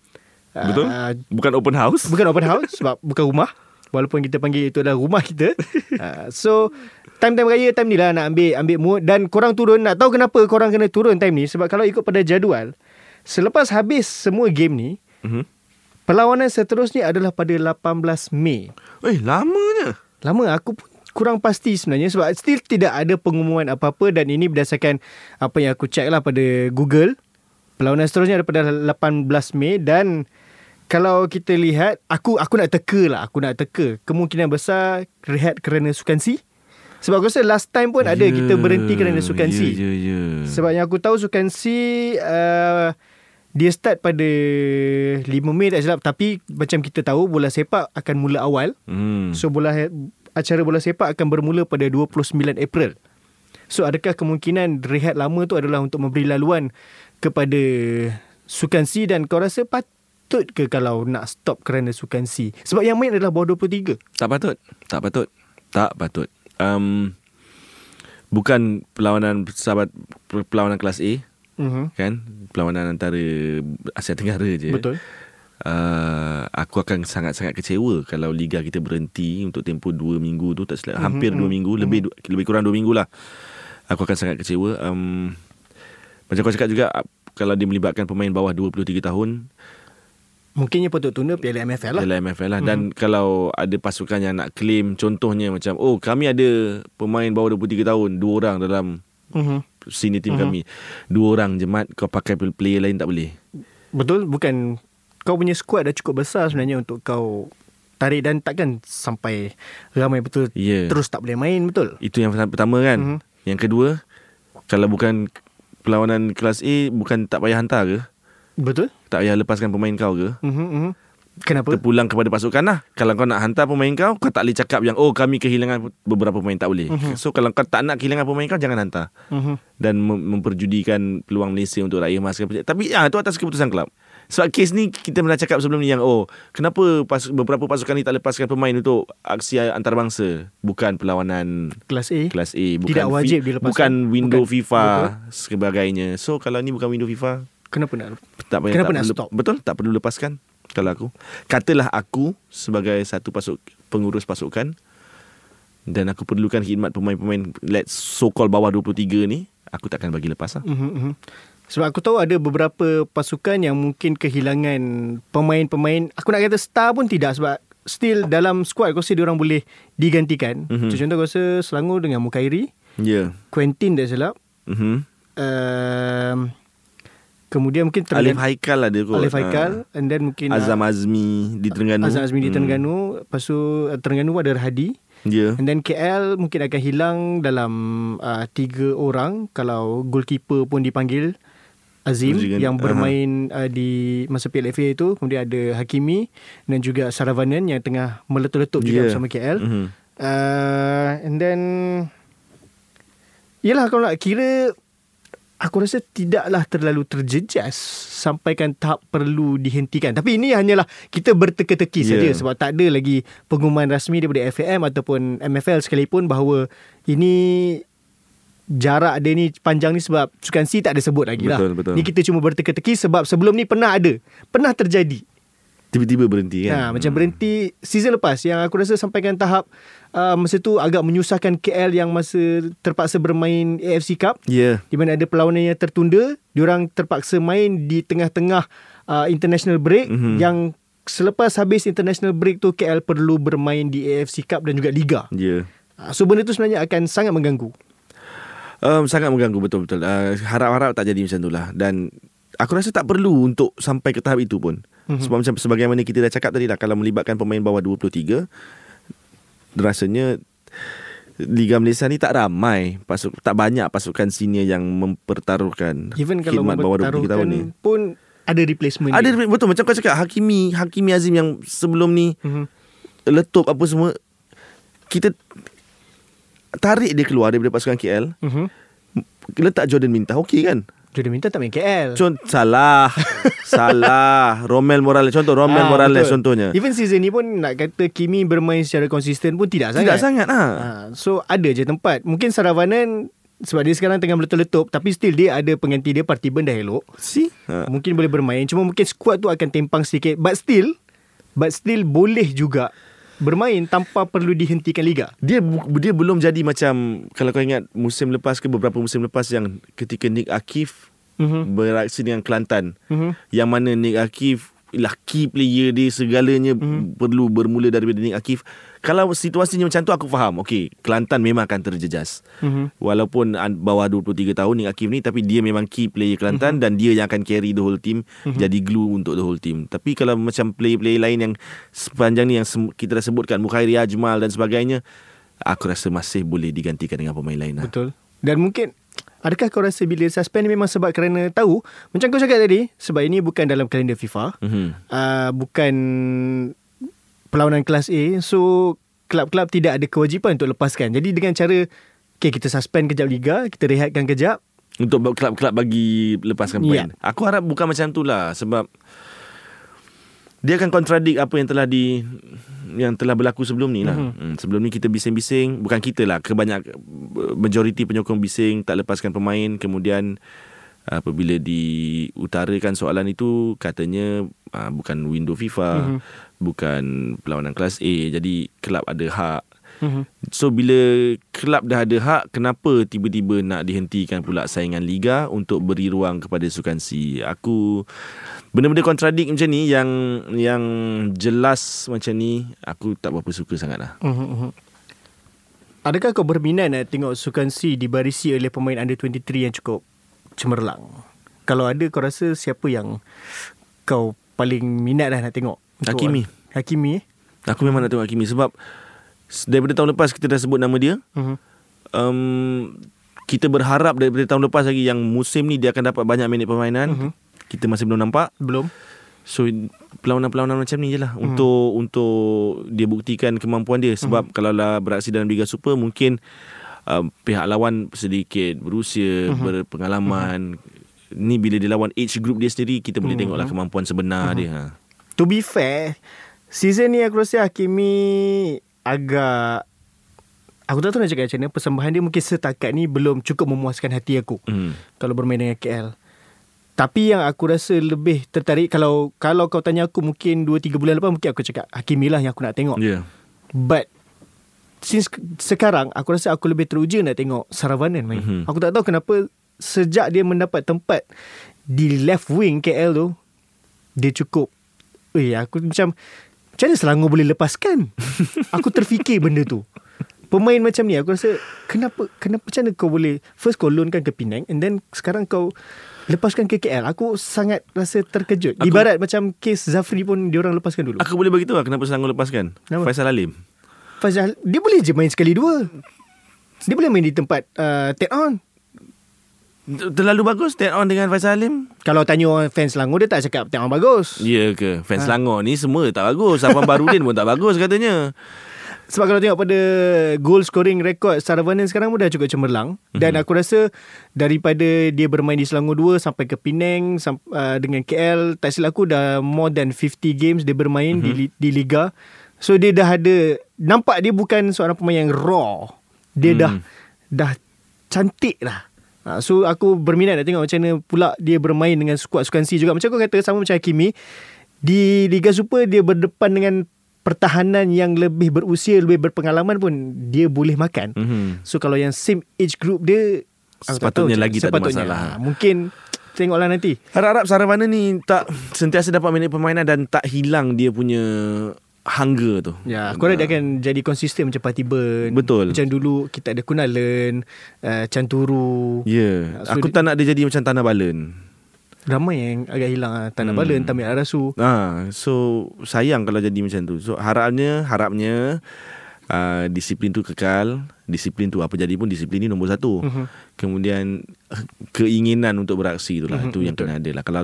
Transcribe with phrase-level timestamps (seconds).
[0.56, 3.52] Betul Ah, Bukan open house Bukan open house sebab bukan rumah.
[3.90, 5.54] Walaupun kita panggil itu adalah rumah kita.
[5.96, 6.74] uh, so
[7.18, 10.42] time-time raya time ni lah nak ambil ambil mood dan korang turun nak tahu kenapa
[10.44, 12.76] korang kena turun time ni sebab kalau ikut pada jadual
[13.22, 14.90] selepas habis semua game ni
[15.24, 15.42] Mhm.
[16.04, 18.68] perlawanan seterusnya adalah pada 18 Mei.
[19.02, 24.28] Eh lamanya Lama aku pun kurang pasti sebenarnya sebab still tidak ada pengumuman apa-apa dan
[24.28, 25.00] ini berdasarkan
[25.38, 27.16] apa yang aku check lah pada Google.
[27.76, 29.24] Perlawanan seterusnya ada pada 18
[29.56, 30.28] Mei dan
[30.86, 33.26] kalau kita lihat aku aku nak teka lah.
[33.26, 33.98] Aku nak teka.
[34.06, 36.40] Kemungkinan besar rehat kerana sukan C
[37.06, 40.20] sebab aku rasa last time pun ada kita berhenti kerana sukan C Ya, ya, ya.
[40.48, 41.62] sebab yang aku tahu sukan C
[42.18, 42.96] uh,
[43.56, 44.28] dia start pada
[45.24, 45.24] 5
[45.56, 46.00] Mei tak silap.
[46.04, 48.76] Tapi macam kita tahu bola sepak akan mula awal.
[48.84, 49.32] Hmm.
[49.32, 49.72] So bola
[50.36, 53.00] acara bola sepak akan bermula pada 29 April.
[53.72, 56.68] So adakah kemungkinan rehat lama tu adalah untuk memberi laluan
[57.24, 57.56] kepada
[58.44, 59.64] sukan C dan kau rasa
[60.26, 62.50] patut ke kalau nak stop kerana sukan C?
[62.60, 63.94] Sebab yang main adalah bawah 23.
[64.12, 64.56] Tak patut.
[64.84, 65.28] Tak patut.
[65.70, 66.26] Tak patut.
[66.56, 67.14] Um,
[68.28, 69.94] bukan perlawanan sahabat
[70.26, 71.22] perlawanan kelas A
[71.56, 71.84] Mm-hmm.
[71.94, 72.12] kan?
[72.50, 73.16] Perlawanan antara
[73.94, 74.68] Asia Tenggara je.
[74.68, 75.00] Betul.
[75.56, 80.76] Uh, aku akan sangat-sangat kecewa kalau liga kita berhenti untuk tempoh 2 minggu tu tak
[80.76, 83.08] silap Mhm, hampir 2 mhm, minggu lebih du- lebih kurang 2 minggu lah.
[83.86, 84.82] aku akan sangat kecewa.
[84.82, 85.32] Um,
[86.26, 86.90] macam kau cakap juga
[87.32, 89.46] kalau dia melibatkan pemain bawah 23 tahun,
[90.56, 92.02] Mungkinnya patut tunda Piala MFL lah.
[92.02, 96.48] Piala MFL lah Dan kalau ada pasukan yang nak claim Contohnya macam Oh kami ada
[96.94, 98.86] pemain bawah 23 tahun Dua orang dalam
[99.26, 99.60] Mhm.
[99.84, 100.62] senior team kami
[101.06, 103.36] Dua orang je Mat Kau pakai player lain tak boleh
[103.90, 104.80] Betul bukan
[105.20, 107.50] kau punya squad dah cukup besar sebenarnya untuk kau
[107.96, 109.50] tarik dan takkan sampai
[109.90, 110.86] ramai betul Ya.
[110.86, 111.98] terus tak boleh main betul.
[111.98, 113.18] Itu yang pertama kan Mhm.
[113.44, 113.88] Yang kedua
[114.64, 115.26] Kalau bukan
[115.80, 117.98] Perlawanan kelas A Bukan tak payah hantar ke
[118.54, 118.88] Betul?
[119.06, 120.66] Tak payah lepaskan pemain kau ke Mhm.
[120.68, 120.90] mhm.
[121.38, 121.68] Kenapa?
[121.70, 124.96] Terpulang kepada pasukan lah Kalau kau nak hantar pemain kau Kau tak boleh cakap yang
[124.96, 128.56] Oh kami kehilangan beberapa pemain Tak boleh So kalau kau tak nak kehilangan pemain kau
[128.56, 129.60] Jangan hantar Mhm.
[129.76, 132.40] dan mem- memperjudikan peluang Malaysia untuk raih emas.
[132.40, 133.92] Tapi ya itu atas keputusan kelab.
[134.26, 138.00] Sebab kes ni kita pernah cakap sebelum ni yang oh kenapa pas, beberapa pasukan ni
[138.00, 142.26] tak lepaskan pemain untuk aksi antarabangsa bukan perlawanan Kelas A.
[142.26, 143.68] kelas A bukan Tidak wajib dilepaskan.
[143.68, 144.52] bukan window Bukan.
[144.56, 144.84] FIFA
[145.30, 146.16] sebagainya.
[146.16, 148.16] So kalau ni bukan window FIFA Kenapa nak?
[148.48, 149.28] Tak payah Kenapa tak nak perlu, stop?
[149.32, 150.32] Betul tak perlu lepaskan
[150.74, 151.06] kalau aku.
[151.46, 154.74] Katalah aku sebagai satu pasuk pengurus pasukan
[155.86, 160.58] dan aku perlukan khidmat pemain-pemain let's so called bawah 23 ni aku takkan bagi lepas
[160.58, 160.64] lah.
[160.66, 161.12] Mhm, mhm.
[161.66, 164.80] Sebab aku tahu ada beberapa pasukan yang mungkin kehilangan
[165.34, 166.14] pemain-pemain.
[166.14, 169.66] Aku nak kata star pun tidak sebab still dalam squad aku rasa dia orang boleh
[169.98, 170.70] digantikan.
[170.70, 170.90] Mhm.
[170.90, 170.98] Mm-hmm.
[170.98, 173.04] Contoh aku rasa Selangor dengan Mukairi, Ya.
[173.04, 173.28] Yeah.
[173.52, 174.34] Quentin dah silap.
[174.64, 175.04] Mhm.
[175.36, 176.38] Um,
[177.46, 179.16] kemudian mungkin Alif Haikal ada kot.
[179.16, 179.96] Alif Haikal Ah.
[179.96, 182.04] and then mungkin Azam Azmi di Terengganu.
[182.04, 182.54] Azam Azmi di Hmm.
[182.54, 182.96] Terengganu.
[183.20, 184.98] Lepas tu uh, Terengganu ada Rahadi.
[185.22, 185.54] Ya.
[185.54, 187.72] And then KL mungkin akan hilang dalam
[188.18, 191.34] uh, tiga orang kalau goalkeeper pun dipanggil
[192.02, 193.90] Azim Azim, yang bermain uh, di
[194.26, 196.30] masa PLFA itu kemudian ada Hakimi
[196.64, 199.04] dan juga Saravanan yang tengah meletup-letup juga Ya.
[199.10, 199.84] bersama KL Mhm.
[200.16, 201.60] uh, and then
[203.58, 204.70] Yelah kalau nak kira
[205.56, 207.72] Aku rasa tidaklah terlalu terjejas
[208.12, 212.10] Sampaikan tahap perlu dihentikan Tapi ini hanyalah Kita berteka-teki yeah.
[212.12, 216.68] saja Sebab tak ada lagi Pengumuman rasmi daripada FAM Ataupun MFL sekalipun Bahawa
[217.08, 217.34] Ini
[218.68, 221.96] Jarak dia ni Panjang ni sebab Sukan C tak ada sebut lagi lah Betul.
[221.96, 224.12] Ni kita cuma berteka-teki Sebab sebelum ni pernah ada
[224.52, 225.24] Pernah terjadi
[225.88, 226.98] Tiba-tiba berhenti Ha, kan.
[226.98, 229.64] macam berhenti season lepas yang aku rasa sampaikan tahap
[230.16, 234.80] uh, masa tu agak menyusahkan KL yang masa terpaksa bermain AFC Cup Ya.
[234.88, 238.64] di mana ada perlawanan yang tertunda, diorang terpaksa main di tengah-tengah
[239.06, 240.16] uh, international break Mhm.
[240.16, 240.36] mm-hmm.
[240.40, 240.56] yang
[241.06, 245.20] selepas habis international break tu KL perlu bermain di AFC Cup dan juga liga.
[245.30, 245.62] Ya.
[246.00, 247.70] Uh, so benda tu sebenarnya akan sangat mengganggu.
[248.82, 250.02] Um, sangat mengganggu betul-betul.
[250.02, 251.72] Uh, harap-harap tak jadi macam tu lah.
[251.72, 252.12] Dan
[252.60, 254.82] aku rasa tak perlu untuk sampai ke tahap itu pun.
[254.82, 254.90] Mhm.
[255.06, 255.22] Mm-hmm.
[255.22, 256.76] Sebab macam sebagaimana kita dah cakap tadi lah.
[256.76, 258.44] Kalau melibatkan pemain bawah 23,
[259.76, 260.40] rasanya
[261.36, 266.76] Liga Malaysia ni tak ramai pasuk tak banyak pasukan senior yang mempertaruhkan Even kalau khidmat
[266.76, 267.60] bawah 23 tahun ni.
[267.78, 269.44] pun ada replacement Ada dia.
[269.44, 272.64] betul macam kau cakap Hakimi Hakimi Azim yang sebelum ni Mhm.
[273.28, 274.16] letup apa semua
[275.06, 275.36] kita
[276.74, 278.66] tarik dia keluar daripada pasukan KL Mhm.
[279.58, 280.88] letak Jordan Minta okey kan
[281.18, 282.12] Dia minta tak main KL.
[282.12, 283.08] Contoh salah
[283.66, 286.32] salah Romel Morales contoh Romel Ah, Morales betul.
[286.34, 290.06] contohnya Even season ni pun nak kata Kimi bermain secara konsisten pun tidak sangat.
[290.06, 292.22] tidak sangat ah Ha, so ada je tempat.
[292.22, 296.72] Mungkin Saravanan sebab dia sekarang tengah meletup-letup tapi still dia ada pengganti dia Partiban dah
[296.72, 297.04] elok.
[297.16, 297.84] si ha.
[297.86, 300.92] Mungkin boleh bermain cuma mungkin squad tu akan tempang sedikit but still
[301.52, 302.92] but still boleh juga
[303.38, 305.26] bermain tanpa perlu dihentikan liga.
[305.38, 305.60] dia
[305.96, 310.26] dia belum jadi macam kalau kau ingat musim lepas ke beberapa musim lepas yang ketika
[310.26, 311.76] Nick Akif Mhm.
[311.76, 313.30] beraksi dengan Kelantan Mhm.
[313.52, 316.80] yang mana Nick Akif lah key player dia segalanya Mhm.
[316.80, 317.02] mm.
[317.18, 318.64] perlu bermula daripada Nick Akif
[319.00, 322.96] kalau situasinya macam tu aku faham okey Kelantan memang akan terjejas Mhm.
[322.96, 327.12] walaupun bawah 23 tahun Nick Akif ni tapi dia memang key player Kelantan dan dia
[327.12, 330.70] yang akan carry the whole team jadi glue untuk the whole team tapi kalau macam
[330.70, 331.52] player-player lain yang
[331.90, 335.00] sepanjang ni yang kita dah sebutkan Mukhairi Ajmal dan sebagainya
[335.56, 337.88] aku rasa masih boleh digantikan dengan pemain lain lah.
[337.88, 338.12] Betul.
[338.44, 338.92] Dan mungkin
[339.40, 341.80] adakah kau rasa bila suspend ni memang sebab kerana tahu
[342.12, 344.60] macam kau cakap tadi sebab ini bukan dalam kalender FIFA.
[344.60, 344.88] Mhm.
[345.08, 345.94] uh, bukan
[347.56, 348.92] perlawanan kelas A so
[349.32, 351.88] kelab-kelab tidak ada kewajipan untuk lepaskan jadi dengan cara
[352.36, 354.60] okay, kita suspend kejap liga kita rehatkan kejap
[354.96, 357.12] Untuk kelab-kelab bagi lepaskan pemain.
[357.20, 358.88] Aku harap bukan macam tu lah sebab
[360.64, 362.24] dia akan kontradik apa yang telah di
[362.96, 364.16] yang telah berlaku sebelum ni lah.
[364.16, 364.24] Mhm.
[364.24, 364.40] Mm-hmm.
[364.40, 366.96] Hmm, sebelum ni kita bising-bising, bukan kita lah, kebanyak
[367.60, 370.40] majoriti penyokong bising tak lepaskan pemain kemudian
[371.06, 374.44] apabila diutarakan soalan itu katanya
[374.74, 376.02] uh, bukan window FIFA, Mhm.
[376.02, 376.20] mm-hmm.
[376.58, 377.02] bukan
[377.40, 378.14] perlawanan kelas A.
[378.30, 379.62] Jadi kelab ada hak
[379.96, 380.28] Mhm.
[380.52, 380.92] So bila
[381.56, 386.68] kelab dah ada hak kenapa tiba-tiba nak dihentikan pula saingan liga untuk beri ruang kepada
[386.68, 387.40] sukan C.
[387.40, 388.04] Aku
[388.76, 390.08] benda-benda kontradik macam ni yang
[390.52, 390.82] yang
[391.32, 394.12] jelas macam ni aku tak berapa suka sangat lah.
[394.20, 394.70] Mhm, mhm.
[396.06, 400.04] Adakah kau berminat nak tengok Sukan C dibarisi oleh pemain under 23 yang cukup
[400.56, 401.22] cemerlang?
[401.68, 403.20] Kalau ada kau rasa siapa yang
[404.08, 405.78] kau paling minat dah nak tengok?
[406.02, 406.48] Hakimi.
[406.72, 407.22] Hakimi eh?
[407.66, 408.70] Aku memang nak tengok Hakimi sebab
[409.66, 411.18] daripada tahun lepas kita dah sebut nama dia.
[411.34, 411.56] Mhm.
[412.14, 412.38] Um,
[413.46, 417.08] kita berharap daripada tahun lepas lagi yang musim ni dia akan dapat banyak minit permainan.
[417.14, 417.30] Mhm.
[417.66, 418.54] Kita masih belum nampak.
[418.58, 418.90] Belum?
[419.46, 419.70] So
[420.26, 421.42] perlawanan-perlawanan macam ni je lah hmm.
[421.46, 422.36] untuk untuk
[422.90, 424.52] dia buktikan kemampuan dia sebab hmm.
[424.52, 426.42] kalau lah beraksi dalam Liga Super mungkin
[427.06, 429.62] uh, pihak lawan sedikit berusia, hmm.
[429.62, 430.76] berpengalaman.
[430.76, 430.94] Hmm.
[431.34, 433.50] Ni bila dia lawan age group dia sendiri kita boleh Hmm.
[433.50, 434.58] tengoklah kemampuan sebenar hmm.
[434.58, 434.70] dia.
[434.70, 434.82] Ha.
[435.34, 436.16] To be fair,
[436.66, 439.84] season ni aku rasa Hakimi agak
[440.86, 444.14] Aku tak tahu nak cakap macam mana Persembahan dia mungkin setakat ni Belum cukup memuaskan
[444.14, 444.94] hati aku Hmm.
[445.18, 446.14] Kalau bermain dengan KL
[446.94, 451.34] Tapi yang aku rasa lebih tertarik Kalau kalau kau tanya aku Mungkin 2-3 bulan lepas
[451.34, 453.02] Mungkin aku cakap Hakimi lah yang aku nak tengok.
[453.02, 453.26] Yeah.
[453.74, 454.06] But
[454.98, 455.28] Since
[455.58, 458.60] sekarang Aku rasa aku lebih teruja nak tengok Saravanan main Mhm.
[458.64, 461.22] Aku tak tahu kenapa Sejak dia mendapat tempat
[461.82, 463.26] Di left wing KL tu
[464.14, 464.72] Dia cukup
[465.32, 466.16] Eh aku macam
[466.72, 468.08] Macam mana Selangor boleh lepaskan
[468.76, 469.84] Aku terfikir benda tu
[470.46, 474.30] Pemain macam ni Aku rasa Kenapa Kenapa macam mana kau boleh First kau loankan ke
[474.30, 475.74] Penang And then sekarang kau
[476.26, 481.04] Lepaskan ke KL Aku sangat rasa terkejut Aku- Ibarat macam Kes Zafri pun Diorang lepaskan
[481.04, 482.72] dulu Aku boleh beritahu lah kenapa Selangor lepaskan.
[482.82, 483.04] Kenapa?
[483.04, 483.52] Faisal Alim.
[484.18, 485.86] Fazal Dia boleh je main sekali dua
[486.82, 488.58] Dia boleh main di tempat uh, Ted on
[489.86, 491.86] Terlalu bagus Ted on dengan Faisal Alim.
[492.02, 494.98] Kalau tanya orang fans Selangor Dia tak cakap Ted on bagus Ya ke?
[495.00, 495.26] Fans Ha.
[495.28, 496.60] Selangor ni semua tak bagus.
[496.60, 498.34] Safan Barudin pun tak bagus katanya.
[499.06, 499.78] Sebab kalau tengok pada
[500.36, 503.20] Goal scoring record Saravanan sekarang pun dah cukup cemerlang Mhm.
[503.22, 503.94] Dan aku rasa
[504.32, 508.90] Daripada dia bermain di Selangor 2 Sampai ke Penang sam, uh, Dengan KL Tak silap
[508.90, 511.54] aku dah More than 50 games Dia bermain di, Mhm.
[511.54, 512.10] di Liga
[512.66, 515.86] So dia dah ada Nampak dia bukan seorang pemain yang raw
[516.34, 516.58] Dia Hmm.
[516.58, 516.72] dah
[517.30, 517.50] Dah
[518.10, 518.90] cantik lah
[519.26, 522.78] Ha, so aku berminat nak tengok macam mana pula dia bermain dengan skuad Sukan C
[522.78, 522.94] juga.
[522.94, 524.14] Macam kau kata sama macam Hakimi.
[524.78, 526.74] Di Liga Super dia berdepan dengan
[527.26, 529.92] pertahanan yang lebih berusia, lebih berpengalaman pun
[530.30, 531.10] dia boleh makan.
[531.18, 531.66] Mhm.
[531.66, 533.42] So kalau yang same age group dia
[533.82, 535.18] aku tak tahu Sepatutnya lagi tak ada masalah.
[535.18, 535.90] Ha, Mungkin
[536.38, 536.94] tengoklah nanti.
[537.10, 538.46] Harap-harap Saravana ni tak
[538.78, 541.18] sentiasa dapat minit permainan dan tak hilang dia punya
[542.06, 542.72] hunger tu.
[542.82, 545.34] Ya, aku harap dia akan jadi konsisten macam Patiban.
[545.34, 545.74] Betul.
[545.74, 547.42] Macam dulu kita ada Kunalen,
[547.82, 549.02] uh, Canturu.
[549.02, 551.34] Ya, So aku tak nak dia jadi macam Tanah Balen.
[552.06, 553.28] Ramai yang agak hilang ah.
[553.28, 553.60] Tanah Hmm.
[553.60, 554.54] Balen, Tamil Arasu.
[554.56, 555.34] Ah, so
[555.82, 557.02] sayang kalau jadi macam tu.
[557.02, 558.62] So harapnya harapnya
[559.26, 560.86] uh, disiplin tu kekal.
[561.04, 563.02] Disiplin tu apa jadi pun disiplin ni nombor satu.
[563.02, 563.24] Mhm.
[563.54, 567.22] Kemudian eh, keinginan untuk beraksi tu lah Mhm, itu yang kena ada lah.
[567.22, 567.42] Kalau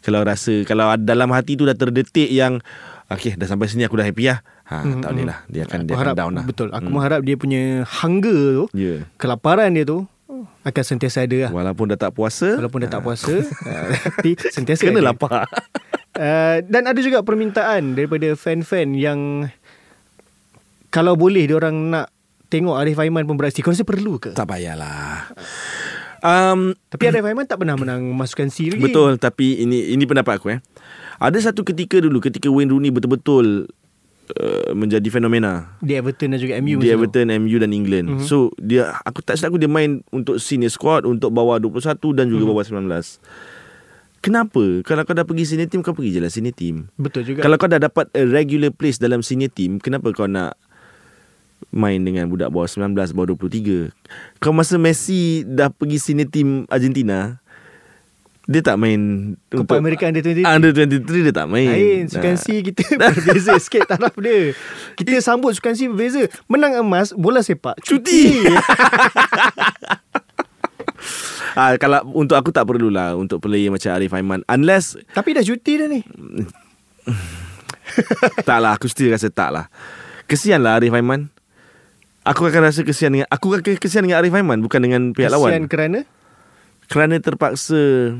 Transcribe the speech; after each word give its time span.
kalau 0.00 0.20
rasa 0.20 0.60
kalau 0.64 0.92
dalam 0.96 1.32
hati 1.32 1.56
tu 1.56 1.64
dah 1.64 1.72
terdetik 1.72 2.28
yang 2.28 2.60
Okay 3.10 3.34
dah 3.34 3.44
sampai 3.44 3.66
sini 3.66 3.82
aku 3.82 3.98
dah 3.98 4.06
happy 4.06 4.30
lah 4.30 4.38
ha, 4.64 4.86
Mhm, 4.86 5.02
Tak 5.02 5.10
boleh 5.10 5.24
mhm. 5.26 5.30
lah 5.34 5.38
Dia 5.46 5.60
akan, 5.66 5.76
Aku 5.76 5.84
dia 5.84 5.92
akan 5.92 6.02
harap, 6.06 6.14
down 6.14 6.32
lah 6.32 6.44
Betul. 6.46 6.68
Aku 6.70 6.86
Hmm. 6.86 6.94
mengharap 6.94 7.20
dia 7.20 7.34
punya 7.34 7.62
hunger 7.82 8.40
tu, 8.54 8.64
Ya 8.72 8.94
kelaparan 9.16 9.70
dia 9.70 9.82
tu 9.82 10.06
akan 10.60 10.84
sentiasa 10.84 11.24
ada 11.24 11.48
lah. 11.48 11.50
Walaupun 11.50 11.88
dah 11.88 11.98
tak 11.98 12.12
puasa 12.12 12.54
Walaupun 12.54 12.84
dah 12.84 12.90
tak 12.90 13.02
puasa, 13.02 13.32
uh, 13.32 13.86
tapi 14.14 14.36
sentiasa 14.38 14.84
Kena 14.84 15.00
ada. 15.00 15.08
lapar 15.12 15.44
Uh, 16.10 16.60
dan 16.72 16.84
ada 16.84 17.00
juga 17.00 17.22
permintaan 17.22 17.94
daripada 17.94 18.34
fan-fan 18.34 18.92
yang 18.92 19.48
kalau 20.90 21.14
boleh 21.14 21.46
dia 21.46 21.54
orang 21.54 21.88
nak 21.88 22.10
tengok 22.50 22.76
Arif 22.76 22.98
Aiman 22.98 23.24
pun 23.24 23.38
beraksi. 23.38 23.62
Kau 23.62 23.70
rasa 23.70 23.86
perlu 23.86 24.18
ke? 24.18 24.34
Tak 24.34 24.42
payahlah 24.44 25.30
um, 26.20 26.74
Tapi 26.90 27.02
Arif 27.06 27.24
Aiman 27.24 27.46
tak 27.46 27.62
pernah 27.62 27.78
menang 27.78 28.02
masukkan 28.10 28.50
lagi. 28.50 28.74
Betul 28.76 29.16
Tapi 29.16 29.62
ini 29.62 29.94
ini 29.94 30.04
pendapat 30.04 30.42
aku 30.42 30.50
eh 30.50 30.60
Ada 31.20 31.38
satu 31.46 31.62
ketika 31.62 32.00
dulu 32.00 32.18
Ketika 32.18 32.48
Wayne 32.48 32.68
Rooney 32.68 32.88
betul-betul 32.88 33.68
uh, 34.34 34.70
Menjadi 34.72 35.04
fenomena 35.06 35.76
Di 35.78 35.94
Everton 35.94 36.32
dan 36.32 36.38
juga 36.38 36.56
MU. 36.58 36.74
Di 36.74 36.76
masa 36.80 36.86
tu. 36.86 36.94
Everton, 36.96 37.26
MU 37.38 37.56
dan 37.56 37.70
England 37.70 38.06
Mhm. 38.08 38.14
mm-hmm. 38.16 38.26
So 38.26 38.36
dia 38.56 38.96
Aku 39.04 39.20
tak 39.20 39.36
silap 39.36 39.52
aku 39.52 39.60
dia 39.60 39.68
main 39.68 40.00
Untuk 40.08 40.36
senior 40.36 40.68
squad 40.68 41.04
Untuk 41.04 41.28
bawah 41.28 41.56
21 41.56 41.76
Dan 42.10 42.26
juga 42.26 42.42
Mhm. 42.42 42.50
bawah 42.50 42.64
19 42.64 43.20
Kenapa? 44.20 44.64
Kalau 44.82 45.00
kau 45.02 45.12
dah 45.12 45.24
pergi 45.24 45.44
senior 45.46 45.64
team 45.66 45.80
Kau 45.80 45.92
pergi 45.92 46.12
je 46.12 46.20
lah 46.20 46.28
senior 46.28 46.52
team 46.52 46.88
Betul 46.94 47.24
juga. 47.24 47.40
Kalau 47.40 47.56
kau 47.56 47.64
dah 47.66 47.80
dapat 47.80 48.08
a 48.10 48.22
regular 48.22 48.68
place 48.68 48.96
Dalam 48.96 49.20
senior 49.20 49.48
team 49.48 49.76
Kenapa 49.76 50.08
kau 50.10 50.24
nak 50.24 50.56
Main 51.70 52.00
dengan 52.00 52.24
budak 52.26 52.48
bawah 52.48 52.64
19 52.64 52.92
Bawah 53.12 53.32
23 53.34 53.92
Kau 54.36 54.52
masa 54.52 54.76
Messi 54.76 55.40
Dah 55.42 55.68
pergi 55.68 55.96
senior 55.96 56.28
team 56.28 56.64
Argentina 56.66 57.39
Dia 58.50 58.66
tak 58.66 58.82
main 58.82 58.98
Copa 59.46 59.78
America 59.78 60.10
Under 60.10 60.26
23. 60.26 60.42
Under 60.42 60.74
23 60.74 61.22
dia 61.22 61.30
tak 61.30 61.46
main 61.46 61.70
Lain 61.70 62.04
Sukan 62.10 62.34
Nah. 62.34 62.58
Kita 62.66 62.82
berbeza 62.98 63.54
sikit 63.62 63.86
taraf 63.86 64.10
dia. 64.18 64.58
Kita 64.98 65.22
sambut 65.22 65.54
Sukan 65.54 65.78
C 65.78 65.86
berbeza. 65.86 66.26
Menang 66.50 66.82
emas 66.82 67.14
bola 67.14 67.46
sepak. 67.46 67.78
Cuti 67.86 68.42
Ah, 71.58 71.74
kalau 71.82 72.06
untuk 72.14 72.38
aku 72.38 72.54
tak 72.54 72.62
perlulah 72.62 73.18
untuk 73.18 73.42
player 73.42 73.74
macam 73.74 73.90
Arif 73.90 74.14
Aiman 74.14 74.46
unless 74.46 74.94
Tapi 75.10 75.34
dah 75.34 75.42
cuti 75.42 75.72
dah 75.82 75.86
ni. 75.90 76.00
tak 78.48 78.58
lah 78.62 78.78
aku 78.78 78.86
still 78.86 79.10
rasa 79.10 79.30
tak 79.30 79.50
lah. 79.50 79.66
Kesian 80.30 80.62
lah 80.62 80.78
Arif 80.78 80.94
Aiman. 80.94 81.26
Aku 82.22 82.46
akan 82.46 82.70
rasa 82.70 82.86
kesian 82.86 83.14
dengan 83.14 83.26
aku 83.30 83.50
akan 83.50 83.78
kesian 83.78 84.06
dengan 84.06 84.22
Arif 84.22 84.30
Aiman 84.30 84.62
bukan 84.62 84.78
dengan 84.78 85.02
pihak 85.10 85.30
Kesian 85.34 85.42
lawan. 85.42 85.66
kerana 85.66 86.00
Kerana 86.90 87.22
terpaksa 87.22 88.12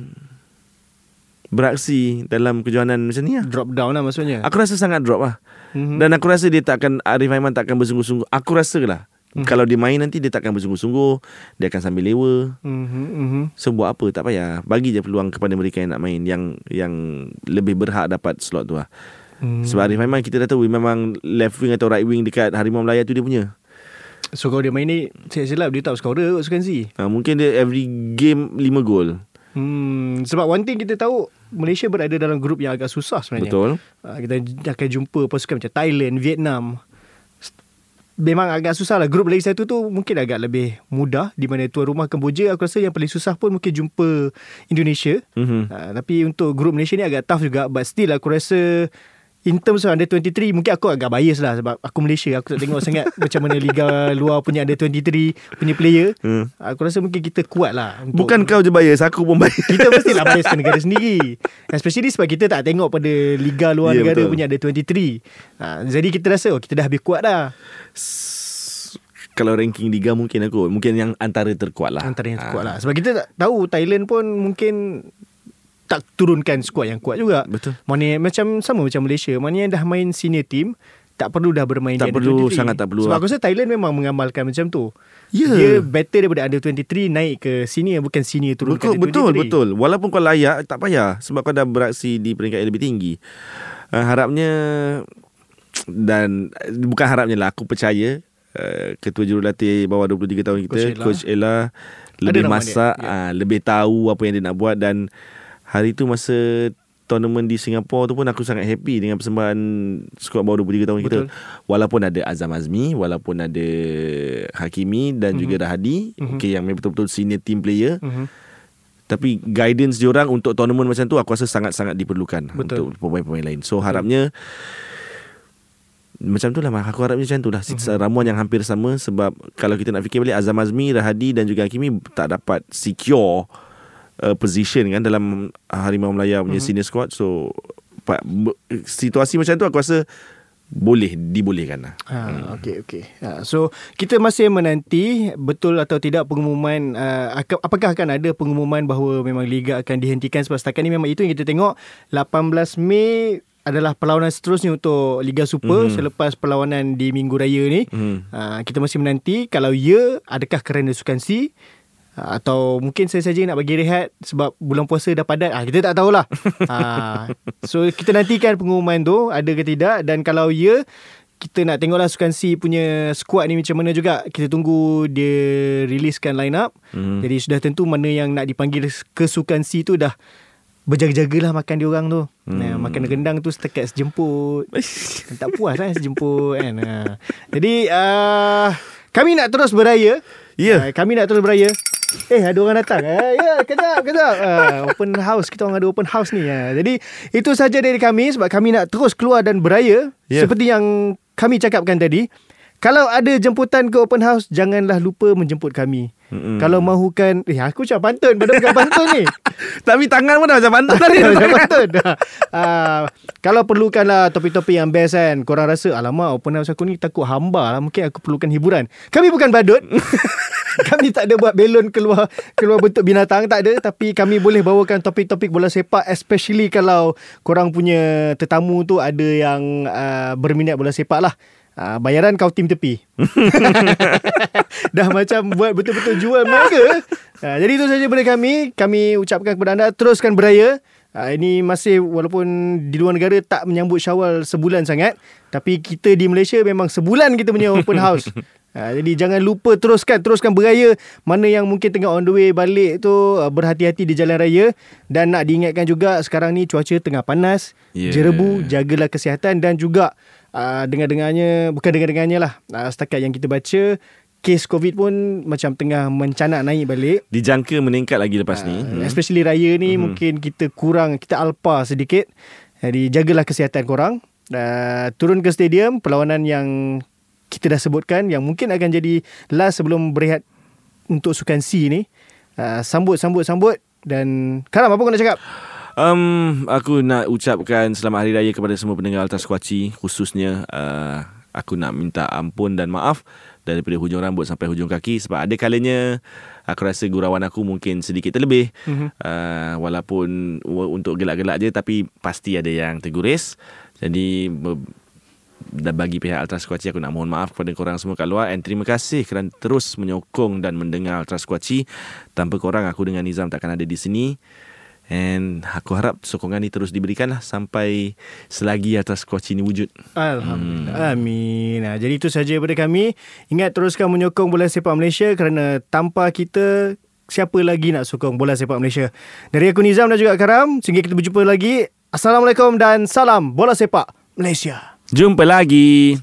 beraksi 1.50 2.22
dalam 2.30 2.62
kejohanan 2.62 3.10
macam 3.10 3.22
ni 3.26 3.34
lah. 3.34 3.44
drop 3.44 3.74
down 3.74 3.92
lah 3.98 4.06
maksudnya. 4.06 4.40
Aku 4.46 4.62
rasa 4.62 4.78
sangat 4.78 5.02
drop 5.02 5.26
lah. 5.26 5.34
Mhm. 5.74 5.98
Dan 5.98 6.14
aku 6.14 6.30
rasa 6.30 6.46
dia 6.46 6.62
tak 6.62 6.78
akan 6.82 7.02
Arif 7.02 7.30
Aiman 7.30 7.50
tak 7.50 7.66
akan 7.66 7.82
bersungguh-sungguh. 7.82 8.26
Aku 8.30 8.54
rasa 8.54 8.78
lah. 8.86 9.10
Mhm. 9.34 9.46
Kalau 9.46 9.62
dia 9.66 9.78
main 9.78 9.98
nanti 9.98 10.22
dia 10.22 10.30
tak 10.30 10.46
akan 10.46 10.54
bersungguh-sungguh. 10.58 11.12
Dia 11.58 11.66
akan 11.66 11.80
sambil 11.82 12.06
lewa. 12.06 12.54
Mhm, 12.62 13.06
mhm. 13.10 13.42
So 13.58 13.74
buat 13.74 13.94
apa 13.98 14.10
tak 14.14 14.26
payah 14.26 14.62
Bagi 14.62 14.94
je 14.94 15.02
peluang 15.02 15.30
kepada 15.34 15.54
mereka 15.54 15.78
yang 15.78 15.94
nak 15.94 16.02
main 16.02 16.18
Yang 16.26 16.58
yang 16.66 16.94
lebih 17.46 17.78
berhak 17.78 18.10
dapat 18.10 18.42
slot 18.42 18.66
tu 18.66 18.74
lah 18.78 18.90
Hmm. 19.40 19.64
Sebab 19.64 19.88
Arif 19.88 19.96
Aiman 19.96 20.20
kita 20.20 20.36
dah 20.44 20.48
tahu 20.52 20.68
memang 20.68 21.16
left 21.24 21.56
wing 21.64 21.72
atau 21.72 21.88
right 21.88 22.04
wing 22.04 22.20
dekat 22.28 22.52
Harimau 22.52 22.84
Melaya 22.84 23.08
tu 23.08 23.16
dia 23.16 23.24
punya. 23.24 23.56
So 24.32 24.46
kalau 24.46 24.60
dia 24.60 24.70
main 24.70 24.84
ni 24.84 24.98
Saya 25.26 25.44
silap 25.44 25.70
dia 25.70 25.80
tak 25.80 25.96
scorer 25.96 26.30
kot 26.30 26.42
Sukan 26.42 26.60
Z 26.60 26.94
Ha, 26.94 27.06
mungkin 27.06 27.34
dia 27.34 27.50
every 27.56 27.84
game 28.14 28.54
5 28.54 28.62
gol. 28.80 29.18
hmm, 29.52 30.22
Sebab 30.22 30.46
one 30.46 30.62
thing 30.62 30.78
kita 30.78 30.94
tahu 30.94 31.26
Malaysia 31.50 31.86
berada 31.86 32.14
dalam 32.14 32.38
grup 32.38 32.58
yang 32.58 32.70
agak 32.70 32.86
susah 32.86 33.18
sebenarnya 33.20 33.50
Betul. 33.50 33.70
uh, 34.00 34.18
Kita 34.18 34.34
akan 34.70 34.88
jumpa 34.88 35.20
pasukan 35.26 35.58
macam 35.58 35.72
Thailand, 35.72 36.14
Vietnam 36.16 36.78
Memang 38.14 38.52
agak 38.52 38.76
susah 38.76 38.96
lah 38.96 39.08
Grup 39.08 39.26
lagi 39.26 39.40
satu 39.40 39.64
tu 39.64 39.88
Mungkin 39.88 40.12
agak 40.14 40.38
lebih 40.40 40.76
mudah 40.86 41.32
Di 41.34 41.48
mana 41.48 41.64
tuan 41.66 41.88
rumah 41.88 42.04
Kemboja 42.04 42.52
Aku 42.52 42.62
rasa 42.62 42.76
yang 42.78 42.92
paling 42.92 43.08
susah 43.08 43.32
pun 43.32 43.48
Mungkin 43.50 43.72
jumpa 43.72 44.28
Indonesia 44.68 45.24
Mhm. 45.32 45.62
uh, 45.66 45.90
Tapi 45.96 46.22
untuk 46.22 46.52
grup 46.52 46.70
Malaysia 46.70 46.94
ni 46.94 47.02
agak 47.02 47.24
tough 47.24 47.40
juga 47.40 47.64
But 47.66 47.82
still 47.82 48.12
aku 48.12 48.30
rasa 48.30 48.92
In 49.40 49.56
terms 49.56 49.82
of 49.82 49.90
under 49.90 50.04
23 50.04 50.52
Mungkin 50.52 50.68
aku 50.70 50.86
agak 50.86 51.08
bias 51.08 51.40
lah 51.40 51.56
Sebab 51.56 51.80
aku 51.80 51.98
Malaysia 52.00 52.36
Aku 52.36 52.52
tak 52.52 52.60
tengok 52.60 52.76
sangat 52.78 53.08
Macam 53.18 53.40
mana 53.40 53.56
Liga 53.56 53.88
luar 54.12 54.40
punya 54.40 54.62
under 54.62 54.76
23 54.76 55.32
Punya 55.56 55.72
player 55.72 56.12
Hmm. 56.20 56.52
Aku 56.54 56.84
rasa 56.84 57.00
mungkin 57.00 57.18
kita 57.18 57.40
kuat 57.44 57.72
lah 57.72 58.02
untuk 58.02 58.20
Bukan 58.20 58.44
kau 58.44 58.60
je 58.60 58.68
bias, 58.68 59.00
aku 59.00 59.24
pun 59.24 59.36
bias. 59.36 59.56
kita 59.64 59.88
mestilah 59.88 60.24
bias 60.26 60.44
ke 60.44 60.56
negara 60.56 60.76
sendiri 60.76 61.40
Especially 61.68 62.08
sebab 62.08 62.26
kita 62.26 62.44
tak 62.46 62.62
tengok 62.62 62.90
pada 62.90 63.08
Liga 63.34 63.72
luar 63.72 63.92
yeah, 63.92 64.04
negara 64.04 64.20
betul. 64.20 64.30
punya 64.30 64.44
ada 64.44 64.56
23 64.56 65.24
ha, 65.56 65.66
Jadi 65.82 66.08
kita 66.10 66.26
rasa 66.28 66.46
oh 66.50 66.60
kita 66.60 66.74
dah 66.74 66.84
habis 66.84 67.00
kuat 67.00 67.20
dah 67.22 67.56
Kalau 69.32 69.54
ranking 69.54 69.88
liga 69.88 70.12
mungkin 70.12 70.44
aku 70.44 70.68
Mungkin 70.68 70.92
yang 70.92 71.10
antara 71.16 71.48
terkuat 71.50 71.90
lah 71.90 72.04
Antara 72.04 72.28
yang 72.28 72.38
Ah. 72.38 72.50
kuat 72.50 72.64
lah 72.66 72.76
Sebab 72.76 72.92
kita 72.92 73.08
tak 73.14 73.26
tahu 73.34 73.64
Thailand 73.66 74.04
pun 74.04 74.20
mungkin 74.26 75.06
Tak 75.90 76.06
turunkan 76.14 76.62
skuad 76.62 76.86
yang 76.94 77.02
kuat 77.02 77.18
juga 77.18 77.42
Betul. 77.50 77.74
Mana 77.82 78.22
macam 78.22 78.62
sama 78.62 78.86
macam 78.86 79.02
Malaysia 79.02 79.34
Mana 79.42 79.66
yang 79.66 79.74
dah 79.74 79.82
main 79.82 80.14
senior 80.14 80.46
team 80.46 80.78
Tak 81.18 81.34
perlu 81.34 81.50
dah 81.50 81.66
bermain 81.66 81.98
Tak 81.98 82.08
di 82.08 82.14
under 82.14 82.22
perlu, 82.22 82.46
23. 82.46 82.58
sangat 82.62 82.74
tak 82.78 82.86
perlu 82.86 83.02
Sebab 83.04 83.10
lah. 83.10 83.18
aku 83.18 83.26
rasa 83.26 83.38
Thailand 83.42 83.68
memang 83.68 83.90
mengamalkan 83.90 84.46
macam 84.46 84.70
tu 84.70 84.94
Ya. 85.30 85.50
Dia 85.50 85.70
better 85.78 86.26
daripada 86.26 86.46
under 86.46 86.58
23 86.58 87.06
Naik 87.10 87.34
ke 87.42 87.52
senior 87.66 88.02
Bukan 88.02 88.22
senior 88.22 88.54
turun 88.54 88.78
ke 88.78 88.86
Betul, 88.86 88.94
under 88.94 89.10
betul, 89.10 89.30
23. 89.34 89.42
betul. 89.42 89.68
Walaupun 89.74 90.08
kau 90.10 90.22
layak, 90.22 90.66
tak 90.66 90.78
payah. 90.78 91.18
Sebab 91.18 91.42
kau 91.42 91.54
dah 91.54 91.66
beraksi 91.66 92.18
di 92.18 92.34
peringkat 92.34 92.62
yang 92.62 92.70
lebih 92.70 92.82
tinggi. 92.82 93.12
Uh, 93.90 94.02
harapnya, 94.06 94.50
dan 95.86 96.50
bukan 96.82 97.06
harapnya 97.06 97.36
lah, 97.38 97.50
aku 97.50 97.66
percaya 97.66 98.20
uh, 98.54 98.94
ketua 98.98 99.24
jurulatih 99.26 99.86
bawah 99.86 100.06
23 100.10 100.46
tahun 100.46 100.58
kita, 100.66 100.70
Coach 100.70 100.86
Ella. 100.86 101.04
Coach 101.04 101.22
Ella, 101.26 101.54
lebih 102.20 102.42
masak, 102.46 102.94
dia, 102.98 103.06
ya. 103.06 103.10
uh, 103.10 103.30
lebih 103.34 103.58
tahu 103.62 104.10
apa 104.10 104.22
yang 104.26 104.34
dia 104.38 104.44
nak 104.44 104.56
buat 104.58 104.76
dan 104.76 105.08
hari 105.70 105.94
tu 105.94 106.02
masa 106.04 106.34
tournament 107.06 107.42
di 107.42 107.58
Singapura 107.58 108.06
tu 108.06 108.14
pun 108.14 108.22
aku 108.22 108.46
sangat 108.46 108.66
happy 108.66 109.02
dengan 109.02 109.18
persembahan 109.18 109.58
skuad 110.14 110.42
bawah 110.42 110.62
23 110.62 110.86
tahun 110.86 111.00
kita. 111.02 111.18
Betul. 111.26 111.34
Walaupun 111.66 112.00
ada 112.06 112.20
Azam 112.22 112.54
Azmi, 112.54 112.94
walaupun 112.94 113.34
ada 113.42 113.68
Hakimi 114.54 115.14
dan 115.14 115.34
Mhm. 115.34 115.40
juga 115.42 115.54
Rahadi, 115.66 116.14
okay, 116.14 116.54
yang 116.54 116.62
memang 116.62 116.78
betul-betul 116.78 117.10
senior 117.10 117.42
team 117.42 117.58
player. 117.58 117.98
Mhm. 117.98 118.30
Tapi 119.10 119.42
guidance 119.42 119.98
diorang 119.98 120.30
untuk 120.30 120.54
tournament 120.54 120.86
macam 120.86 121.02
tu 121.02 121.18
aku 121.18 121.34
rasa 121.34 121.50
sangat-sangat 121.50 121.98
diperlukan 121.98 122.46
Betul. 122.54 122.94
untuk 122.94 123.02
pemain-pemain 123.02 123.42
lain. 123.42 123.60
So 123.66 123.82
harapnya 123.82 124.30
macam 126.22 126.54
tu 126.54 126.62
lah 126.62 126.70
Mak. 126.70 126.94
Aku 126.94 127.02
harapnya 127.02 127.26
macam 127.26 127.42
tu 127.42 127.50
lah 127.50 127.62
Mhm. 127.64 127.96
Ramuan 127.96 128.28
yang 128.28 128.36
hampir 128.36 128.60
sama 128.60 129.00
Sebab 129.00 129.32
Kalau 129.56 129.74
kita 129.74 129.88
nak 129.88 130.04
fikir 130.04 130.20
balik 130.20 130.36
Azam 130.36 130.52
Azmi, 130.60 130.92
Rahadi 130.92 131.32
dan 131.32 131.48
juga 131.48 131.64
Hakimi 131.64 131.96
Tak 132.12 132.36
dapat 132.36 132.60
secure 132.68 133.48
uh, 134.22 134.34
Position 134.34 134.88
kan 134.88 135.00
Dalam 135.00 135.24
Harimau 135.66 136.10
Melaya 136.10 136.40
punya 136.40 136.56
Mhm. 136.56 136.66
senior 136.66 136.84
squad 136.84 137.10
So 137.10 137.52
pa- 138.02 138.20
b- 138.20 138.56
Situasi 138.82 139.36
macam 139.36 139.54
tu 139.54 139.64
aku 139.64 139.76
rasa 139.76 140.04
Boleh 140.66 141.18
Dibolehkan 141.18 141.82
lah 141.82 141.94
Ha, 142.06 142.54
okey 142.54 142.74
okey. 142.80 143.02
Ha, 143.18 143.42
so 143.42 143.68
kita 143.96 144.16
masih 144.16 144.46
menanti 144.48 145.34
betul 145.34 145.74
atau 145.76 145.98
tidak 145.98 146.24
pengumuman 146.24 146.94
uh, 146.94 147.34
ak- 147.36 147.58
apakah 147.58 147.90
akan 147.90 148.14
ada 148.14 148.30
pengumuman 148.30 148.84
bahawa 148.84 149.20
memang 149.20 149.42
liga 149.44 149.78
akan 149.78 149.98
dihentikan 149.98 150.40
sebab 150.40 150.56
setakat 150.56 150.80
ni 150.80 150.94
memang 150.94 151.06
itu 151.06 151.20
yang 151.20 151.32
kita 151.32 151.42
tengok 151.42 151.74
18 152.08 152.54
Mei 152.78 153.42
adalah 153.60 153.92
perlawanan 153.92 154.30
seterusnya 154.30 154.72
untuk 154.72 155.20
Liga 155.20 155.42
Super 155.42 155.84
mm-hmm. 155.84 155.96
selepas 155.96 156.32
perlawanan 156.32 156.94
di 156.94 157.10
Minggu 157.10 157.34
Raya 157.34 157.66
ni. 157.66 157.82
Mhm. 157.84 158.30
Uh, 158.30 158.58
kita 158.62 158.78
masih 158.78 158.96
menanti 158.96 159.44
kalau 159.46 159.70
ya 159.70 160.22
adakah 160.24 160.58
kerana 160.60 160.90
sukan 160.90 161.18
C 161.18 161.50
atau 162.26 162.78
mungkin 162.78 163.08
saya 163.08 163.24
saja 163.24 163.40
nak 163.48 163.56
bagi 163.56 163.80
rehat 163.80 164.12
sebab 164.20 164.52
bulan 164.60 164.84
puasa 164.84 165.12
dah 165.16 165.24
padat. 165.24 165.52
Ah 165.52 165.64
kita 165.64 165.90
tak 165.90 165.96
tahulah. 165.96 166.24
uh, 166.68 167.30
so 167.70 167.88
kita 167.88 168.12
nantikan 168.12 168.56
pengumuman 168.60 169.00
tu 169.00 169.32
ada 169.32 169.50
ke 169.50 169.62
tidak 169.64 170.04
dan 170.04 170.20
kalau 170.20 170.52
ya 170.52 170.84
kita 171.40 171.64
nak 171.64 171.80
tengoklah 171.80 172.04
Sukan 172.04 172.36
C 172.36 172.52
punya 172.60 173.16
squad 173.16 173.48
ni 173.48 173.56
macam 173.56 173.80
mana 173.80 173.96
juga. 173.96 174.20
Kita 174.28 174.52
tunggu 174.52 175.08
dia 175.08 175.32
riliskan 175.88 176.36
line 176.36 176.52
up. 176.52 176.76
Mhm. 176.92 177.24
Jadi 177.24 177.36
sudah 177.40 177.58
tentu 177.64 177.88
mana 177.88 178.12
yang 178.12 178.36
nak 178.36 178.44
dipanggil 178.44 178.84
ke 179.16 179.24
Sukan 179.24 179.64
C 179.64 179.80
tu 179.80 179.96
dah 179.96 180.12
berjaga-jagalah 180.90 181.54
makan 181.54 181.76
dia 181.78 181.88
orang 181.88 182.06
tu. 182.10 182.22
Hmm. 182.50 182.58
Nah, 182.58 182.74
makan 182.82 183.06
rendang 183.06 183.36
tu 183.38 183.48
setakat 183.54 183.92
sejemput. 183.92 184.66
tak 185.40 185.50
puas 185.54 185.78
kan 185.78 185.94
sejemput 185.94 186.58
kan. 186.58 186.74
Ha. 186.82 186.94
Jadi 187.54 187.86
uh, 187.86 188.68
kami 189.14 189.38
nak 189.38 189.54
terus 189.54 189.70
beraya. 189.70 190.18
Ya. 190.58 190.76
Uh, 190.76 190.90
kami 190.90 191.14
nak 191.14 191.30
terus 191.30 191.40
beraya. 191.40 191.70
Eh 192.30 192.42
ada 192.42 192.58
orang 192.58 192.76
datang. 192.82 193.00
Uh, 193.02 193.32
ya 193.38 193.54
kejap 193.62 194.02
kejap. 194.02 194.34
Uh, 194.38 194.90
open 194.90 195.14
house 195.18 195.46
kita 195.46 195.66
orang 195.66 195.78
ada 195.78 195.86
open 195.86 196.06
house 196.06 196.30
ni. 196.30 196.42
Uh. 196.42 196.74
Jadi 196.74 196.98
itu 197.30 197.50
saja 197.54 197.78
dari 197.78 197.98
kami 197.98 198.34
sebab 198.34 198.50
kami 198.50 198.74
nak 198.74 198.90
terus 198.90 199.14
keluar 199.14 199.42
dan 199.42 199.62
beraya 199.62 200.10
Ya. 200.30 200.46
seperti 200.46 200.70
yang 200.70 201.14
kami 201.34 201.58
cakapkan 201.58 201.98
tadi. 201.98 202.30
Kalau 202.80 203.10
ada 203.10 203.36
jemputan 203.36 203.92
ke 203.92 203.98
open 203.98 204.22
house 204.22 204.46
janganlah 204.48 204.96
lupa 204.96 205.34
menjemput 205.34 205.74
kami. 205.74 206.14
Mm-mm. 206.30 206.62
Kalau 206.62 206.78
mahukan 206.78 207.42
Eh 207.50 207.58
aku 207.58 207.82
macam 207.82 207.98
pantun 208.10 208.34
Padahal 208.38 208.58
bukan 208.62 208.74
pantun 208.74 209.06
ni. 209.18 209.22
Tapi 209.88 210.04
tangan 210.06 210.38
pun 210.38 210.46
dah 210.46 210.56
macam 210.62 210.72
pantun 210.78 210.96
tadi. 210.98 211.18
Macam 211.26 211.48
pantun. 211.58 211.88
Uh, 212.54 213.02
Kalau 213.42 213.62
perlukanlah 213.66 214.30
Topik-topik 214.30 214.78
yang 214.78 214.94
best 214.94 215.18
kan 215.18 215.42
Korang 215.42 215.66
rasa 215.66 215.90
Alamak 215.98 216.30
open 216.38 216.62
house 216.62 216.70
aku 216.70 216.86
ni 216.86 216.94
Takut 216.96 217.26
hamba 217.26 217.74
lah 217.74 217.80
Mungkin 217.82 218.08
aku 218.08 218.22
perlukan 218.22 218.48
hiburan. 218.48 218.86
Kami 219.10 219.28
bukan 219.34 219.50
badut. 219.50 219.82
Kami 220.88 221.10
tak 221.10 221.26
ada 221.26 221.34
buat 221.34 221.52
belon 221.52 221.90
keluar 221.90 222.30
Keluar 222.54 222.78
bentuk 222.78 223.02
binatang 223.02 223.50
Tak 223.50 223.66
ada. 223.66 223.90
Tapi 223.90 224.14
kami 224.14 224.38
boleh 224.38 224.62
bawakan 224.62 225.02
Topik-topik 225.02 225.50
bola 225.50 225.66
sepak 225.66 226.06
Especially 226.06 226.70
kalau 226.70 227.18
Korang 227.42 227.74
punya 227.74 228.32
Tetamu 228.38 228.86
tu 228.86 229.02
Ada 229.02 229.28
yang 229.34 229.90
uh, 229.90 230.38
Berminat 230.38 230.78
bola 230.78 230.94
sepak 230.94 231.20
lah 231.20 231.34
Uh, 231.80 231.96
bayaran 231.96 232.36
kau 232.36 232.52
tim 232.52 232.68
tepi. 232.68 233.00
Dah 234.96 235.08
macam 235.08 235.48
buat 235.56 235.72
betul-betul 235.72 236.20
jual 236.20 236.44
mereka 236.44 237.00
uh, 237.40 237.56
Jadi 237.56 237.72
itu 237.72 237.84
saja 237.88 238.04
daripada 238.04 238.36
kami. 238.36 238.76
Kami 238.76 239.16
ucapkan 239.16 239.56
kepada 239.56 239.72
anda 239.72 239.86
Teruskan 239.88 240.36
beraya. 240.36 240.84
Uh, 241.16 241.32
Ini 241.32 241.64
masih 241.64 242.04
walaupun 242.04 242.44
di 242.92 243.00
luar 243.00 243.16
negara 243.16 243.40
Tak 243.40 243.64
menyambut 243.64 243.96
syawal 243.96 244.44
sebulan 244.44 244.84
sangat 244.84 245.16
Tapi 245.48 245.80
kita 245.80 246.12
di 246.20 246.28
Malaysia 246.28 246.60
memang 246.60 246.92
sebulan 246.92 247.32
kita 247.40 247.48
punya 247.48 247.72
open 247.72 247.96
house 247.96 248.28
uh, 248.74 248.90
Jadi 248.94 249.16
jangan 249.18 249.40
lupa 249.42 249.74
teruskan 249.76 250.22
Teruskan 250.22 250.54
beraya. 250.54 250.94
Mana 251.22 251.46
yang 251.46 251.66
mungkin 251.66 251.90
tengah 251.90 252.10
on 252.10 252.26
the 252.26 252.32
way 252.32 252.48
balik 252.50 253.02
tu 253.02 253.10
uh, 253.10 253.48
Berhati-hati 253.48 254.06
di 254.06 254.14
jalan 254.14 254.38
raya. 254.38 254.74
Dan 255.10 255.34
nak 255.34 255.46
diingatkan 255.46 255.86
juga 255.86 256.20
Sekarang 256.20 256.54
ni 256.54 256.66
cuaca 256.66 256.96
tengah 256.98 257.22
panas. 257.22 257.72
Yeah. 257.92 258.14
Jerebu 258.14 258.66
Jagalah 258.66 259.10
kesihatan. 259.10 259.58
Dan 259.62 259.78
juga 259.78 260.14
uh, 260.54 260.84
dengar-dengarnya 260.86 261.70
bukan 261.74 261.90
dengar-dengarnya 261.90 262.38
lah 262.38 262.52
uh, 262.74 262.88
setakat 262.90 263.22
yang 263.22 263.34
kita 263.34 263.46
baca 263.46 263.98
kes 264.40 264.64
covid 264.64 264.96
pun 264.96 265.44
macam 265.44 265.76
tengah 265.76 266.08
mencanak 266.08 266.64
naik 266.64 266.88
balik. 266.88 267.28
Dijangka 267.28 267.76
meningkat 267.84 268.16
lagi 268.16 268.40
lepas 268.40 268.64
ni. 268.64 268.80
Uh, 268.80 269.04
especially 269.04 269.44
raya 269.44 269.76
ni 269.76 269.94
Mhm. 269.94 270.00
mungkin 270.00 270.32
kita 270.40 270.72
kurang 270.72 271.20
kita 271.20 271.36
alpa 271.36 271.84
sedikit. 271.84 272.24
Jadi 272.80 273.12
jagalah 273.12 273.44
kesihatan 273.44 273.84
korang. 273.84 274.24
Uh, 274.50 275.12
turun 275.20 275.44
ke 275.44 275.52
stadium 275.52 276.00
perlawanan 276.00 276.42
yang 276.42 276.66
kita 277.50 277.74
dah 277.74 277.80
sebutkan 277.82 278.30
yang 278.30 278.40
mungkin 278.46 278.70
akan 278.70 278.88
jadi 278.94 279.20
last 279.50 279.82
sebelum 279.82 280.14
berehat 280.14 280.46
untuk 281.10 281.34
sukan 281.34 281.58
C 281.58 281.90
ni. 281.90 282.06
Uh, 282.54 282.80
sambut 282.86 283.18
sambut 283.18 283.42
sambut. 283.42 283.82
Dan 284.00 284.60
Karam 284.72 284.94
apa 284.94 285.02
kau 285.02 285.12
nak 285.12 285.20
cakap? 285.20 285.36
Um, 285.98 286.64
aku 286.70 287.04
nak 287.04 287.28
ucapkan 287.28 287.92
selamat 287.92 288.18
hari 288.24 288.32
raya 288.32 288.50
kepada 288.54 288.72
semua 288.78 288.96
pendengar 288.96 289.20
Altas 289.26 289.44
Kuaci 289.44 289.92
khususnya 289.98 290.64
uh, 290.72 291.26
aku 291.52 291.74
nak 291.74 291.92
minta 291.92 292.24
ampun 292.30 292.78
dan 292.78 292.88
maaf 292.88 293.26
daripada 293.66 293.98
hujung 294.00 294.22
rambut 294.22 294.48
sampai 294.48 294.70
hujung 294.70 294.88
kaki. 294.88 295.20
Sebab 295.20 295.44
ada 295.44 295.54
kalanya 295.58 296.22
aku 296.64 296.86
rasa 296.86 297.10
gurauan 297.10 297.42
aku 297.44 297.66
mungkin 297.66 298.00
sedikit 298.00 298.32
terlebih. 298.32 298.70
Mhm. 298.86 299.12
uh, 299.20 299.74
walaupun 299.82 300.60
untuk 300.66 301.18
gelak-gelak 301.20 301.60
je 301.60 301.68
tapi 301.74 302.06
pasti 302.22 302.56
ada 302.56 302.70
yang 302.70 303.02
terguris. 303.02 303.58
Jadi 304.00 304.48
dan 305.68 305.92
bagi 305.92 306.16
pihak 306.16 306.40
Ultras 306.40 306.64
Kuaci 306.64 306.88
aku 306.88 306.98
nak 306.98 307.12
mohon 307.12 307.28
maaf 307.28 307.52
kepada 307.52 307.70
korang 307.76 307.96
semua 308.00 308.16
kat 308.16 308.24
luar 308.24 308.48
and 308.50 308.64
terima 308.64 308.88
kasih 308.88 309.28
kerana 309.28 309.52
terus 309.60 310.00
menyokong 310.00 310.64
dan 310.64 310.80
mendengar 310.80 311.20
Ultras 311.20 311.44
Kuaci 311.44 311.84
tanpa 312.32 312.56
korang 312.56 312.88
aku 312.88 313.04
dengan 313.04 313.22
Nizam 313.22 313.52
takkan 313.52 313.76
ada 313.76 313.84
di 313.84 313.96
sini 313.96 314.34
And 315.10 315.66
aku 315.66 315.98
harap 315.98 316.22
sokongan 316.22 316.62
ni 316.62 316.70
terus 316.70 316.94
diberikan 316.94 317.34
lah 317.34 317.42
sampai 317.42 318.14
selagi 318.46 318.94
atas 318.94 319.26
coach 319.26 319.50
ini 319.50 319.58
wujud. 319.58 319.90
Alhamdulillah. 320.14 320.94
Hmm. 320.94 321.12
Amin. 321.18 321.82
Nah, 321.82 321.98
jadi 321.98 322.14
itu 322.14 322.30
saja 322.30 322.54
daripada 322.54 322.78
kami. 322.78 323.18
Ingat 323.50 323.74
teruskan 323.74 324.06
menyokong 324.06 324.54
bola 324.54 324.70
sepak 324.70 324.94
Malaysia 324.94 325.34
kerana 325.34 325.82
tanpa 325.90 326.30
kita 326.30 326.94
siapa 327.26 327.58
lagi 327.58 327.90
nak 327.90 328.06
sokong 328.06 328.38
bola 328.38 328.54
sepak 328.54 328.78
Malaysia. 328.78 329.10
Dari 329.50 329.74
aku 329.74 329.82
Nizam 329.82 330.06
dan 330.06 330.14
juga 330.14 330.38
Karam, 330.38 330.78
sehingga 330.78 331.02
kita 331.02 331.18
berjumpa 331.18 331.42
lagi. 331.42 331.90
Assalamualaikum 332.14 332.78
dan 332.78 333.10
salam 333.10 333.58
bola 333.58 333.74
sepak 333.74 334.14
Malaysia. 334.38 334.99
Jumpa 335.10 335.42
lagi. 335.42 336.14